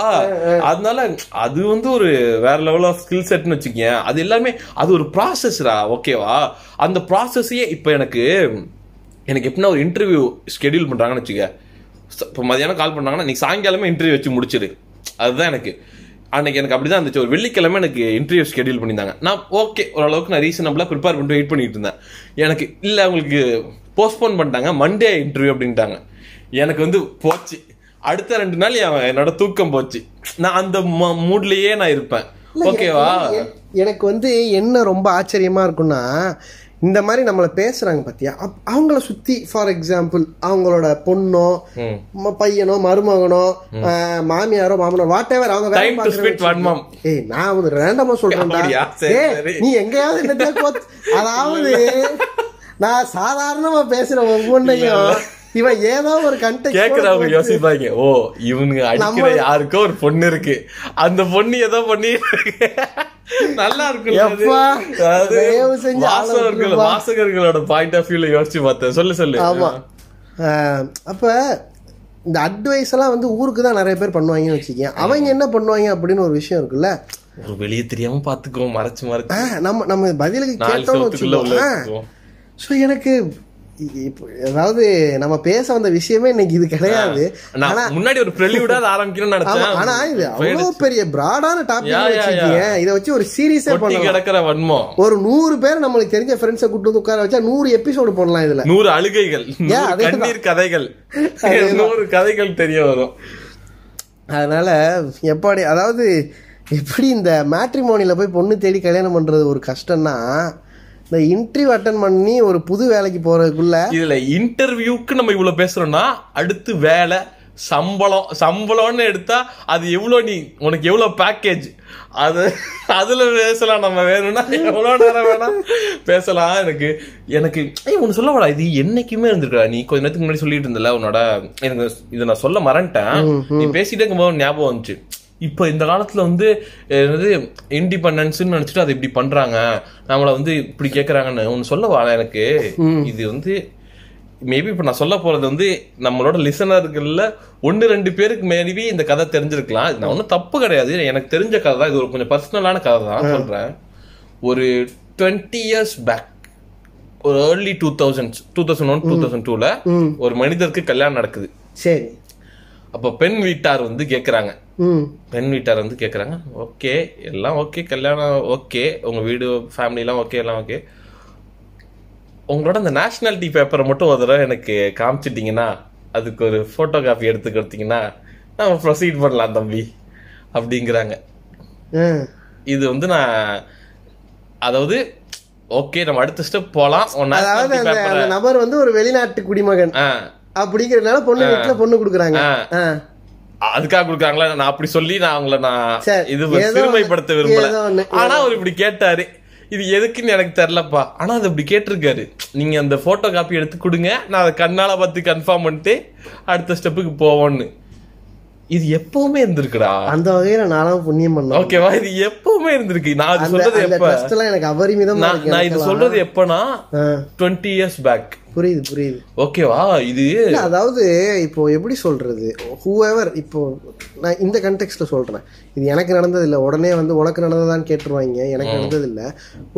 அதனால 0.68 1.06
அது 1.44 1.60
வந்து 1.66 1.90
ஒரு 1.90 2.10
வேற 2.40 2.58
லெவல் 2.62 2.84
ஆஃப் 2.84 3.02
ஸ்கில் 3.02 3.28
செட்னு 3.28 3.56
வச்சுக்கேன் 3.56 3.98
அது 4.04 4.20
எல்லாமே 4.20 4.52
அது 4.76 4.92
ஒரு 4.92 5.06
ப்ராசஸ்ரா 5.14 5.76
ஓகேவா 5.94 6.36
அந்த 6.78 7.00
ப்ராசஸையே 7.08 7.66
இப்போ 7.68 7.92
எனக்கு 7.92 8.24
எனக்கு 9.26 9.48
எப்படின்னா 9.48 9.70
ஒரு 9.70 9.82
இன்டர்வியூ 9.84 10.22
ஸ்கெடியூல் 10.54 10.90
பண்றாங்கன்னு 10.90 11.22
வச்சுக்க 11.22 11.46
இப்போ 12.30 12.42
மதியானம் 12.42 12.80
கால் 12.80 12.94
பண்ணாங்கன்னா 12.94 13.24
நீ 13.24 13.34
சாயங்காலமே 13.40 13.88
இன்டர்வியூ 13.92 14.10
வச்சு 14.10 14.30
முடிச்சிடு 14.40 14.68
அதுதான் 15.16 15.46
எனக்கு. 15.46 15.82
அன்னைக்கு 16.30 16.60
எனக்கு 16.60 16.76
அப்படிதான் 16.76 17.00
இருந்துச்சு. 17.00 17.22
ஒரு 17.24 17.28
வெள்ளிக்கிழமை 17.28 17.76
எனக்கு 17.82 18.02
இன்டர்வியூ 18.20 18.44
ஸ்கெடியூல் 18.50 18.80
பண்ணியிருந்தாங்க. 18.80 19.14
நான் 19.20 19.44
ஓகே 19.50 19.84
ஓரளவுக்கு 19.92 20.32
நான் 20.34 20.42
ரீசனபிளாக 20.42 20.88
ப்ரிப்பேர் 20.90 21.16
பண்ணிட்டு 21.18 21.36
வெயிட் 21.36 21.48
பண்ணிட்டு 21.48 21.78
இருந்தேன். 21.78 22.00
எனக்கு 22.34 22.74
இல்லை 22.80 23.04
அவங்களுக்கு 23.04 23.40
போஸ்ட்போன் 23.96 24.38
பண்ணிட்டாங்க. 24.40 24.70
மண்டே 24.82 25.10
இன்டர்வியூ 25.22 25.52
அப்படின்ட்டாங்க. 25.54 25.96
எனக்கு 26.50 26.82
வந்து 26.82 27.00
போச்சு. 27.24 27.58
அடுத்த 28.10 28.36
ரெண்டு 28.36 28.56
நாள் 28.56 28.74
என் 28.74 28.98
என்னோட 29.10 29.34
தூக்கம் 29.34 29.70
போச்சு. 29.70 30.00
நான் 30.36 30.58
அந்த 30.62 30.78
மூட்லயே 31.30 31.76
நான் 31.76 31.94
இருப்பேன். 31.96 32.26
ஓகேவா 32.68 33.08
எனக்கு 33.72 34.06
வந்து 34.06 34.50
என்ன 34.50 34.82
ரொம்ப 34.82 35.06
ஆச்சரியமா 35.18 35.62
இருக்கும்னா 35.66 36.02
இந்த 36.80 37.02
மாதிரி 37.02 37.30
நம்மளை 37.30 37.48
பேசுறாங்க 37.56 38.02
பாத்தியா? 38.02 38.32
அவங்கள 38.70 38.96
சுத்தி 38.98 39.48
ஃபார் 39.52 39.68
எக்ஸாம்பிள் 39.68 40.24
அவங்களோட 40.42 40.96
பொண்ணோ 41.06 41.60
பையனோ 42.38 42.76
மருமகனோ 42.78 43.54
மாமியாரோ 44.28 44.76
மாமனோ 44.76 45.06
வாட் 45.06 45.32
எவர் 45.32 45.50
அவங்க. 45.50 45.76
ஏய் 47.02 47.24
நான் 47.26 47.60
வந்து 47.60 47.76
ரேண்டமா 47.76 48.16
சொல்றேன்டா. 48.18 48.60
நீ 49.60 49.72
எங்கேயாவது 49.72 50.34
கோத்- 50.34 51.12
அதாவது 51.14 51.72
நான் 52.76 53.06
சாதாரணமா 53.14 53.92
பேசுற 53.92 54.18
ஒவ்வொன்னையும் 54.34 55.16
இவன் 55.54 55.78
ஏதோ 55.90 56.10
ஒரு 56.26 56.36
கண்டெக்ட் 56.42 56.78
கேக்குறவங்க 56.78 57.28
யோசிப்பாங்க 57.34 57.90
ஓ 57.98 58.06
இவனுங்க 58.48 58.82
அடிக்கிற 58.88 59.28
யாருக்கோ 59.38 59.78
ஒரு 59.80 59.94
பொண்ணு 60.02 60.26
இருக்கு. 60.26 60.56
அந்த 61.04 61.22
பொண்ணு 61.32 61.58
ஏதோ 61.68 61.78
பண்ணி 61.86 62.10
நல்லா 63.56 63.84
ஆளை 63.86 64.18
வாசகர்கள். 66.04 66.74
வாசகர்களோட 66.82 67.60
பாயிண்ட் 67.66 67.96
ஆஃப் 67.96 68.10
வியூல 68.10 68.28
யோசிச்சு 68.34 68.60
பார்த்தேன். 68.62 68.92
சொல்லு 68.92 69.14
சொல்லு. 69.14 69.38
ஆமா. 69.46 69.70
ஆஹ், 70.44 70.82
அப்ப 71.04 71.24
இந்த 72.26 72.38
அட்வைஸ் 72.46 72.92
எல்லாம் 72.94 73.12
வந்து 73.12 73.28
ஊருக்கு 73.36 73.62
தான் 73.62 73.78
நிறைய 73.78 73.96
பேர் 73.96 74.16
பண்ணுவாங்கன்னு 74.16 74.56
வச்சுக்கேன் 74.56 74.96
அவங்க 75.02 75.28
என்ன 75.30 75.44
பண்ணுவாங்க 75.52 75.88
அப்படின்னு 75.94 76.24
ஒரு 76.26 76.34
விஷயம் 76.38 76.60
இருக்குல்ல? 76.60 76.90
ஒரு 77.42 77.54
வெளியே 77.56 77.82
தெரியாம 77.86 78.22
பாத்துக்கோ 78.24 78.68
மறைச்சு 78.76 79.04
மறைச்சு. 79.10 79.40
நம்ம 79.60 79.84
நம்ம 79.86 80.12
பதிலுக்கு 80.18 80.56
கேட்டோம்னு 80.64 81.06
வச்சுக்கோங்க. 81.06 81.60
ஸோ 82.58 82.70
எனக்கு 82.86 83.12
அதாவது 84.48 84.84
நம்ம 85.18 85.34
பேச 85.38 85.72
வந்த 85.72 85.88
விஷயமே 85.88 86.28
இன்னைக்கு 86.30 86.54
இது 86.54 86.66
கிடையாது. 86.66 87.24
நான் 87.62 87.94
முன்னாடி 87.96 88.18
ஒரு 88.24 88.32
ப்ரெலியூடா 88.38 88.78
ஆரம்பிக்கணும்னு 88.94 89.36
நினைச்சேன். 89.36 89.74
ஆனா 89.80 89.94
இது 90.04 90.26
அவ்வளவு 90.28 90.74
பெரிய 90.78 91.04
பிராடான 91.04 91.58
டாபிக். 91.68 91.94
வச்சுக்கீங்க. 92.14 92.62
இதை 92.82 92.90
வச்சு 92.92 93.14
ஒரு 93.14 93.26
சீரியஸே 93.36 93.76
பண்ணலாம். 93.82 94.06
கிடக்கிற 94.08 94.40
வன்மம். 94.40 94.86
ஒரு 94.96 95.18
நூறு 95.18 95.58
பேர் 95.58 95.84
நம்மளுக்கு 95.86 96.14
தெரிஞ்ச 96.16 96.36
ஃப்ரெண்ட்ஸை 96.40 96.68
கூட்டு 96.70 96.90
வந்து 96.90 97.02
உட்கார 97.02 97.24
வச்சா 97.24 97.40
நூறு 97.40 97.68
எபிசோடு 97.78 98.14
பண்ணலாம் 98.20 98.46
இதுல. 98.48 98.64
நூறு 98.64 98.90
அழுகைகள். 98.90 99.46
கண்ணீர் 99.98 100.40
கதைகள். 100.40 100.88
நூறு 101.82 102.08
கதைகள் 102.08 102.54
தெரிய 102.54 102.84
வரும். 102.84 103.14
அதனால 104.26 104.70
எப்படி 105.20 105.62
அதாவது 105.62 106.32
எப்படி 106.70 107.08
இந்த 107.08 107.44
மேட்ரிமோனியில 107.50 108.14
போய் 108.14 108.36
பொண்ணு 108.38 108.58
தேடி 108.58 108.80
கல்யாணம் 108.80 109.14
பண்றது 109.18 109.44
ஒரு 109.44 109.60
கஷ்டம்னா 109.66 110.16
இந்த 111.10 111.18
இன்டர்வியூ 111.34 111.70
அட்டன் 111.74 112.00
பண்ணி 112.00 112.40
ஒரு 112.40 112.58
புது 112.62 112.84
வேலைக்கு 112.88 113.20
போறதுக்குள்ள 113.28 113.76
இதுல 113.98 114.16
இன்டர்வியூக்கு 114.36 115.18
நம்ம 115.18 115.34
இவ்வளவு 115.36 115.60
பேசுறோம்னா 115.62 116.04
அடுத்து 116.32 116.72
வேலை 116.76 117.18
சம்பளம் 117.70 118.26
சம்பளம்னு 118.40 119.04
எடுத்தா 119.04 119.38
அது 119.66 119.84
எவ்வளவு 119.90 120.22
நீ 120.22 120.36
உனக்கு 120.58 120.88
எவ்வளவு 120.88 121.16
பேக்கேஜ் 121.22 121.66
அது 122.24 122.42
அதுல 122.86 123.24
பேசலாம் 123.38 123.80
நம்ம 123.80 124.02
வேணும்னா 124.02 124.42
எவ்வளவு 124.58 124.98
நேரம் 124.98 125.26
வேணா 125.28 125.48
பேசலாம். 126.04 126.54
எனக்கு 126.56 126.88
எனக்கு 127.38 127.62
ஏய் 127.84 127.98
ஒன்னு 128.00 128.16
சொல்ல 128.18 128.30
வாடா 128.30 128.46
இது 128.46 128.64
என்னைக்குமே 128.82 129.30
இருந்திருக்கா? 129.30 129.68
நீ 129.68 129.84
கொஞ்ச 129.84 130.02
நேரத்துக்கு 130.02 130.26
முன்னாடி 130.26 130.42
சொல்லிட்டு 130.44 130.68
இருந்தல 130.68 130.92
உன்னோட 130.98 131.18
எனக்கு 131.60 131.86
இதை 132.10 132.26
நான் 132.26 132.42
சொல்ல 132.44 132.60
மறந்துட்டேன். 132.60 133.16
நீ 133.48 133.64
பேசிட்டே 133.78 134.02
இருக்கும்போது 134.02 134.36
ஞாபகம் 134.36 134.70
வந்துச்சு. 134.70 134.96
இப்போ 135.46 135.62
இந்த 135.72 135.84
காலத்துல 135.90 136.20
வந்து 136.28 136.46
என்னது 136.98 137.28
இண்டிபெண்டன்ஸ் 137.78 138.38
நினைச்சிட்டு 138.54 138.84
அதை 138.84 138.94
இப்படி 138.94 139.10
பண்றாங்க. 139.18 139.56
நம்மள 140.10 140.28
வந்து 140.38 140.52
இப்படி 140.70 140.90
கேக்குறாங்கன்னு 140.98 141.50
ஒன்னு 141.54 141.70
சொல்ல 141.72 141.90
வா 141.92 142.00
எனக்கு 142.18 142.44
இது 143.12 143.24
வந்து 143.32 143.54
மேபி 144.50 144.68
இப்ப 144.72 144.84
நான் 144.86 145.00
சொல்ல 145.02 145.14
போறது 145.22 145.44
வந்து 145.50 145.68
நம்மளோட 146.06 146.36
லிசனர்கள்ல 146.46 147.22
ஒன்னு 147.68 147.84
ரெண்டு 147.92 148.10
பேருக்கு 148.18 148.44
மேபி 148.52 148.84
இந்த 148.92 149.04
கதை 149.10 149.24
தெரிஞ்சிருக்கலாம். 149.34 149.88
நான் 149.98 150.10
ஒன்றும் 150.12 150.32
தப்பு 150.34 150.56
கிடையாது. 150.64 150.92
எனக்கு 151.12 151.32
தெரிஞ்ச 151.36 151.54
கதை 151.64 151.76
தான். 151.80 151.90
இது 151.90 152.00
ஒரு 152.02 152.10
கொஞ்சம் 152.12 152.32
பர்சனலான 152.34 152.82
கதை 152.86 153.00
தான். 153.08 153.30
சொல்றேன். 153.34 153.72
ஒரு 154.50 154.66
டுவெண்ட்டி 155.18 155.60
இயர்ஸ் 155.70 155.96
பேக் 156.08 156.30
ஒரு 157.28 157.38
early 157.48 157.72
two 157.82 157.88
thousand 158.02 158.36
two 158.56 158.62
thousand 158.68 158.92
one 158.94 159.04
two 159.10 159.16
thousand 159.22 159.46
டூல 159.48 159.66
ஒரு 160.24 160.34
மனிதருக்கு 160.42 160.82
கல்யாணம் 160.90 161.18
நடக்குது. 161.20 161.48
சரி. 161.84 162.06
அப்ப 162.96 163.12
பெண் 163.22 163.38
வீட்டார் 163.46 163.82
வந்து 163.88 164.04
கேக்குறாங்க. 164.14 164.52
ம் 164.54 164.67
பெண் 165.32 165.50
வீட்டார் 165.52 165.80
வந்து 165.82 165.96
கேக்குறாங்க 166.02 166.34
ஓகே 166.64 166.92
எல்லாம் 167.30 167.56
ஓகே 167.62 167.80
கல்யாணம் 167.92 168.44
ஓகே 168.54 168.82
உங்க 169.08 169.20
வீடு 169.28 169.46
ஃபேமிலி 169.74 170.02
எல்லாம் 170.04 170.20
ஓகே 170.22 170.40
எல்லாம் 170.42 170.58
ஓகே. 170.62 170.76
உங்களோட 172.52 172.76
அந்த 172.82 172.92
நேஷனாலிட்டி 172.98 173.48
பேப்பரை 173.56 173.84
மட்டும் 173.88 174.10
ஒரு 174.10 174.20
தடவை 174.20 174.44
எனக்கு 174.48 174.74
காமிச்சிட்டீங்கன்னா 175.00 175.66
அதுக்கு 176.14 176.42
ஒரு 176.48 176.60
போட்டோ 176.76 177.00
காப்பி 177.00 177.30
எடுத்து 177.30 177.50
கொடுத்தீங்கன்னா 177.50 178.00
நம்ம 178.58 178.78
ப்ரொசீட் 178.84 179.22
பண்ணலாம் 179.24 179.56
தம்பி 179.58 179.82
அப்படிங்கிறாங்க. 180.54 181.14
இது 182.74 182.84
வந்து 182.92 183.06
நான் 183.14 183.34
அதாவது 184.68 184.96
ஓகே 185.70 186.00
நம்ம 186.06 186.22
அடுத்த 186.22 186.46
ஸ்டெப் 186.48 186.74
போலாம் 186.78 187.10
உன் 187.20 187.36
அதாவது 187.40 187.76
அந்த 187.82 188.24
நபர் 188.34 188.62
வந்து 188.64 188.76
ஒரு 188.84 188.90
வெளிநாட்டு 188.98 189.40
குடிமகன் 189.50 189.94
அப்படிங்கறதுனால 190.62 191.18
பொண்ணு 191.28 191.44
வீட்டுல 191.50 191.74
பொண்ணு 191.82 192.00
கொடுக்குறாங்க. 192.00 192.40
அதுக்காக 193.76 194.02
கொடுக்குறாங்களா? 194.08 194.46
நான் 194.58 194.70
அப்படி 194.72 194.88
சொல்லி 194.96 195.14
நான் 195.24 195.36
அவங்கள 195.38 195.58
நான் 195.66 196.02
இது 196.34 196.46
சிறுமைப்படுத்த 196.76 197.34
விரும்பல. 197.38 198.04
ஆனா 198.20 198.34
அவர் 198.42 198.56
இப்படி 198.56 198.72
கேட்டாரு. 198.84 199.24
இது 199.74 199.82
எதுக்குன்னு 199.96 200.34
எனக்கு 200.34 200.52
தெரியலப்பா. 200.60 201.02
ஆனா 201.22 201.32
அது 201.38 201.48
இப்படி 201.50 201.64
கேட்டிருக்காரு. 201.72 202.22
நீங்க 202.58 202.74
அந்த 202.82 202.96
போட்டோ 203.06 203.30
காப்பி 203.30 203.58
எடுத்து 203.60 203.78
கொடுங்க. 203.78 204.10
நான் 204.28 204.42
அதை 204.44 204.52
கண்ணால 204.62 204.96
பார்த்து 205.02 205.28
கன்ஃபார்ம் 205.30 205.66
பண்ணிட்டு 205.66 205.94
அடுத்த 206.52 206.76
ஸ்டெப்புக்கு 206.80 207.12
போவோன்னு 207.24 207.66
இது 208.76 208.84
எப்பவுமே 208.96 209.38
இருந்திருக்குடா. 209.44 209.92
அந்த 210.14 210.28
வகையில 210.36 210.64
நானும் 210.72 211.04
புண்ணியம் 211.06 211.36
பண்ணேன் 211.36 211.58
ஓகேவா? 211.60 211.90
இது 211.98 212.08
எப்பவுமே 212.26 212.70
இருந்திருக்கு. 212.76 213.12
நான் 213.20 213.32
அது 213.34 213.46
சொல்றது 213.52 213.78
எப்ப? 213.86 214.10
எனக்கு 214.50 214.68
அபரிமிதமா 214.72 215.30
நான் 215.54 215.66
இது 215.68 215.78
சொல்றது 215.90 216.16
எப்பனா 216.24 216.58
டுவெண்ட்டி 217.40 217.70
இயர்ஸ் 217.76 217.98
பேக் 218.08 218.34
புரியுது 218.56 218.82
புரியுது. 218.90 219.18
ஓகேவா? 219.44 219.80
இது 220.10 220.24
அதாவது 220.66 221.02
இப்போ 221.46 221.62
எப்படி 221.76 221.96
சொல்றது? 222.04 222.46
ஹூஎவர் 222.84 223.30
இப்போ 223.42 223.60
நான் 224.22 224.40
இந்த 224.46 224.56
கண்டெக்ட்ல 224.66 225.06
சொல்றேன். 225.12 225.44
இது 225.76 225.84
எனக்கு 225.94 226.12
நடந்தது 226.18 226.44
இல்ல 226.48 226.60
உடனே 226.66 226.92
வந்து 227.00 227.16
உனக்கு 227.20 227.44
நடந்ததான்னு 227.46 227.88
கேட்டுருவாங்க. 227.90 228.38
எனக்கு 228.56 228.76
நடந்தது 228.78 229.08
இல்ல 229.10 229.22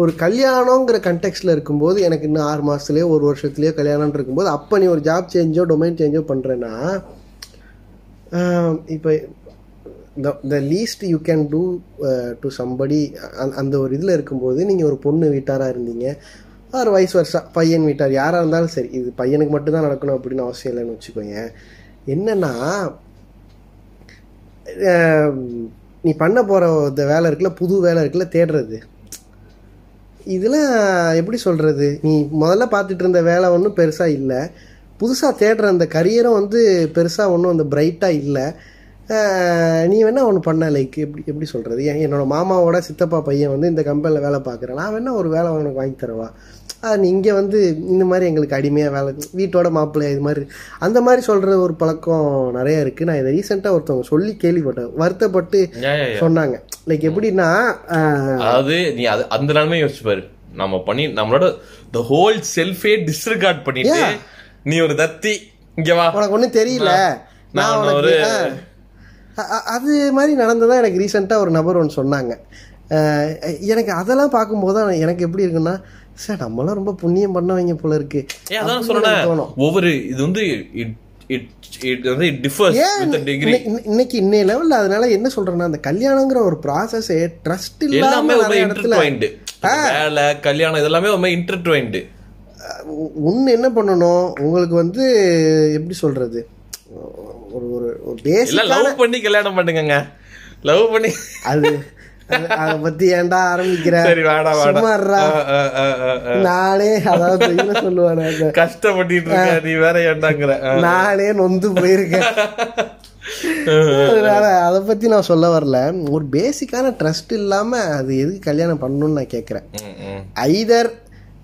ஒரு 0.03 0.13
கல்யாணங்கிற 0.25 1.01
கண்டெக்ட்ல 1.09 1.55
இருக்கும்போது 1.57 2.01
எனக்கு 2.09 2.29
இன்னும் 2.31 2.49
ஆறு 2.51 2.65
மாசத்துலயோ 2.71 3.09
ஒரு 3.17 3.25
வருஷத்துலயோ 3.31 3.75
கல்யாணம் 3.81 4.15
இருக்கும்போது 4.19 4.51
அப்ப 4.57 4.79
நீ 4.79 4.89
ஒரு 4.97 5.05
ஜாப் 5.11 5.33
சேஞ்சோ 5.37 5.65
டொமைன் 5.73 6.01
சேஞ்சோ 6.03 6.25
பண்றேன்னா 6.33 6.75
இப்போ 8.97 9.13
the 10.53 10.57
least 10.73 11.03
you 11.13 11.19
can 11.29 11.43
do 11.53 11.63
to 12.43 12.49
somebody 12.61 13.01
அந்த 13.61 13.75
ஒரு 13.83 13.93
இதில் 13.99 14.17
இருக்கும்போது 14.17 14.61
நீங்கள் 14.71 14.89
ஒரு 14.91 14.97
பொண்ணு 15.05 15.27
வீட்டாராக 15.35 15.73
இருந்தீங்க 15.75 16.07
ஆர் 16.79 16.91
வயசு 16.95 17.15
வருஷம் 17.19 17.47
பையன் 17.59 17.87
வீட்டார் 17.89 18.13
யாராக 18.21 18.41
இருந்தாலும் 18.43 18.75
சரி 18.75 18.91
இது 18.99 19.09
பையனுக்கு 19.21 19.55
மட்டும்தான் 19.55 19.87
நடக்கணும் 19.87 20.17
அப்படின்னு 20.19 20.47
அவசியம் 20.47 20.73
இல்லைன்னு 20.73 20.95
வச்சுக்கோங்க. 20.97 21.39
என்னென்னா 22.15 22.53
நீ 26.05 26.11
பண்ண 26.23 26.39
போகிற 26.51 26.69
இந்த 26.91 27.05
வேலை 27.13 27.25
இருக்குல்ல 27.29 27.53
புது 27.61 27.75
வேலை 27.87 28.01
இருக்குல்ல 28.03 28.27
தேடுறது. 28.37 28.79
இதில் 30.37 30.61
எப்படி 31.21 31.39
சொல்கிறது 31.47 31.89
நீ 32.07 32.13
முதல்ல 32.43 32.67
பார்த்துட்டு 32.75 33.05
இருந்த 33.05 33.23
வேலை 33.33 33.47
ஒன்றும் 33.57 33.79
பெருசாக 33.81 34.17
இல்லை. 34.19 34.41
புதுசாக 35.01 35.33
தேடுற 35.43 35.67
அந்த 35.75 35.87
கரியரும் 35.97 36.39
வந்து 36.41 36.61
பெருசாக 36.97 37.35
ஒன்றும் 37.35 37.55
அந்த 37.55 37.67
பிரைட்டாக 37.75 38.21
இல்லை. 38.25 38.47
நீ 39.91 39.97
வேணா 40.07 40.23
ஒன்று 40.31 40.41
பண்ண 40.49 40.65
லைக் 40.75 40.97
எப்படி 41.05 41.23
எப்படி 41.31 41.47
சொல்கிறது 41.53 41.85
என்னோட 42.07 42.25
மாமாவோட 42.33 42.79
சித்தப்பா 42.87 43.19
பையன் 43.29 43.53
வந்து 43.55 43.71
இந்த 43.73 43.83
கம்பெனியில் 43.89 44.25
வேலை 44.27 44.39
பார்க்குறேன். 44.49 44.79
நான் 44.81 44.93
வேணா 44.97 45.13
ஒரு 45.21 45.29
வேலை 45.37 45.49
உனக்கு 45.55 45.81
வாங்கி 45.81 45.97
தரவா. 46.03 46.29
நீ 47.01 47.07
இங்கே 47.15 47.33
வந்து 47.39 47.59
இந்த 47.93 48.05
மாதிரி 48.11 48.29
எங்களுக்கு 48.31 48.57
அடிமையாக 48.59 48.93
வேலை 48.97 49.11
வீட்டோட 49.39 49.69
மாப்பிள்ளை 49.77 50.07
இது 50.13 50.23
மாதிரி. 50.27 50.45
அந்த 50.87 50.99
மாதிரி 51.07 51.23
சொல்கிற 51.29 51.57
ஒரு 51.65 51.75
பழக்கம் 51.81 52.29
நிறைய 52.59 52.85
இருக்குது 52.85 53.09
நான் 53.09 53.21
இதை 53.23 53.33
ரீசெண்டாக 53.37 53.77
ஒருத்தவங்க 53.77 54.07
சொல்லி 54.13 54.33
கேள்விப்பட்டேன். 54.45 54.93
வருத்தப்பட்டு. 55.03 55.61
சொன்னாங்க. 56.23 56.57
லைக் 56.91 57.07
எப்படின்னா 57.11 57.49
அதாவது 58.47 58.77
நீ 58.99 59.05
அது 59.15 59.25
அந்த 59.39 59.51
நிலைமை 59.59 59.81
யோசிச்சு 59.85 60.07
பாரு. 60.11 60.25
நம்ம 60.63 60.79
பண்ணி 60.87 61.07
நம்மளோட 61.19 61.49
த 61.97 62.05
ஹோல் 62.13 62.39
செல்ஃபே 62.57 62.95
டிஸ்ரிகார்ட் 63.11 63.65
பண்ணிட்டு 63.67 64.03
நீ 64.65 64.81
ஒரு 64.81 64.95
தத்தி. 64.95 65.35
இங்க 65.77 65.95
வா. 65.95 66.13
உனக்கு 66.15 66.35
ஒன்றும் 66.35 66.53
தெரியல. 66.53 66.91
நான் 67.53 67.87
ஒரு- 67.95 68.59
அது 69.67 70.13
மாதிரி 70.13 70.41
நடந்ததா 70.41 70.77
எனக்கு 70.77 70.99
ரீசெண்டாக 70.99 71.37
ஒரு 71.37 71.51
நபர் 71.51 71.77
ஒன்று 71.77 72.03
சொன்னாங்க. 72.03 72.33
எனக்கு 73.61 73.93
அதெல்லாம் 73.93 74.31
பார்க்கும்போது 74.31 74.81
தான் 74.81 74.93
எனக்கு 74.93 75.25
எப்படி 75.25 75.47
இருக்குன்னா 75.47 75.75
சார் 76.15 76.37
நம்மளாம் 76.39 76.75
ரொம்ப 76.75 76.93
புண்ணியம் 76.93 77.35
பண்ணவங்க 77.35 77.75
போல 77.75 77.95
இருக்கு. 77.95 78.27
அதான் 78.51 78.81
சொல்றேன் 78.81 79.39
ஒவ்வொரு 79.57 80.07
இது 80.09 80.23
வந்து 80.23 80.43
இன்னைக்கு 83.85 84.21
இன்னைய 84.21 84.45
லெவல்ல 84.45 84.77
அதனால 84.77 85.07
என்ன 85.09 85.31
சொல்றேன்னா 85.37 85.63
அந்த 85.63 85.81
கல்யாணங்கிற 85.83 86.43
ஒரு 86.43 86.59
ப்ராசஸே 86.63 87.29
ட்ரஸ்ட் 87.45 87.85
எல்லாமே 87.91 88.35
இல்லாம 88.35 88.55
இடத்துல 88.55 88.97
வேலை 89.63 90.41
கல்யாணம் 90.41 90.81
இதெல்லாமே 90.81 91.07
ரொம்ப 91.07 91.29
இன்டர்ட்வைன்டு 91.29 92.01
ஒன்று 93.15 93.53
என்ன 93.53 93.69
பண்ணணும்? 93.69 94.33
உங்களுக்கு 94.41 94.75
வந்து 94.75 95.03
எப்படி 95.75 95.95
சொல்றது? 95.95 96.49
ஒரு 97.53 97.73
ஒரு 97.73 98.01
ஒரு 98.05 98.19
இல்ல 98.25 98.41
பேசிக் 98.41 98.65
லவ் 98.65 98.97
பண்ணி 98.97 99.21
கல்யாணம் 99.21 99.55
பண்ணுங்க 99.55 100.07
லவ் 100.63 100.91
பண்ணி 100.91 101.13
அது 101.45 101.79
அது- 102.29 102.83
பத்தி 102.83 103.13
ஏன்டா 103.13 103.39
ஆரம்பிக்கிற? 103.53 104.03
சரி 104.03 104.21
வேடா 104.23 104.25
வேடா. 104.25 104.63
சும்மா 104.63 104.99
இருடா. 104.99 105.13
ஆ, 105.13 105.49
ஆ, 105.49 105.75
ஆ, 105.75 106.19
ஆ. 106.29 106.35
நானே 106.35 107.03
அதாவது 107.03 107.47
என்ன 107.47 107.81
சொல்லுவானே 107.81 108.27
இருக்க 108.27 109.61
நீ 109.63 109.73
வேற 109.73 110.15
ஏண்டாங்கிற. 110.15 110.79
நானே 110.79 111.33
நொந்து 111.33 111.71
போயிருக்கேன். 111.71 112.25
அதனால 114.11 114.47
அதை 114.47 114.81
பத்தி 114.81 115.09
நான் 115.09 115.23
சொல்ல 115.23 115.59
வரல. 115.59 116.11
ஒரு 116.11 116.25
பேசிக்கான 116.33 116.73
ட்ரஸ்ட் 116.73 117.33
இல்லாம 117.33 117.79
அது 117.81 118.19
எதுக்கு 118.19 118.39
கல்யாணம் 118.39 118.81
பண்ணணும்னு 118.81 119.13
நான் 119.13 119.27
ம், 119.73 120.41
ஐதர் 120.41 120.91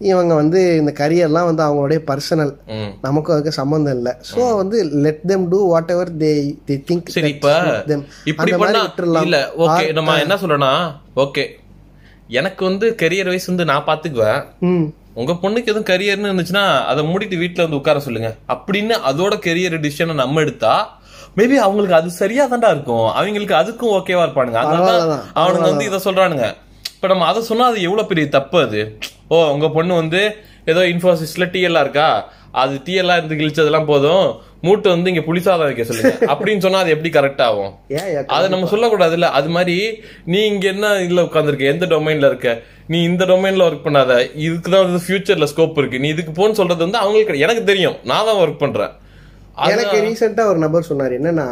இவங்க 0.01 0.35
வந்து 0.35 0.77
இந்த 0.77 0.93
கரியர்லாம் 0.97 1.45
வந்து 1.45 1.63
அவங்களுடைய 1.63 2.01
பர்சனல். 2.07 2.53
நமக்கும் 3.01 3.35
அதுக்கு 3.35 3.53
சம்மந்தம் 3.53 3.97
இல்லை. 3.97 4.13
ஸோ 4.31 4.57
வந்து 4.57 4.85
let 4.85 5.23
them 5.27 5.49
do 5.49 5.69
whatever 5.91 6.17
they 6.17 6.33
they 6.67 6.83
think 6.85 7.09
சரி 7.09 7.31
இப்ப 7.31 7.53
இப்படி 8.25 8.53
பண்ணா 8.53 8.83
இல்ல 9.21 9.53
ஓகே 9.59 9.93
நம்ம 9.93 10.19
என்ன 10.19 10.37
சொல்றோம்னா 10.37 10.73
ஓகே 11.17 11.45
எனக்கு 12.29 12.65
வந்து 12.65 12.95
கெரியர் 12.95 13.25
வைஸ் 13.25 13.47
வந்து 13.47 13.65
நான் 13.65 13.87
பாத்துக்குவேன். 13.87 14.41
ம். 14.61 14.87
உங்க 15.15 15.33
பொண்ணுக்கு 15.33 15.67
எதுவும் 15.67 15.91
கரியர்னு 15.91 16.29
இருந்துச்சுன்னா 16.29 16.65
அதை 16.87 17.05
மூடிட்டு 17.05 17.37
வீட்ல 17.39 17.63
வந்து 17.63 17.77
உட்கார 17.77 17.99
சொல்லுங்க. 18.01 18.31
அப்படின்னு 18.49 18.95
அதோட 19.07 19.35
கெரியர் 19.39 19.81
டிசிஷனை 19.81 20.15
நம்ம 20.15 20.41
எடுத்தா 20.41 20.73
மேபி 21.37 21.57
அவங்களுக்கு 21.57 21.95
அது 21.95 22.11
சரியா 22.11 22.47
தான்டா 22.47 22.71
இருக்கும். 22.71 23.13
அவங்களுக்கு 23.13 23.55
அதுக்கும் 23.55 23.91
ஓகேவா 23.91 24.23
இருப்பானுங்க. 24.23 24.57
அதனால. 24.57 25.17
அவனுங்க 25.35 25.69
வந்து 25.71 25.85
இதை 25.85 26.01
சொல்றானுங்க. 26.05 26.47
இப்ப 27.07 27.19
நம்ம 27.19 27.33
அதை 27.33 27.43
சொன்னா 27.43 27.67
அது 27.67 27.83
எவ்வளவு 27.83 28.09
பெரிய 28.09 28.29
தப்பு 28.29 28.61
அது? 28.61 28.99
ஓ 29.29 29.51
உங்க 29.51 29.71
பொண்ணு 29.71 29.95
வந்து 29.95 30.37
ஏதோ 30.65 30.81
இன்ஃபோசிஸ்ல 30.81 31.45
டிஎல்லா 31.53 31.81
இருக்கா? 31.81 32.07
அது 32.53 32.81
டிஎல்லா 32.85 33.15
இருந்து 33.17 33.35
கிழிச்சதெல்லாம் 33.35 33.87
போதும். 33.87 34.25
மூட்டை 34.61 34.93
வந்து 34.93 35.13
இங்க 35.13 35.23
புளிசாதம் 35.23 35.59
வைக்க 35.59 35.85
சொல்லுங்க. 35.85 36.27
அப்படின்னு 36.33 36.59
சொன்னா 36.59 36.79
அது 36.79 36.91
எப்படி 36.91 37.11
கரெக்ட் 37.19 37.41
ஆகும்? 37.41 37.73
அதை 38.27 38.49
நம்ம 38.49 38.71
சொல்லக்கூடாதுல்ல. 38.71 39.23
அது 39.23 39.49
மாதிரி 39.49 39.77
நீ 40.25 40.47
இங்க 40.47 40.69
என்ன 40.69 40.87
இதுல 40.89 41.25
உட்காந்துருக்க 41.29 41.61
எந்த 41.61 41.87
டொமைன்ல 41.87 42.27
இருக்க? 42.27 42.63
நீ 42.87 43.03
இந்த 43.03 43.25
டொமைன்ல 43.25 43.67
ஒர்க் 43.69 43.87
பண்ணாத. 43.87 44.31
இதுக்கு 44.35 44.71
தான் 44.71 44.85
வந்து 44.85 45.05
ஃபியூச்சர்ல 45.07 45.49
ஸ்கோப் 45.57 45.79
இருக்கு. 45.79 46.01
நீ 46.01 46.09
இதுக்கு 46.09 46.33
போன்னு 46.33 46.53
சொல்றது 46.53 46.83
வந்து 46.83 46.99
அவங்களுக்கு. 46.99 47.39
எனக்கு 47.39 47.65
தெரியும். 47.65 47.97
நான் 48.05 48.25
தான் 48.25 48.37
ஒர்க் 48.37 48.59
பண்றேன். 48.59 48.91
எனக்கு 49.57 50.01
ரீசெண்டா 50.03 50.45
ஒரு 50.45 50.59
நபர் 50.59 50.83
சொன்னார். 50.83 51.13
என்னன்னா 51.13 51.49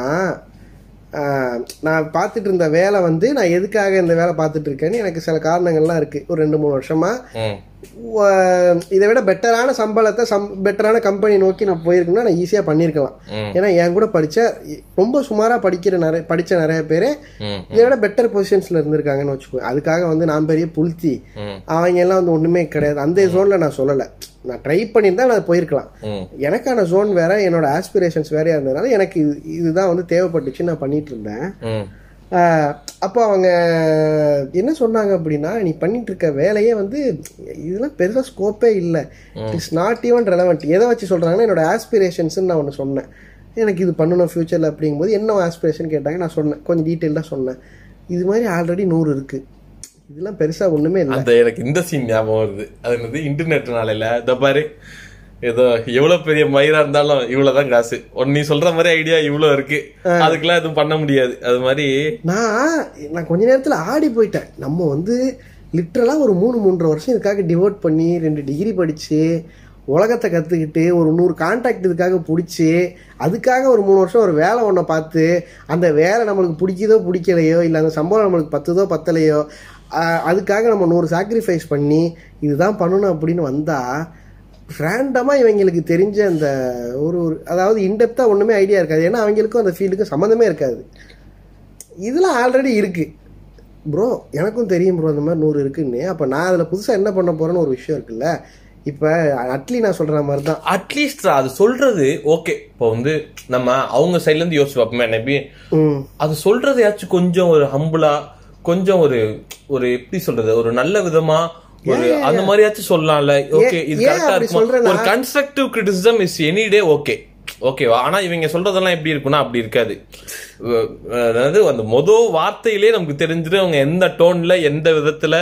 நான் 1.81 2.11
பார்த்துட்டு 2.11 2.47
இருந்த 2.49 2.69
வேலை 2.69 3.01
வந்து 3.01 3.33
நான் 3.33 3.55
எதுக்காக 3.59 3.97
இந்த 3.97 4.15
வேலை 4.15 4.33
பார்த்துட்டு 4.35 4.69
இருக்கேன்னு 4.69 5.03
எனக்கு 5.03 5.21
சில 5.21 5.39
காரணங்கள்லாம் 5.39 5.97
இருக்கு. 5.97 6.25
ஒரு 6.29 6.41
ரெண்டு 6.43 6.59
மூணு 6.59 6.79
வருஷமா. 6.79 7.13
இதை 8.89 9.09
விட 9.09 9.21
பெட்டரான 9.23 9.75
சம்பளத்தை 9.77 10.23
சம் 10.23 10.65
பெட்டரான 10.65 11.01
கம்பெனி 11.01 11.37
நோக்கி 11.37 11.65
நான் 11.65 11.83
போயிருக்கேன்னா 11.85 12.23
நான் 12.23 12.41
ஈஸியாக 12.43 12.65
பண்ணியிருக்கலாம் 12.67 13.15
ஏன்னா 13.55 13.77
என் 13.77 13.93
கூட 13.93 14.07
படித்த 14.07 14.39
ரொம்ப 14.95 15.23
சுமாராக 15.23 15.69
படிக்கிற 15.69 15.97
நிறைய 15.97 16.25
படித்த 16.25 16.57
நிறைய 16.57 16.85
பேர் 16.85 17.09
இதை 17.73 17.85
விட 17.85 17.97
பெட்டர் 17.97 18.33
பொசிஷன்ஸில் 18.35 18.81
இருந்திருக்காங்கன்னு 18.81 19.35
வச்சுக்கோ 19.35 19.65
அதுக்காக 19.71 20.07
வந்து 20.07 20.25
நான் 20.25 20.47
பெரிய 20.47 20.67
புல்த்தி. 20.77 21.15
ம். 21.37 21.59
அவங்க 21.65 22.01
எல்லாம் 22.01 22.17
வந்து 22.17 22.33
ஒன்றுமே 22.33 22.69
கிடையாது. 22.69 23.01
அந்த 23.01 23.27
ஜோனில் 23.27 23.59
நான் 23.59 23.79
சொல்லலை. 23.79 24.07
நான் 24.43 24.61
ட்ரை 24.65 24.79
பண்ணியிருந்தா 24.95 25.27
நான் 25.27 25.49
போயிருக்கலாம். 25.49 25.91
எனக்கான 26.41 26.83
ஜோன் 26.85 27.13
வேற 27.13 27.37
என்னோட 27.39 27.67
ஆஸ்பிரேஷன்ஸ் 27.77 28.31
வேறையா 28.31 28.57
இருந்ததுனால 28.59 28.91
எனக்கு 28.91 29.21
இது 29.21 29.43
இதுதான் 29.45 29.95
வந்து 29.95 30.05
தேவைப்பட்டுச்சு 30.09 30.63
நான் 30.63 30.79
பண்ணிட்டு 30.79 31.11
இருந்தேன். 31.11 31.47
அப்போ 33.07 33.21
அவங்க 33.27 33.49
என்ன 34.61 34.71
சொன்னாங்க 34.81 35.13
அப்படின்னா 35.19 35.51
நீ 35.67 35.73
பண்ணிட்டு 35.83 36.11
இருக்க 36.11 36.29
வேலையே 36.41 36.73
வந்து 36.81 36.99
இதெல்லாம் 37.67 37.97
பெருசாக 38.01 38.25
ஸ்கோப்பே 38.31 38.71
இல்லை. 38.83 39.03
இட்ஸ் 39.55 39.73
நாட் 39.81 40.05
ஈவன் 40.11 40.29
ரெலவெண்ட் 40.33 40.65
எதை 40.77 40.85
வச்சு 40.91 41.11
சொல்கிறாங்கன்னா 41.13 41.47
என்னோட 41.47 41.65
ஆஸ்பிரேஷன்ஸ்னு 41.75 42.49
நான் 42.51 42.61
ஒன்று 42.63 42.81
சொன்னேன். 42.81 43.09
எனக்கு 43.63 43.83
இது 43.85 43.93
பண்ணணும் 43.99 44.31
ஃப்யூச்சரில் 44.33 44.71
அப்படிங்கும்போது 44.71 45.17
என்ன 45.19 45.39
ஆஸ்பிரேஷன் 45.49 45.93
கேட்டாங்க 45.95 46.23
நான் 46.25 46.37
சொன்னேன். 46.39 46.63
கொஞ்சம் 46.69 46.87
டீட்டெயிலாக 46.91 47.27
சொன்னேன். 47.33 47.59
இது 48.15 48.25
மாதிரி 48.31 48.47
ஆல்ரெடி 48.57 48.87
நூறு 48.95 49.11
இருக்குது 49.17 49.45
இதெல்லாம் 50.11 50.39
பெருசாக 50.41 50.75
ஒன்றுமே 50.77 51.01
இல்லை. 51.05 51.19
அந்த 51.19 51.35
எனக்கு 51.43 51.61
இந்த 51.69 51.81
சீன் 51.91 52.09
ஞாபகம் 52.11 52.41
வருது. 52.43 52.65
அது 52.83 52.97
என்னது 52.97 53.21
இன்டர்நெட் 53.31 53.71
நாளையில 53.79 54.09
இந்த 54.23 54.35
பாரு. 54.43 54.65
ஏதோ 55.51 55.65
எவ்வளவு 55.99 56.25
பெரிய 56.27 56.45
மயிரா 56.57 56.79
இருந்தாலும் 56.83 57.23
இவ்வளவுதான் 57.33 57.73
காசு. 57.73 57.97
நீ 58.35 58.41
சொல்ற 58.51 58.69
மாதிரி 58.77 58.89
ஐடியா 58.99 59.17
இவ்வளவு 59.29 59.55
இருக்கு. 59.57 59.79
அதுக்கெல்லாம் 60.25 60.61
எதுவும் 60.61 60.79
பண்ண 60.81 60.95
முடியாது. 61.03 61.35
அது 61.49 61.59
மாதிரி 61.67 61.89
நான் 62.31 62.87
நான் 63.15 63.29
கொஞ்ச 63.31 63.43
நேரத்தில் 63.51 63.83
ஆடி 63.93 64.09
போயிட்டேன். 64.17 64.49
நம்ம 64.65 64.87
வந்து 64.95 65.17
லிட்ரலாக 65.79 66.25
ஒரு 66.25 66.35
மூணு 66.41 66.57
மூன்றரை 66.65 66.89
வருஷம் 66.93 67.13
இதுக்காக 67.15 67.45
டிவோட் 67.51 67.77
பண்ணி 67.85 68.09
ரெண்டு 68.25 68.41
டிகிரி 68.49 68.73
படித்து 68.81 69.21
உலகத்தை 69.95 70.29
கற்றுக்கிட்டு 70.31 70.83
ஒரு 70.99 71.11
நூறு 71.17 71.35
கான்டாக்ட் 71.41 71.87
இதுக்காக 71.87 72.19
பிடிச்சி 72.29 72.69
அதுக்காக 73.25 73.65
ஒரு 73.73 73.83
மூணு 73.89 73.99
வருஷம் 74.03 74.25
ஒரு 74.27 74.35
வேலை 74.43 74.61
ஒன்றை 74.69 74.85
பார்த்து 74.93 75.25
அந்த 75.75 75.87
வேலை 76.01 76.23
நம்மளுக்கு 76.29 76.61
பிடிக்குதோ 76.63 76.97
பிடிக்கலையோ 77.09 77.59
இல்லை 77.67 77.81
அந்த 77.83 77.93
சம்பளம் 77.99 78.27
நம்மளுக்கு 78.27 78.55
பத்துதோ 78.57 78.85
பத்தலையோ 78.95 79.41
அதுக்காக 80.31 80.65
நம்ம 80.73 80.87
நூறு 80.93 81.09
சாக்ரிஃபைஸ் 81.17 81.67
பண்ணி 81.69 82.03
இதுதான் 82.41 82.79
பண்ணணும் 82.79 83.13
அப்படின்னு 83.15 83.43
வந்தால் 83.51 83.99
ரேண்டமாக 84.69 85.41
இவங்களுக்கு 85.41 85.83
தெரிஞ்ச 85.87 86.19
அந்த 86.27 86.47
ஒரு 86.99 87.17
ஒரு 87.25 87.45
அதாவது 87.47 87.81
இன்டெப்த்தாக 87.81 88.29
ஒன்றுமே 88.29 88.55
ஐடியா 88.55 88.79
இருக்காது. 88.79 89.07
ஏன்னா 89.09 89.21
அவங்களுக்கும் 89.25 89.63
அந்த 89.63 89.75
ஃபீல்டுக்கும் 89.77 90.13
சம்மந்தமே 90.13 90.45
இருக்காது. 90.45 90.79
இதெல்லாம் 92.01 92.39
ஆல்ரெடி 92.41 92.73
இருக்கு. 92.75 93.05
ப்ரோ 93.91 94.07
எனக்கும் 94.33 94.67
தெரியும் 94.67 94.99
ப்ரோ 94.99 95.09
அந்த 95.09 95.21
மாதிரி 95.21 95.41
நூறு 95.41 95.59
இருக்குன்னு. 95.61 96.03
அப்போ 96.07 96.27
நான் 96.27 96.47
அதில் 96.47 96.71
புதுசாக 96.71 96.99
என்ன 97.01 97.11
பண்ண 97.13 97.33
போறேன்னு 97.33 97.65
ஒரு 97.65 97.71
விஷயம் 97.71 97.99
இருக்குல்ல? 97.99 98.29
இப்போ 98.87 99.11
அட்லி 99.53 99.79
நான் 99.81 99.99
சொல்கிற 99.99 100.23
மாதிரி 100.23 100.43
தான். 100.45 100.63
அட்லீஸ்ட் 100.73 101.27
அது 101.31 101.49
சொல்றது 101.55 102.07
ஓகே 102.35 102.55
இப்போ 102.65 102.89
வந்து 102.91 103.13
நம்ம 103.49 103.69
அவங்க 103.91 104.19
சைட்ல 104.19 104.43
இருந்து 104.43 104.59
யோசிச்சு 104.59 104.81
பார்ப்போமே 104.81 105.07
மேபி 105.09 105.37
ம். 105.79 106.01
அது 106.17 106.35
சொல்றதையாச்சும் 106.45 107.09
கொஞ்சம் 107.09 107.49
ஒரு 107.49 107.67
ஹம்புளா 107.67 108.13
கொஞ்சம் 108.63 109.01
ஒரு 109.01 109.21
ஒரு 109.69 109.87
எப்படி 109.93 110.19
சொல்றது? 110.23 110.51
ஒரு 110.57 110.73
நல்ல 110.73 111.03
விதமா 111.03 111.39
ஒரு 111.93 112.05
அந்த 112.29 112.41
மாதிரியாச்சும் 112.43 112.91
சொல்லலாம்ல. 112.91 113.33
ஓகே 113.61 113.79
இது 113.93 114.01
கரெக்டா 114.05 114.35
இருக்குமா? 114.39 114.63
ஒரு 114.91 114.99
constructive 115.11 115.69
criticism 115.75 116.21
is 116.27 116.39
any 116.51 116.65
day 116.75 116.81
okay 116.97 117.17
ஓகேவா 117.69 117.97
ஆனா 118.07 118.19
இவங்க 118.27 118.47
சொல்றதெல்லாம் 118.47 118.95
எப்படி 118.97 119.13
இருக்கும்னா 119.15 119.41
அப்படி 119.43 119.63
இருக்காது. 119.65 119.95
அதாவது 121.29 121.59
அந்த 121.73 121.85
மொத 121.95 122.11
வார்த்தையிலே 122.37 122.91
நமக்கு 122.91 123.17
தெரிஞ்சிடும் 123.23 123.63
அவங்க 123.63 123.79
எந்த 123.89 124.07
டோன்ல 124.19 124.55
எந்த 124.63 124.89
விதத்துல 124.93 125.37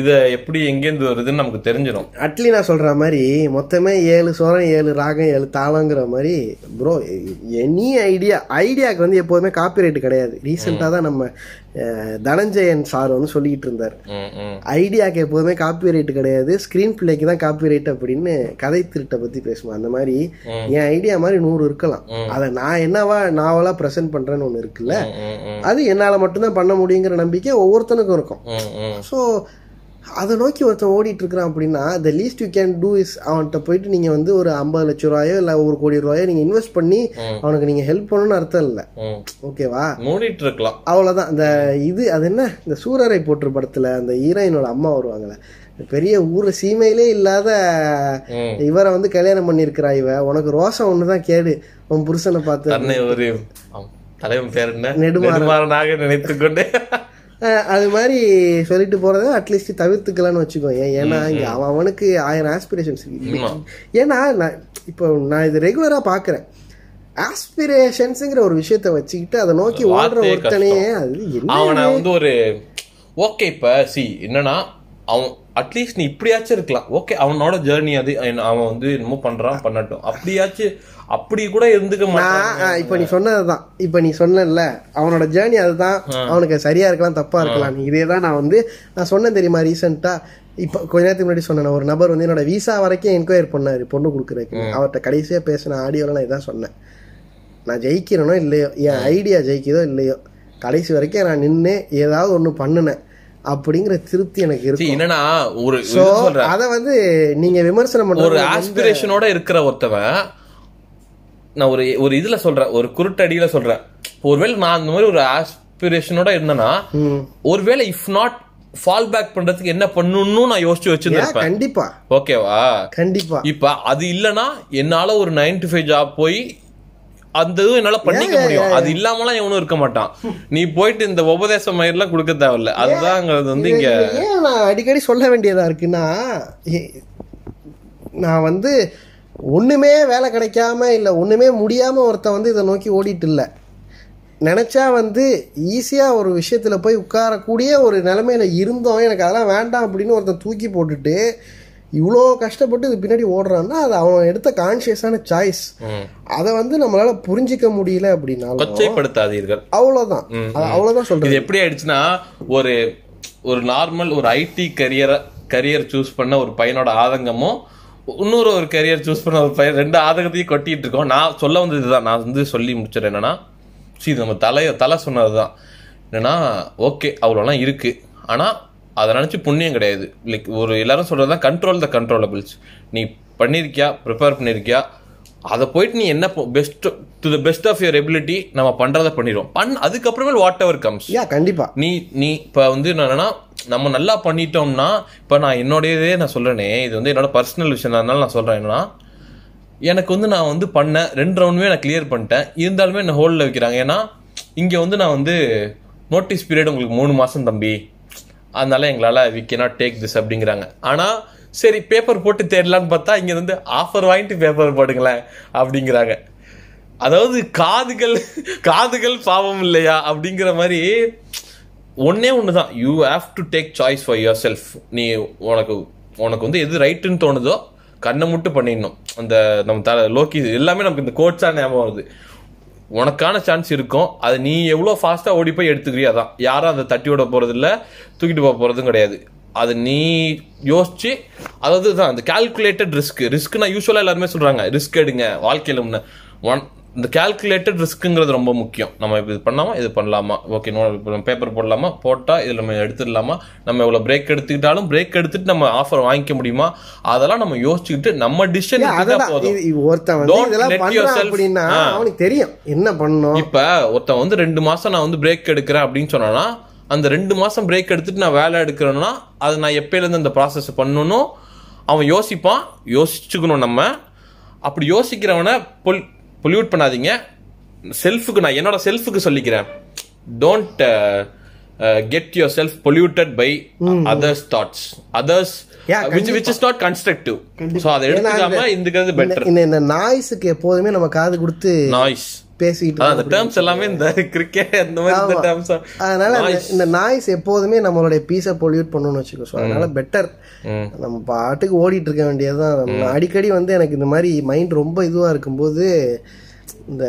இத 0.00 0.10
எப்படி 0.36 0.58
எங்கேருந்து 0.70 1.08
வருதுன்னு 1.08 1.40
நமக்கு 1.40 1.60
தெரிஞ்சிடும். 1.68 2.06
அட்லி 2.26 2.48
நான் 2.54 2.68
சொல்கிற 2.68 2.90
மாதிரி 3.00 3.22
மொத்தமே 3.56 3.92
ஏழு 4.14 4.30
சோரம் 4.38 4.68
ஏழு 4.76 4.90
ராகம் 5.00 5.32
ஏழு 5.34 5.46
தாளங்கிற 5.56 6.02
மாதிரி 6.14 6.36
ப்ரோ 6.78 6.94
எனி 7.64 7.88
ஐடியா 8.12 8.38
ஐடியாவுக்கு 8.66 9.04
வந்து 9.06 9.20
எப்போதுமே 9.22 9.50
காப்பிரைட் 9.60 10.06
கிடையாது. 10.06 10.34
ரீசெண்டாக 10.46 10.90
தான் 10.94 11.06
நம்ம 11.08 11.28
தனஞ்சயன் 12.28 12.82
சார் 12.92 13.14
வந்து 13.16 13.28
சொல்லிக்கிட்டு 13.34 13.68
இருந்தார். 13.68 13.94
ஐடியாக்கு 14.78 15.22
எப்போதுமே 15.26 15.54
காப்பிரைட் 15.62 16.10
கிடையாது. 16.18 16.52
ஸ்க்ரீன் 16.64 16.96
பிளேக்கு 16.98 17.28
தான் 17.30 17.42
காப்பிரைட் 17.44 17.88
அப்படின்னு 17.92 18.32
கதை 18.62 18.82
திருட்டை 18.94 19.18
பத்தி 19.22 19.40
பேசுவோம். 19.46 19.76
அந்த 19.78 19.90
மாதிரி 19.94 20.16
என் 20.74 20.88
ஐடியா 20.96 21.14
மாதிரி 21.24 21.38
நூறு 21.46 21.62
இருக்கலாம். 21.70 22.04
அதை 22.34 22.48
நான் 22.60 22.82
என்னவா 22.88 23.18
நாவலா 23.40 23.72
ப்ரெசென்ட் 23.80 24.14
பண்றேன்னு 24.16 24.46
ஒன்று 24.48 24.62
இருக்குல்ல 24.64 24.96
அது 25.70 25.80
என்னால 25.94 26.18
மட்டும்தான் 26.24 26.58
பண்ண 26.60 26.74
முடியுங்கிற 26.82 27.16
நம்பிக்கை 27.24 27.54
ஒவ்வொருத்தனுக்கும் 27.64 28.18
இருக்கும். 28.20 28.44
ஸோ 29.10 29.18
அதை 30.10 30.36
நோக்கி 30.36 30.64
ஒருத்தன் 30.64 30.90
ஓடிட்டு 30.90 31.20
இருக்கிறான் 31.22 31.52
அப்படின்னா 31.52 31.82
the 32.00 32.10
least 32.10 32.42
you 32.42 32.46
can 32.46 32.78
do 32.80 32.94
is 32.94 33.14
அவன்கிட்ட 33.28 33.58
போயிட்டு 33.58 33.88
நீங்க 33.88 34.10
வந்து 34.10 34.34
ஒரு 34.34 34.52
ஐம்பது 34.52 34.84
லட்ச 34.88 35.08
ரூபாயோ 35.08 35.36
இல்லை 35.36 35.54
ஒரு 35.54 35.78
கோடி 35.78 36.00
ரூபாயோ 36.00 36.24
நீங்க 36.24 36.42
இன்வெஸ்ட் 36.44 36.72
பண்ணி 36.72 37.12
அவனுக்கு 37.40 37.68
நீங்க 37.70 37.92
ஹெல்ப் 37.92 38.10
பண்ணணும்னு 38.10 38.38
அர்த்தம் 38.38 38.66
இல்லை. 38.68 38.84
ஓகேவா? 39.48 39.84
மூடிட்டு 40.08 40.44
இருக்கலாம் 40.46 40.78
அவ்வளோதான் 40.90 41.30
இந்த 41.30 41.76
இது 41.76 42.12
அது 42.12 42.24
என்ன? 42.24 42.50
இந்த 42.66 42.76
சூரரை 42.84 43.24
போற்று 43.24 43.50
படத்துல 43.50 43.94
அந்த 44.00 44.12
ஹீரோயினோட 44.12 44.68
அம்மா 44.74 44.90
வருவாங்கல்ல. 44.98 45.36
இந்த 45.72 45.84
பெரிய 45.88 46.22
ஊர்ல 46.22 46.52
சீமையிலே 46.62 47.06
இல்லாத. 47.16 47.50
இவரை 48.58 48.92
வந்து 48.92 49.08
கல்யாணம் 49.08 49.48
பண்ணியிருக்கிறா 49.48 49.96
இவ. 49.96 50.24
உனக்கு 50.24 50.50
ரோசம் 50.60 50.90
ஒண்ணுதான் 50.92 51.26
கேடு. 51.30 51.62
உன் 51.88 52.06
புருஷனை 52.08 52.38
பார்த்து. 52.38 52.70
தலைவன் 54.24 54.50
பேர் 54.50 54.72
என்ன? 54.72 54.90
நெடுமாறன். 54.90 55.36
நெடுமாறனாக 55.36 55.96
நினைத்துக் 55.98 56.40
கொண்டு 56.40 56.64
அது 57.68 57.88
மாதிரி 57.88 58.18
சொல்லிட்டு 58.64 58.96
போறத 58.98 59.30
அட்லீஸ்ட் 59.38 59.78
தவிர்த்துக்கலாம்னு 59.78 60.42
வச்சுக்கோ 60.42 60.70
ஏன் 60.78 60.92
ஏன்னா 60.98 61.18
இங்க 61.28 61.46
அவன் 61.48 61.68
அவனுக்கு 61.68 62.20
ஆயிரம் 62.20 62.52
ஆஸ்பிரேஷன்ஸ் 62.52 63.04
ஆமா. 63.32 63.50
ஏன்னா 63.94 64.18
நான் 64.34 64.56
இப்போ 64.86 65.06
நான் 65.28 65.46
இது 65.46 65.58
ரெகுலரா 65.60 65.98
பாக்குறேன். 66.06 66.44
ஆஸ்பிரேஷன்ஸுங்கிற 67.26 68.40
ஒரு 68.40 68.54
விஷயத்த 68.60 68.90
வச்சுக்கிட்டு 68.92 69.40
அதை 69.40 69.54
நோக்கி 69.54 69.84
ஓடுற 69.94 70.20
ஒருத்தனையே 70.28 70.84
அது 70.94 71.40
அவனை 71.56 71.82
வந்து 71.92 72.10
ஒரு 72.10 72.32
ஓகே 73.16 73.46
இப்ப 73.46 73.84
சி 73.86 74.04
என்னன்னா 74.22 74.54
அவன் 75.04 75.30
அட்லீஸ்ட் 75.60 75.98
நீ 76.00 76.04
இப்படியாச்சும் 76.10 76.56
இருக்கலாம். 76.56 76.86
ஓகே 76.98 77.14
அவனோட 77.22 77.54
ஜேர்னி 77.68 77.94
அது 78.00 78.12
அவன் 78.48 78.68
வந்து 78.70 78.88
என்னமோ 78.96 79.18
பண்றான் 79.26 79.58
பண்ணட்டும். 79.66 80.02
அப்படியாச்சும் 80.10 80.76
அப்படி 81.16 81.42
கூட 81.54 81.64
இருந்துக்க 81.76 82.06
மாட்டான். 82.12 82.76
இப்ப 82.82 82.96
நீ 83.00 83.06
சொன்னதுதான். 83.14 83.64
இப்ப 83.86 84.00
நீ 84.04 84.10
சொன்னல 84.20 84.62
அவனோட 85.00 85.24
ஜேர்னி 85.34 85.58
அதுதான். 85.64 85.98
அவனுக்கு 86.30 86.58
சரியா 86.66 86.86
இருக்கலாம் 86.90 87.18
தப்பா 87.20 87.40
இருக்கலாம். 87.44 87.76
இதே 87.88 88.04
தான் 88.12 88.24
நான் 88.26 88.38
வந்து 88.40 88.60
நான் 88.94 89.10
சொன்னேன் 89.12 89.36
தெரியுமா 89.38 89.62
ரீசெண்டா 89.68 90.14
இப்ப 90.64 90.78
கொஞ்ச 90.92 91.04
நேரத்துக்கு 91.04 91.28
முன்னாடி 91.28 91.46
சொன்னேன். 91.48 91.74
ஒரு 91.76 91.86
நபர் 91.90 92.12
வந்து 92.12 92.26
என்னோட 92.28 92.42
விசா 92.50 92.74
வரைக்கும் 92.84 93.14
என்கொயர் 93.18 93.52
பண்ணாரு 93.52 93.84
பொண்ணு 93.92 94.08
கொடுக்குறதுக்கு. 94.14 94.58
அவர்கிட்ட 94.76 95.00
கடைசியா 95.06 95.40
பேசின 95.50 95.78
ஆடியோல 95.84 96.16
நான் 96.16 96.26
இதான் 96.28 96.48
சொன்னேன். 96.50 96.74
நான் 97.68 97.82
ஜெயிக்கிறேனோ 97.86 98.34
இல்லையோ 98.44 98.68
என் 98.88 99.02
ஐடியா 99.14 99.38
ஜெயிக்குதோ 99.48 99.82
இல்லையோ 99.90 100.16
கடைசி 100.64 100.90
வரைக்கும் 100.96 101.28
நான் 101.28 101.44
நின்று 101.46 101.74
ஏதாவது 102.04 102.30
ஒண்ணு 102.38 102.50
பண்ணுனேன். 102.62 103.00
அப்படிங்கிற 103.44 104.02
திருப்தி 104.10 104.42
எனக்கு 104.42 104.62
See, 104.62 104.66
இருக்கும். 104.66 104.98
என்னன்னா 104.98 105.64
ஒரு 105.64 105.84
சொல்றேன். 105.84 106.46
அதை 106.46 106.68
வந்து 106.68 106.94
நீங்க 107.36 107.62
விமர்சனம் 107.62 108.08
ஒரு 108.08 108.36
பண்றது 108.36 108.46
ஆஸ்பிரேஷனோட 108.46 109.22
இருக்கிற 109.22 109.70
ஒருத்தவன் 109.70 110.26
நான் 111.54 111.68
ஒரு 111.68 111.96
ஒரு 111.98 112.16
இதுல 112.16 112.36
சொல்றேன் 112.36 112.68
ஒரு 112.68 112.88
குருட்டடியில 112.88 113.46
சொல்றேன். 113.46 113.80
ஒருவேளை 114.22 114.56
நான் 114.56 114.80
அந்த 114.80 114.92
மாதிரி 114.92 115.10
ஒரு 115.10 115.20
ஆஸ்பிரேஷனோட 115.20 116.30
இருந்தேன்னா. 116.38 116.70
ஒருவேளை 117.42 117.94
இஃப் 117.94 118.10
நாட் 118.10 118.40
ஃபால் 118.84 119.10
பேக் 119.10 119.36
பண்றதுக்கு 119.36 119.64
என்ன 119.64 119.86
பண்ணணும்னு 119.86 120.46
நான் 120.46 120.66
யோசிச்சு 120.66 120.84
வச்சிருந்தேன் 120.84 121.32
கண்டிப்பா. 121.32 122.02
ஓகேவா 122.10 122.88
கண்டிப்பா. 122.88 123.40
இப்ப 123.42 123.74
அது 123.74 124.06
இல்லனா 124.06 124.46
என்னால 124.70 125.16
ஒரு 125.16 125.32
நைன் 125.32 125.60
டு 125.60 125.66
ஃபைவ் 125.66 125.88
ஜாப் 125.92 126.14
போய் 126.16 126.58
அந்த 127.40 127.56
இதுவும் 127.62 127.78
என்னால 127.80 127.98
பண்ணிக்க 128.06 128.34
முடியும். 128.40 128.72
அது 128.78 128.88
இல்லாமலாம் 128.94 129.38
எவனும் 129.40 129.58
இருக்க 129.60 129.76
மாட்டான். 129.76 130.10
நீ 130.54 130.62
போயிட்டு 130.76 131.08
இந்த 131.10 131.22
உபதேச 131.34 131.72
மயிரெல்லாம் 131.78 132.10
கொடுக்க 132.10 132.32
தேவையில்ல. 132.42 132.72
அதுதாங்கிறது 132.82 133.48
வந்து 133.54 133.70
இங்க 133.74 133.88
ஏன் 134.24 134.42
நான் 134.46 134.66
அடிக்கடி 134.70 135.00
சொல்ல 135.08 135.28
வேண்டியதா 135.28 135.64
இருக்குன்னா 135.70 136.04
நான் 138.24 138.46
வந்து 138.48 138.72
ஒண்ணுமே 139.58 139.92
வேலை 140.04 140.28
கிடைக்காம 140.30 140.90
இல்ல 140.98 141.08
ஒண்ணுமே 141.16 141.48
முடியாம 141.62 142.02
ஒருத்தன் 142.08 142.32
வந்து 142.32 142.50
இதை 142.50 142.64
நோக்கி 142.64 142.90
ஓடிட்டு 142.90 143.28
இல்ல. 143.30 143.42
நினைச்சா 144.40 144.84
வந்து 144.92 145.24
ஈஸியா 145.76 146.06
ஒரு 146.18 146.30
விஷயத்துல 146.38 146.76
போய் 146.76 146.96
உட்காரக்கூடிய 146.96 147.80
ஒரு 147.80 147.98
நிலைமையில 148.08 148.46
இருந்தோம். 148.60 149.02
எனக்கு 149.06 149.24
அதெல்லாம் 149.24 149.52
வேண்டாம் 149.54 149.86
அப்படின்னு 149.86 150.16
ஒருத்தன் 150.16 150.42
தூக்கி 150.44 150.68
போட்டுட்டு 150.68 151.16
இவ்வளோ 152.00 152.20
கஷ்டப்பட்டு 152.42 152.88
இது 152.88 152.96
பின்னாடி 153.02 153.24
ஓடுறான்னா 153.36 153.78
அது 153.86 153.94
அவன் 154.00 154.28
எடுத்த 154.30 154.48
கான்சியஸான 154.60 155.20
சாய்ஸ். 155.30 155.62
அதை 156.36 156.50
வந்து 156.60 156.74
நம்மளால 156.82 157.10
புரிஞ்சிக்க 157.28 157.66
முடியல 157.78 158.06
அப்படின்னாலும் 158.16 158.62
கொச்சைப்படுத்தாதீர்கள். 158.62 159.62
அவ்வளவுதான். 159.78 160.26
சொல்றேன் 161.10 161.28
இது 161.30 161.40
எப்படி 161.42 161.60
ஆயிடுச்சுன்னா 161.62 162.00
ஒரு 162.56 162.74
ஒரு 163.50 163.60
நார்மல் 163.72 164.10
ஒரு 164.18 164.26
ஐடி 164.40 164.66
கரியரை 164.80 165.18
கரியர் 165.54 165.86
சூஸ் 165.92 166.16
பண்ண 166.18 166.34
ஒரு 166.42 166.52
பையனோட 166.58 166.90
ஆதங்கமும் 167.04 167.58
இன்னொரு 168.22 168.50
ஒரு 168.58 168.66
கரியர் 168.74 169.04
சூஸ் 169.06 169.24
பண்ண 169.24 169.40
ஒரு 169.46 169.54
பையன் 169.58 169.78
ரெண்டு 169.80 169.98
ஆதங்கத்தையும் 170.06 170.52
கொட்டிட்டு 170.52 170.84
இருக்கோம். 170.84 171.10
நான் 171.14 171.38
சொல்ல 171.42 171.60
வந்தது 171.62 171.80
இதுதான். 171.82 172.06
நான் 172.08 172.22
வந்து 172.24 172.42
சொல்லி 172.52 172.72
முடிச்சிடறேன் 172.78 173.12
என்னன்னா 173.12 173.32
இது 174.10 174.18
நம்ம 174.22 174.36
தலைய 174.44 174.70
தலை 174.82 174.96
சொன்னதுதான். 175.06 175.52
என்னன்னா 176.08 176.34
ஓகே 176.88 177.10
அவ்வளோலாம் 177.24 177.60
இருக்கு. 177.64 177.90
ஆனா 178.32 178.46
அதை 179.00 179.10
நினச்சி 179.18 179.38
புண்ணியம் 179.46 179.76
கிடையாது. 179.76 180.06
லைக் 180.32 180.48
ஒரு 180.62 180.72
எல்லாரும் 180.84 181.08
சொல்கிறது 181.10 181.32
தான் 181.34 181.44
கண்ட்ரோல் 181.46 181.84
த 181.84 181.88
கண்ட்ரோலபிள்ஸ் 181.98 182.54
நீ 182.96 183.02
பண்ணியிருக்கியா 183.40 183.88
ப்ரிப்பேர் 184.06 184.36
பண்ணியிருக்கியா 184.38 184.80
அதை 185.52 185.64
போயிட்டு 185.74 185.96
நீ 186.00 186.04
என்ன 186.14 186.26
best 186.56 186.84
to 187.22 187.28
the 187.34 187.38
best 187.46 187.66
of 187.70 187.80
your 187.84 187.96
ability 188.00 188.36
நம்ம 188.58 188.70
பண்ணுறதை 188.80 189.10
பண்ணிடுவோம். 189.16 189.48
பண் 189.56 189.72
அதுக்கப்புறமே 189.86 190.32
வாட் 190.42 190.62
எவர் 190.66 190.78
கம்ஸ் 190.84 191.06
யா 191.16 191.24
கண்டிப்பா. 191.32 191.64
நீ 191.82 191.88
நீ 192.22 192.28
இப்போ 192.46 192.64
வந்து 192.74 192.90
என்னன்னா 192.94 193.28
நம்ம 193.72 193.90
நல்லா 193.96 194.14
பண்ணிட்டோம்னா 194.26 194.88
இப்போ 195.22 195.36
நான் 195.44 195.60
என்னோடயதே 195.62 196.12
நான் 196.20 196.34
சொல்கிறேனே 196.34 196.68
இது 196.86 196.94
வந்து 196.98 197.12
என்னோட 197.12 197.30
பர்சனல் 197.36 197.74
விஷயம் 197.76 197.96
அதனால 197.98 198.22
நான் 198.24 198.36
சொல்கிறேன் 198.36 198.58
என்னன்னா 198.60 198.80
எனக்கு 199.90 200.10
வந்து 200.14 200.28
நான் 200.34 200.50
வந்து 200.52 200.66
பண்ணேன் 200.76 201.08
ரெண்டு 201.20 201.40
ரவுண்டுமே 201.42 201.70
நான் 201.72 201.84
கிளியர் 201.84 202.10
பண்ணிட்டேன். 202.12 202.44
இருந்தாலுமே 202.64 203.02
என்ன 203.04 203.14
ஹோல்டில் 203.20 203.44
வைக்கிறாங்க. 203.46 203.76
ஏன்னா 203.84 203.98
இங்கே 204.62 204.78
வந்து 204.84 204.96
நான் 205.00 205.14
வந்து 205.16 205.34
நோட்டீஸ் 206.14 206.46
பீரியட் 206.48 206.70
உங்களுக்கு 206.72 206.96
மூணு 207.00 207.12
மாதம் 207.20 207.48
தம்பி. 207.48 207.72
அதனால 208.58 208.88
எங்களால் 208.92 209.22
வி 209.36 209.42
கேனாட் 209.50 209.78
டேக் 209.80 210.00
திஸ் 210.02 210.18
அப்படிங்கிறாங்க. 210.20 210.66
ஆனால் 210.90 211.16
சரி 211.60 211.80
பேப்பர் 211.92 212.24
போட்டு 212.26 212.42
தேடலான்னு 212.52 212.92
பார்த்தா 212.92 213.14
இங்கே 213.22 213.34
வந்து 213.40 213.54
ஆஃபர் 213.80 214.08
வாங்கிட்டு 214.10 214.36
பேப்பர் 214.44 214.78
போடுங்களேன் 214.80 215.22
அப்படிங்கிறாங்க. 215.60 216.14
அதாவது 217.06 217.38
காதுகள் 217.60 218.16
காதுகள் 218.68 219.16
பாவம் 219.28 219.62
இல்லையா 219.66 219.96
அப்படிங்கிற 220.10 220.50
மாதிரி 220.60 220.80
ஒன்னே 222.08 222.30
ஒன்று 222.38 222.52
தான் 222.58 222.70
you 222.82 222.92
have 223.12 223.26
to 223.38 223.42
take 223.54 223.70
choice 223.80 224.04
for 224.06 224.20
yourself 224.44 224.66
நீ 224.98 225.04
உனக்கு 225.50 225.74
உனக்கு 226.26 226.46
வந்து 226.46 226.62
எது 226.66 226.82
ரைட்டுன்னு 226.84 227.22
தோணுதோ 227.24 227.56
கண்ணை 228.06 228.26
மட்டும் 228.30 228.54
பண்ணிடணும். 228.56 228.94
அந்த 229.20 229.34
நம்ம 229.66 229.82
த 229.88 229.92
லோக்கி 230.18 230.38
எல்லாமே 230.60 230.84
நமக்கு 230.86 231.04
இந்த 231.04 231.14
கோட்ஸாக 231.20 231.58
ஞாபகம் 231.58 231.84
வருது. 231.84 232.04
உனக்கான 232.98 233.36
சான்ஸ் 233.48 233.70
இருக்கும். 233.76 234.08
அது 234.26 234.36
நீ 234.46 234.54
எவ்வளோ 234.74 234.92
ஃபாஸ்ட்டாக 235.02 235.38
ஓடி 235.40 235.52
போய் 235.58 235.70
எடுத்துக்கிறியா 235.72 236.10
தான் 236.18 236.32
யாரும் 236.48 236.72
அதை 236.72 236.84
தட்டி 236.92 237.10
விட 237.12 237.24
போகிறது 237.34 237.54
இல்லை 237.58 237.72
தூக்கிட்டு 238.18 238.44
போக 238.46 238.54
போகிறதும் 238.62 238.90
கிடையாது. 238.90 239.16
அது 239.62 239.72
நீ 239.86 240.02
யோசிச்சு 240.72 241.10
அதாவது 241.64 241.88
தான் 242.00 242.10
அந்த 242.12 242.22
கால்குலேட்டட் 242.32 242.94
ரிஸ்க் 242.98 243.22
ரிஸ்க் 243.34 243.58
நான் 243.62 243.74
யூஸ்வலாக 243.76 244.04
எல்லாருமே 244.04 244.28
சொல்கிறாங்க 244.34 244.62
ரிஸ்க் 244.76 245.00
எடுங்க 245.02 245.26
வாழ்க்கையில் 245.46 245.84
முன்ன. 245.86 246.00
ஒன் 246.52 246.62
இந்த 246.96 247.08
கால்குலேட்டட் 247.16 247.78
ரிஸ்க்குங்கிறது 247.82 248.32
ரொம்ப 248.36 248.54
முக்கியம். 248.54 248.90
நம்ம 248.98 249.18
இப்போ 249.18 249.32
இது 249.32 249.42
பண்ணாமா? 249.44 249.76
இது 249.80 249.88
பண்ணலாமா? 249.88 250.34
ஓகே 250.56 250.72
நோ 250.76 251.16
பேப்பர் 251.28 251.52
போடலாமா? 251.56 251.88
போட்டால் 252.02 252.42
இதில் 252.44 252.58
நம்ம 252.60 252.72
எடுத்துடலாமா? 252.72 253.34
நம்ம 253.64 253.84
எவ்வளோ 253.84 254.00
பிரேக் 254.06 254.32
எடுத்துக்கிட்டாலும் 254.32 254.88
பிரேக் 254.90 255.16
எடுத்துட்டு 255.20 255.48
நம்ம 255.52 255.70
ஆஃபர் 255.80 256.02
வாங்கிக்க 256.08 256.34
முடியுமா? 256.34 256.76
அதெல்லாம் 257.02 257.38
நம்ம 257.38 257.56
யோசிச்சுக்கிட்டு 257.56 258.12
நம்ம 258.24 258.46
டிசிஷன் 258.46 258.84
போதும். 259.32 259.56
ஒருத்தன் 259.84 260.20
அப்படின்னா. 261.24 261.64
அவனுக்கு 261.96 262.20
தெரியும். 262.24 262.52
என்ன 262.64 262.92
பண்ணணும்? 262.92 263.36
இப்ப 263.36 263.64
ஒருத்தன் 263.90 264.22
வந்து 264.24 264.36
ரெண்டு 264.44 264.60
மாசம் 264.60 264.92
நான் 264.96 265.08
வந்து 265.08 265.22
பிரேக் 265.24 265.52
எடுக்கிறேன் 265.54 265.86
அப்படின்னு 265.86 266.14
சொன்னானா 266.16 266.46
அந்த 266.88 267.08
ரெண்டு 267.08 267.34
மாசம் 267.34 267.68
பிரேக் 267.68 267.92
எடுத்துட்டு 267.96 268.24
நான் 268.26 268.38
வேலை 268.40 268.56
எடுக்கிறேன்னா 268.60 269.12
அது 269.38 269.58
நான் 269.58 269.78
எப்பயில 269.82 270.04
இருந்து 270.04 270.22
அந்த 270.22 270.32
ப்ராசஸ் 270.38 270.72
பண்ணணும்? 270.80 271.28
அவன் 271.86 272.10
யோசிப்பான். 272.14 272.62
யோசிச்சுக்கணும் 272.98 273.64
நம்ம. 273.66 273.90
அப்படி 274.68 274.86
யோசிக்கிறவனை 274.90 275.54
பொல் 275.84 276.04
பொல்யூட் 276.44 276.70
பண்ணாதீங்க. 276.70 277.10
செல்ஃபுக்கு 278.02 278.40
நான் 278.40 278.52
என்னோட 278.52 278.78
செல்ஃபுக்கு 278.84 279.20
சொல்லிக்கிறேன். 279.24 279.68
Don't 280.38 280.82
get 282.08 282.34
yourself 282.56 282.74
polluted 282.84 283.34
by 283.34 283.48
others 284.10 284.42
thoughts 284.50 284.82
others 285.12 285.54
which 286.10 286.30
which 286.32 286.48
is 286.48 286.62
not 286.62 286.80
constructive 286.80 287.38
so 287.76 287.88
அதை 287.92 288.04
எடுத்துக்காம 288.10 288.52
இதுங்கிறது 288.74 289.14
பெட்டர் 289.20 289.46
இந்த- 289.46 289.62
இந்த 289.62 289.80
நாய்ஸுக்கு 289.88 290.48
எப்போதுமே 290.48 290.90
நம்ம 290.90 291.08
காது 291.10 291.38
கொடுத்து 291.38 291.72
நாய்ஸ் 291.90 292.28
அந்த 293.06 293.24
டேர்ம்ஸ் 293.30 293.56
எல்லாமே 293.56 293.84
இந்த 293.86 294.06
கிரிக்கெட் 294.30 294.74
அந்த 294.80 294.98
மாதிரி 295.00 295.18
இந்த 295.20 295.34
ஆமா. 295.34 295.44
டேர்ம்ஸ் 295.46 295.72
அதனால 296.04 296.32
அந்த- 296.40 296.62
இந்த 296.70 296.86
நாய்ஸ் 296.92 297.28
எப்போதுமே 297.30 297.80
நம்மளுடைய 297.80 298.20
பீஸை 298.28 298.54
பொல்யூட் 298.60 298.92
பண்ணணும்னு 298.92 299.22
வச்சுக்கோ. 299.22 299.48
ஸோ 299.50 299.58
அதனால 299.58 299.86
பெட்டர் 299.94 300.28
நம்ம 300.98 301.16
பாட்டுக்கு 301.26 301.76
ஓடிட்டு 301.80 302.08
இருக்க 302.10 302.24
வேண்டியதுதான். 302.24 302.78
அடிக்கடி 303.10 303.50
வந்து 303.50 303.72
எனக்கு 303.72 303.94
இந்த 303.94 304.06
மாதிரி 304.06 304.42
மைண்ட் 304.44 304.72
ரொம்ப 304.74 305.04
இதுவா 305.04 305.28
இருக்கும்போது 305.28 305.86
இந்த 306.88 307.04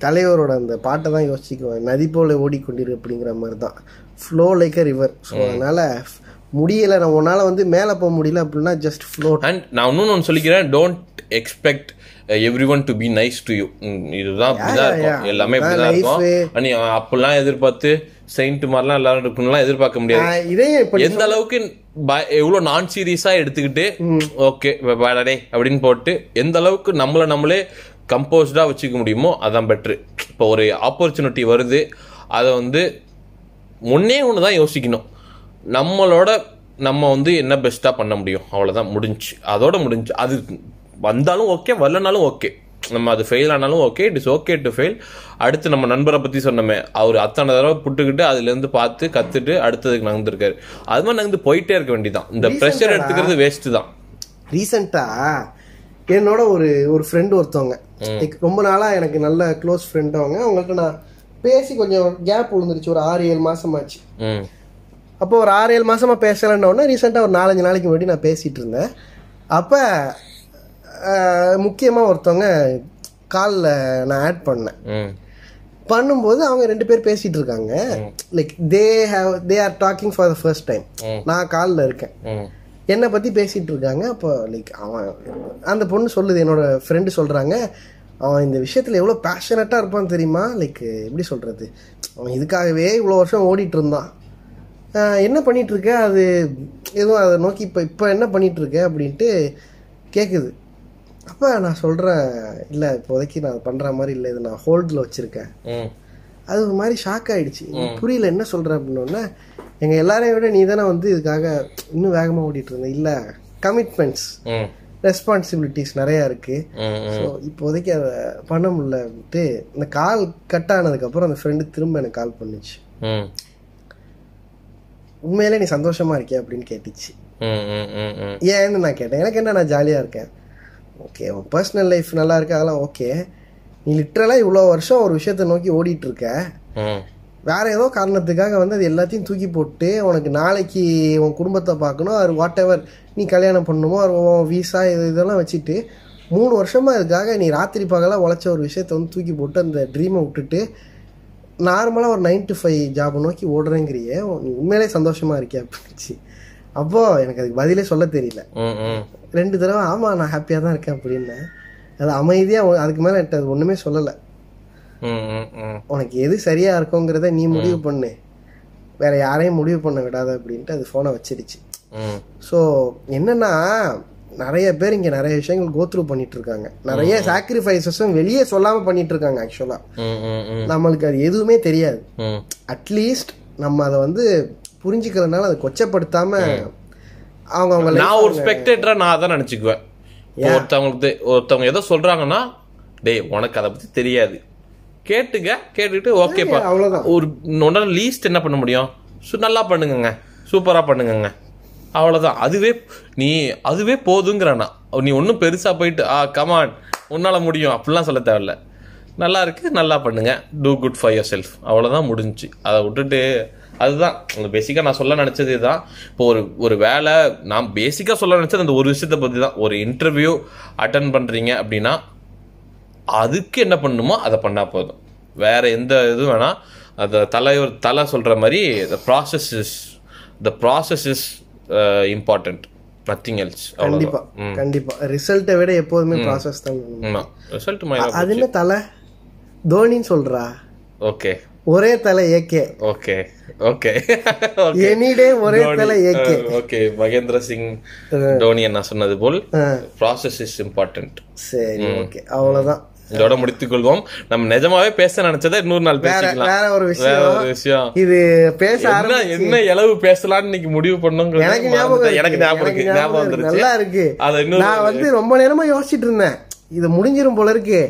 தலைவரோட 0.00 0.52
அந்த 0.54 0.76
பாட்டை 0.78 1.12
தான் 1.12 1.28
யோசிக்குவேன் 1.28 1.86
நதி 1.86 2.08
போல 2.08 2.36
ஓடிக்கொண்டிரு 2.38 2.96
அப்படிங்கிற 2.96 3.34
மாதிரி 3.36 3.58
தான் 3.58 3.76
flow 4.20 4.48
like 4.56 4.78
a 4.78 4.84
river 4.84 5.12
so 5.28 5.34
அதனால 5.46 5.80
முடியல. 6.54 6.98
நம்ம 6.98 7.16
உன்னால 7.20 7.44
வந்து 7.44 7.64
மேலே 7.68 7.92
போக 7.94 8.10
முடியல 8.14 8.42
அப்படின்னா 8.44 8.72
ஜஸ்ட் 8.84 9.04
ஃப்ளோட் 9.10 9.42
அண்ட் 9.42 9.62
நான் 9.70 9.88
இன்னொன்னு 9.90 10.14
ஒன்று 10.14 10.28
சொல்லிக்கிறேன். 10.28 10.68
Don't 10.70 11.00
expect 11.38 11.90
everyone 12.72 12.82
to 12.88 12.92
be 13.00 13.08
nice 13.18 13.38
to 13.48 13.52
you 13.58 13.66
இதுதான் 14.20 14.52
இப்படிதான். 14.54 14.88
இருக்கும். 14.92 15.28
எல்லாமே 15.32 15.58
இப்படிதான் 15.58 15.92
இருக்கும். 15.92 16.22
நீ 16.64 16.70
அப்படிலாம் 16.96 17.36
எதிர்பார்த்து 17.42 17.90
செயின்ட் 18.36 18.64
மாதிரிலாம் 18.72 18.98
எல்லாரும் 19.00 19.24
இருக்கணும்லாம் 19.24 19.64
எதிர்பார்க்க 19.66 20.02
முடியாது. 20.04 20.24
எந்த 21.08 21.22
அளவுக்கு 21.28 21.58
எவ்வளவு 22.40 22.60
நான் 22.70 22.90
சீரியஸா 22.94 23.32
எடுத்துக்கிட்டு 23.42 23.86
ஓகே 24.48 24.72
டே 25.28 25.36
அப்படின்னு 25.52 25.80
போட்டு 25.86 26.14
எந்த 26.42 26.58
அளவுக்கு 26.62 26.92
நம்மள 27.02 27.26
நம்மளே 27.34 27.60
கம்போஸ்டா 28.14 28.64
வச்சுக்க 28.70 28.96
முடியுமோ 29.02 29.30
அதான் 29.46 29.70
பெட்ரு 29.70 29.96
இப்போ 30.30 30.46
ஒரு 30.54 30.66
ஆப்பர்ச்சுனிட்டி 30.88 31.44
வருது 31.52 31.80
அதை 32.38 32.52
வந்து 32.60 32.82
ஒன்னே 33.94 34.20
ஒன்று 34.28 34.44
தான் 34.44 34.58
யோசிக்கணும். 34.60 35.06
நம்மளோட 35.78 36.30
நம்ம 36.86 37.08
வந்து 37.14 37.30
என்ன 37.42 37.54
பெஸ்ட்டாக 37.64 37.92
பண்ண 37.96 38.14
முடியும்? 38.14 38.44
அவ்வளோதான் 38.52 38.90
முடிஞ்சு. 38.94 39.32
அதோட 39.54 39.76
முடிஞ்சு. 39.84 40.12
அது 40.24 40.34
வந்தாலும் 41.06 41.50
ஓகே 41.54 41.72
வரலனாலும் 41.82 42.24
ஓகே 42.30 42.50
நம்ம 42.94 43.10
அது 43.14 43.22
ஃபெயில் 43.28 43.52
ஆனாலும் 43.54 43.82
okay 43.86 44.04
it 44.08 44.18
is 44.20 44.28
okay 44.34 44.54
to 44.64 44.70
fail 44.76 44.94
அடுத்து 45.44 45.72
நம்ம 45.74 45.86
நண்பரை 45.92 46.18
பற்றி 46.24 46.40
சொன்னோமே 46.46 46.76
அவர் 47.00 47.16
அத்தனை 47.24 47.54
தடவை 47.56 47.76
புட்டுக்கிட்டு 47.84 48.22
அதுலேருந்து 48.28 48.68
பார்த்து 48.76 49.04
கற்றுட்டு 49.16 49.54
அடுத்ததுக்கு 49.66 50.08
நகர்ந்துருக்காரு. 50.08 50.54
அது 50.92 51.02
மாதிரி 51.04 51.18
நகர்ந்து 51.18 51.40
போயிட்டே 51.48 51.74
இருக்க 51.78 51.92
வேண்டியதான் 51.94 52.28
இந்த 52.36 52.48
ப்ரெஷர் 52.60 52.94
எடுத்துக்கிறது 52.96 53.36
வேஸ்ட்டு 53.42 53.74
தான். 53.76 53.88
ரீசெண்டா 54.54 55.04
என்னோட 56.18 56.40
ஒரு 56.54 56.68
ஒரு 56.94 57.04
ஃப்ரெண்ட் 57.08 57.34
ஒருத்தவங்க. 57.38 57.76
ரொம்ப 58.46 58.60
நாளா 58.68 58.86
எனக்கு 58.98 59.18
நல்ல 59.26 59.50
க்ளோஸ் 59.62 59.84
ஃப்ரெண்ட் 59.88 60.14
அவங்க. 60.20 60.38
அவங்கள்ட்ட 60.46 60.76
நான் 60.82 60.96
பேசி 61.46 61.72
கொஞ்சம் 61.80 62.08
கேப் 62.28 62.54
விழுந்துருச்சு. 62.54 62.92
ஒரு 62.94 63.02
ஆறு 63.10 63.28
ஏழு 63.32 63.42
மாசமாச்சு 63.48 63.98
அப்போ 65.22 65.34
ஒரு 65.44 65.52
ஆறு 65.60 65.74
ஏழு 65.76 65.86
மாசமா 65.90 66.14
பேசலன்ன 66.24 66.70
உடனே 66.72 66.88
ரீசெண்டாக 66.92 67.26
ஒரு 67.26 67.34
நாலஞ்சு 67.40 67.66
நாளைக்கு 67.66 67.88
முன்னாடி 67.88 68.10
நான் 68.12 68.26
பேசிட்டு 68.28 68.60
இருந்தேன். 68.62 68.90
அப்போ 69.58 69.80
முக்கியமாக 71.64 72.10
ஒருத்தவங்க 72.10 72.48
காலில் 73.34 73.72
நான் 74.10 74.22
ஆட் 74.28 74.44
பண்ணேன். 74.50 74.78
பண்ணும்போது 75.90 76.40
அவங்க 76.46 76.64
ரெண்டு 76.70 76.86
பேர் 76.88 77.06
பேசிட்டு 77.08 77.38
இருக்காங்க. 77.40 77.72
Like 78.36 78.52
they 78.74 78.86
have 79.12 79.30
they 79.50 79.56
are 79.66 79.76
talking 79.84 80.14
for 80.16 80.30
the 80.32 80.36
first 80.42 80.68
time 80.70 80.84
நான் 81.30 81.52
காலில் 81.56 81.86
இருக்கேன். 81.88 82.14
என்னை 82.94 83.06
பற்றி 83.14 83.30
பேசிகிட்டு 83.38 83.72
இருக்காங்க. 83.74 84.04
அப்போ 84.14 84.30
லைக் 84.52 84.70
அவன் 84.84 85.08
அந்த 85.72 85.84
பொண்ணு 85.92 86.14
சொல்லுது 86.16 86.42
என்னோட 86.44 86.64
ஃப்ரெண்டு 86.84 87.16
சொல்கிறாங்க 87.18 87.54
அவன் 88.26 88.44
இந்த 88.48 88.58
விஷயத்தில் 88.66 89.00
எவ்வளோ 89.00 89.16
பேஷனட்டாக 89.26 89.82
இருப்பான் 89.82 90.12
தெரியுமா? 90.12 90.44
லைக் 90.60 90.80
எப்படி 91.08 91.24
சொல்கிறது 91.32 91.66
அவன் 92.16 92.32
இதுக்காகவே 92.36 92.86
இவ்வளோ 93.00 93.18
வருஷம் 93.22 93.48
ஓடிட்டு 93.50 93.76
இருந்தான். 93.78 94.08
என்ன 95.26 95.38
பண்ணிட்டு 95.46 95.72
இருக்க? 95.74 95.90
அது 96.06 96.22
எதுவும் 97.00 97.20
அதை 97.22 97.34
நோக்கி 97.44 97.62
இப்போ 97.66 97.80
இப்போ 97.88 98.04
என்ன 98.14 98.26
பண்ணிட்டு 98.34 98.60
இருக்க? 98.62 98.78
அப்படின்ட்டு 98.88 99.28
கேட்குது 100.16 100.48
அப்போ 101.30 101.48
நான் 101.64 101.80
சொல்கிறேன் 101.84 102.26
இல்லை 102.74 102.88
இப்போதைக்கு 102.98 103.38
நான் 103.46 103.64
பண்ணுற 103.68 103.92
மாதிரி 103.98 104.12
இல்லை 104.16 104.30
இது 104.32 104.40
நான் 104.46 104.62
ஹோல்டில் 104.66 105.02
வச்சுருக்கேன். 105.04 105.50
அது 106.50 106.58
ஒரு 106.66 106.76
மாதிரி 106.80 106.96
ஷாக் 107.04 107.30
ஆயிடுச்சு. 107.34 107.64
எனக்கு 107.72 108.00
புரியல 108.02 108.30
என்ன 108.32 108.44
சொல்ற 108.52 108.70
அப்படின்னோடனே 108.78 109.22
எங்க 109.84 109.94
எல்லாரையும் 110.02 110.36
விட 110.36 110.48
நீ 110.54 110.60
தானே 110.70 110.84
வந்து 110.92 111.08
இதுக்காக 111.14 111.46
இன்னும் 111.94 112.16
வேகமா 112.18 112.44
ஓடிட்டு 112.48 112.72
இருந்த. 112.72 112.88
இல்ல 112.96 113.10
கமிட்மெண்ட்ஸ் 113.66 114.28
ரெஸ்பான்சிபிலிட்டிஸ் 115.06 115.92
நிறைய 115.98 116.20
இருக்கு. 116.28 116.56
ம் 116.84 117.04
ஸோ 117.16 117.24
இப்போதைக்கு 117.48 117.90
அதை 117.98 118.14
பண்ண 118.48 118.66
முடியல 118.76 118.96
அப்படின்ட்டு 119.04 119.44
இந்த 119.74 119.86
கால் 119.98 120.22
கட் 120.54 120.72
ஆனதுக்கப்புறம் 120.76 121.28
அந்த 121.28 121.38
ஃப்ரெண்டு 121.40 121.66
திரும்ப 121.76 122.00
எனக்கு 122.02 122.18
கால் 122.20 122.38
பண்ணுச்சு. 122.40 122.76
உண்மையிலே 125.28 125.60
நீ 125.62 125.68
சந்தோஷமா 125.76 126.16
இருக்கியா 126.18 126.40
அப்படின்னு 126.42 126.66
கேட்டுச்சு. 126.72 127.12
ஏன்னு 128.54 128.82
நான் 128.86 128.98
கேட்டேன். 129.00 129.20
எனக்கு 129.22 129.40
என்ன 129.42 129.54
நான் 129.58 129.72
ஜாலியாக 129.74 130.02
இருக்கேன்? 130.04 130.28
ஓகே 130.98 131.26
உன் 131.36 131.48
பர்சனல் 131.54 131.90
லைஃப் 131.92 132.10
நல்லா 132.12 132.36
இருக்கு 132.36 132.56
அதெல்லாம் 132.56 132.80
ஓகே 132.86 133.08
நீ 133.84 133.92
லிட்ரலாக 134.00 134.42
இவ்வளோ 134.42 134.62
வருஷம் 134.68 135.02
ஒரு 135.02 135.12
விஷயத்தை 135.12 135.44
நோக்கி 135.46 135.70
ஓடிட்டு 135.70 136.06
இருக்க 136.08 136.26
வேற 137.44 137.64
ஏதோ 137.76 137.84
காரணத்துக்காக 137.96 138.54
வந்து 138.58 138.76
அது 138.76 138.86
எல்லாத்தையும் 138.90 139.26
தூக்கி 139.28 139.48
போட்டு 139.48 139.88
உனக்கு 140.04 140.30
நாளைக்கு 140.30 140.82
உன் 141.24 141.34
குடும்பத்தை 141.34 141.74
பார்க்கணும். 141.74 142.16
அது 142.22 142.32
வாட் 142.40 142.60
எவர் 142.62 142.82
நீ 143.16 143.24
கல்யாணம் 143.24 143.66
பண்ணணுமோ 143.68 143.98
உன் 144.20 144.48
வீசா 144.50 144.80
இது 144.92 145.04
இதெல்லாம் 145.12 145.40
வச்சுட்டு 145.42 145.76
மூணு 146.30 146.52
வருஷமா 146.60 146.92
அதுக்காக 146.98 147.36
நீ 147.36 147.46
ராத்திரி 147.50 147.84
பகலாக 147.84 148.24
உழைச்ச 148.24 148.46
ஒரு 148.48 148.62
விஷயத்த 148.68 148.96
வந்து 148.96 149.12
தூக்கி 149.14 149.32
போட்டு 149.32 149.58
அந்த 149.60 149.82
ட்ரீமை 149.94 150.20
விட்டுட்டு 150.24 150.60
நார்மலாக 151.68 152.14
ஒரு 152.16 152.22
நைன் 152.28 152.44
டு 152.44 152.56
ஃபைவ் 152.58 152.82
ஜாபை 152.98 153.20
நோக்கி 153.26 153.44
ஓடுறேங்கிறியே. 153.54 154.16
நீ 154.44 154.50
உண்மையிலே 154.60 154.88
சந்தோஷமா 154.96 155.36
இருக்கியா? 155.40 155.62
அப்படின்னுச்சு 155.64 156.14
அப்போ 156.80 157.00
எனக்கு 157.22 157.40
அதுக்கு 157.42 157.60
பதிலே 157.60 157.84
சொல்ல 157.90 158.04
தெரியல. 158.16 158.40
ரெண்டு 159.32 159.56
தடவை 159.58 159.82
ஆமாம் 159.90 160.18
நான் 160.20 160.32
ஹாப்பியாக 160.32 160.62
தான் 160.62 160.74
இருக்கேன் 160.74 160.96
அப்படின்னேன் 160.96 161.44
அது 162.00 162.10
அமைதியாக 162.18 162.80
அதுக்கு 162.82 163.02
மேலே 163.04 163.18
என்கிட்ட 163.18 163.40
அது 163.40 163.52
ஒன்றுமே 163.54 163.74
சொல்லலை. 163.84 164.12
உனக்கு 165.88 166.16
எது 166.18 166.36
சரியா 166.44 166.70
இருக்குங்கிறத 166.78 167.30
நீ 167.30 167.44
முடிவு 167.54 167.78
பண்ணு. 167.80 168.10
வேற 169.00 169.12
யாரையும் 169.18 169.58
முடிவு 169.60 169.80
பண்ண 169.80 169.98
விடாத 170.04 170.30
அப்படின்ட்டு 170.38 170.76
அது 170.76 170.84
ஃபோனை 170.90 171.10
வச்சிருச்சு 171.16 171.58
ஸோ 172.48 172.58
என்னன்னா 173.18 173.50
நிறைய 174.40 174.68
பேர் 174.76 174.96
இங்க 174.96 175.10
நிறைய 175.10 175.34
விஷயங்கள் 175.36 175.76
கோத்ரூ 175.76 176.02
பண்ணிட்டு 176.04 176.36
இருக்காங்க. 176.36 176.66
நிறைய 176.84 177.14
சாக்ரிஃபைசஸும் 177.28 178.12
வெளியே 178.12 178.42
சொல்லாம 178.50 178.82
பண்ணிட்டு 178.84 179.12
இருக்காங்க 179.14 179.38
ஆக்சுவலா 179.44 179.78
ம் 180.04 180.18
ம் 180.28 180.42
ம். 180.52 180.64
நம்மளுக்கு 180.72 181.08
அது 181.10 181.18
எதுவுமே 181.20 181.56
தெரியாது. 181.58 182.00
அட்லீஸ்ட் 182.74 183.32
நம்ம 183.58 183.84
அதை 183.84 183.98
வந்து 183.98 184.24
புரிஞ்சுக்கிறதுனால 184.84 185.48
அதை 185.50 185.58
கொச்சப்படுத்தாம 185.62 186.32
அவங்க 187.48 187.74
அவங்க 187.74 187.90
நான் 187.90 188.22
ஒரு 188.22 188.34
ஸ்பெக்டேட்டரா 188.34 188.94
நான் 188.94 189.20
அதான் 189.20 189.32
நினைச்சுக்குவேன். 189.32 189.78
ஒருத்தவங்களுக்கு 190.36 191.16
ஒருத்தவங்க 191.26 191.64
ஏதோ 191.64 191.82
சொல்றாங்கன்னா 191.88 192.54
டேய் 193.02 193.20
உனக்கு 193.20 193.58
அதை 193.58 193.70
பத்தி 193.70 193.86
தெரியாது. 193.92 194.42
கேட்டுக்க 195.06 195.54
கேட்டுட்டு 195.74 196.08
ஓகேப்பா 196.08 196.60
அவ்வளவுதான். 196.60 197.02
ஒரு 197.02 197.26
ஒன்றரை 197.60 197.96
லீஸ்ட் 197.96 198.22
என்ன 198.22 198.40
பண்ண 198.40 198.56
முடியும்? 198.56 198.90
சு- 199.32 199.38
நல்லா 199.38 199.70
பண்ணுங்கங்க. 199.70 200.18
சூப்பரா 200.50 200.82
பண்ணுங்கங்க. 200.82 201.32
அவ்வளவுதான். 201.92 202.36
அதுவே 202.36 202.82
நீ 203.14 203.54
அதுவே 203.62 203.94
போதுங்கிறனா. 203.94 204.66
நீ 204.90 205.10
ஒன்றும் 205.10 205.40
பெருசா 205.40 205.78
போயிட்டு 205.78 206.08
ஆ 206.08 206.24
கமான் 206.26 206.72
உன்னால 207.10 207.40
முடியும். 207.40 207.72
அப்படிலாம் 207.72 208.00
சொல்ல 208.00 208.20
தேவையில்ல. 208.20 208.58
நல்லா 209.16 209.42
இருக்கு 209.42 209.70
நல்லா 209.70 209.98
பண்ணுங்க. 209.98 210.42
Do 210.62 210.78
good 210.78 211.00
for 211.00 211.12
your 211.12 211.24
self 211.30 211.66
அவ்வளோதான் 211.66 212.06
முடிஞ்சுச்சு. 212.06 212.50
அதை 212.62 212.82
விட்டுட்டு 212.82 213.50
அதுதான். 213.84 214.16
பேசிக்காக 214.54 214.86
நான் 214.88 214.98
சொல்ல 215.00 215.16
நினச்சது 215.22 215.50
இதுதான் 215.54 215.82
இப்போ 216.12 216.24
ஒரு 216.30 216.40
ஒரு 216.66 216.76
வேலை 216.86 217.14
நான் 217.52 217.68
பேசிக்காக 217.78 218.16
சொல்ல 218.22 218.38
நினச்சது 218.40 218.64
அந்த 218.66 218.76
ஒரு 218.80 218.88
விஷயத்தை 218.94 219.18
பற்றி 219.24 219.40
தான். 219.46 219.58
ஒரு 219.64 219.76
இன்டர்வியூ 219.86 220.32
அட்டன் 220.84 221.12
பண்ணுறீங்க 221.16 221.52
அப்படின்னா 221.62 221.94
அதுக்கு 223.22 223.58
என்ன 223.66 223.76
பண்ணணுமோ 223.84 224.16
அதை 224.28 224.38
பண்ணா 224.46 224.64
போதும். 224.74 225.00
வேற 225.44 225.62
எந்த 225.76 225.94
இதுவும் 226.12 226.32
வேணாம். 226.32 226.58
அந்த 227.02 227.18
தலைவர் 227.34 227.72
தலை 227.86 228.02
சொல்ற 228.12 228.32
மாதிரி 228.42 228.60
the 228.92 228.96
process 229.06 229.50
is 229.60 229.76
the 230.46 230.50
process 230.62 231.06
is 231.12 231.26
important 232.16 232.64
nothing 233.10 233.38
else 233.42 233.66
கண்டிப்பா 233.82 234.20
கண்டிப்பா. 234.58 234.94
ரிசல்ட்டை 235.12 235.54
விட 235.60 235.70
எப்போதுமே 235.82 236.16
ப்ராசஸ் 236.26 236.62
தான். 236.66 237.28
ரிசல்ட் 237.56 237.84
அது 238.20 238.32
என்ன 238.36 238.48
தலை? 238.58 238.78
தோனின்னு 239.72 240.08
சொல்றா. 240.12 240.42
ஓகே 241.10 241.32
ஒரே 241.68 242.00
தலை 242.00 242.24
ஏகே 242.32 242.62
ஓகே 242.80 243.16
ஓகே. 243.68 243.92
எனிடே 244.88 245.40
ஒரே 245.40 245.62
தலை 245.74 245.96
ஏகே 246.02 246.34
ஓகே 246.58 246.80
மகேந்திர 246.98 247.38
சிங் 247.38 247.66
தோனி 248.38 248.62
என்ன 248.62 248.82
சொன்னது 248.82 249.18
போல் 249.18 249.38
ப்ராசஸ் 250.00 250.38
இஸ் 250.40 250.62
இம்பார்ட்டன்ட் 250.62 251.18
சரி 251.32 251.84
ஓகே. 251.84 252.20
அவ்வளவுதான். 252.28 252.82
இதோட 253.10 253.36
முடித்துக் 253.36 253.72
கொள்வோம் 253.72 254.00
நம்ம 254.28 254.54
நிஜமாவே 254.54 254.94
பேச 254.94 255.22
நினைச்சதை 255.22 255.58
இன்னொரு 255.62 255.80
நாள் 255.80 255.98
பேசிக்கலாம். 255.98 256.44
வேற 256.44 256.70
ஒரு 256.70 256.84
விஷயம். 256.84 257.36
ஒரு 257.36 257.46
விஷயம். 257.46 257.92
இது 257.94 258.18
பேச 258.58 258.82
என்ன 259.28 259.60
இளவு 259.60 259.94
பேசலாம்னு 259.94 260.44
இன்னைக்கு 260.44 260.68
முடிவு 260.68 261.10
பண்ணுங்கிறது 261.10 261.46
எனக்கு 261.48 261.68
ஞாபகம். 261.68 262.12
எனக்கு 262.12 262.38
ஞாபகம் 262.38 262.66
இருக்கு. 262.66 262.84
ஞாபகம் 262.84 263.40
நல்லா 263.40 263.74
இருக்கு. 263.74 264.16
நான் 264.58 264.82
வந்து 264.82 265.10
ரொம்ப 265.10 265.32
நேரமா 265.38 265.66
யோசிச்சிட்டு 265.74 266.08
இருந்தேன். 266.08 266.38
இது 266.70 266.88
முடிஞ்சிரும் 266.88 267.34
போல 267.34 267.50
இருக்கு. 267.50 267.80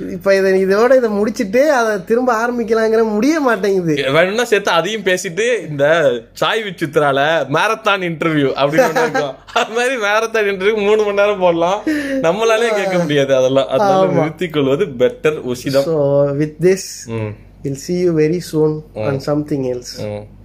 இப்ப 0.00 0.36
இத 0.36 0.48
இதோட 0.48 0.96
இதை 0.96 1.10
முடிச்சிட்டு 1.10 1.72
அதை 1.72 2.04
திரும்ப 2.04 2.46
ஆரம்பிக்கலாங்கிற 2.46 3.10
முடிய 3.12 3.40
மாட்டேங்குது. 3.40 4.12
வேணும்னா 4.12 4.44
சேர்த்து 4.44 4.70
அதையும் 4.70 5.02
பேசிட்டு 5.02 5.68
இந்த 5.68 6.12
சாய் 6.32 6.62
விசித்ரால 6.62 7.20
மேரத்தான் 7.52 8.02
இன்டர்வியூ 8.08 8.50
அப்படின்னு. 8.56 9.34
அது 9.54 9.74
மாதிரி 9.74 9.96
மேரத்தான் 9.96 10.54
இன்டர்வியூ 10.54 10.76
மூணு 10.76 11.02
மணி 11.02 11.16
நேரம் 11.16 11.38
போடலாம். 11.38 11.82
நம்மளாலே 12.22 12.74
கேட்க 12.74 12.98
முடியாது 12.98 13.36
அதெல்லாம். 13.36 13.68
அதனால 13.68 14.06
நிறுத்திக் 14.06 14.52
கொள்வது 14.52 14.84
better 14.84 15.52
உசிதம். 15.52 16.36
With 16.36 16.56
this 16.60 16.88
will 17.62 17.78
see 17.88 17.92
you 17.92 18.14
very 18.22 18.40
soon 18.52 18.82
on 18.94 19.20
something 19.26 19.62
else. 19.74 19.92
ம். 19.98 20.37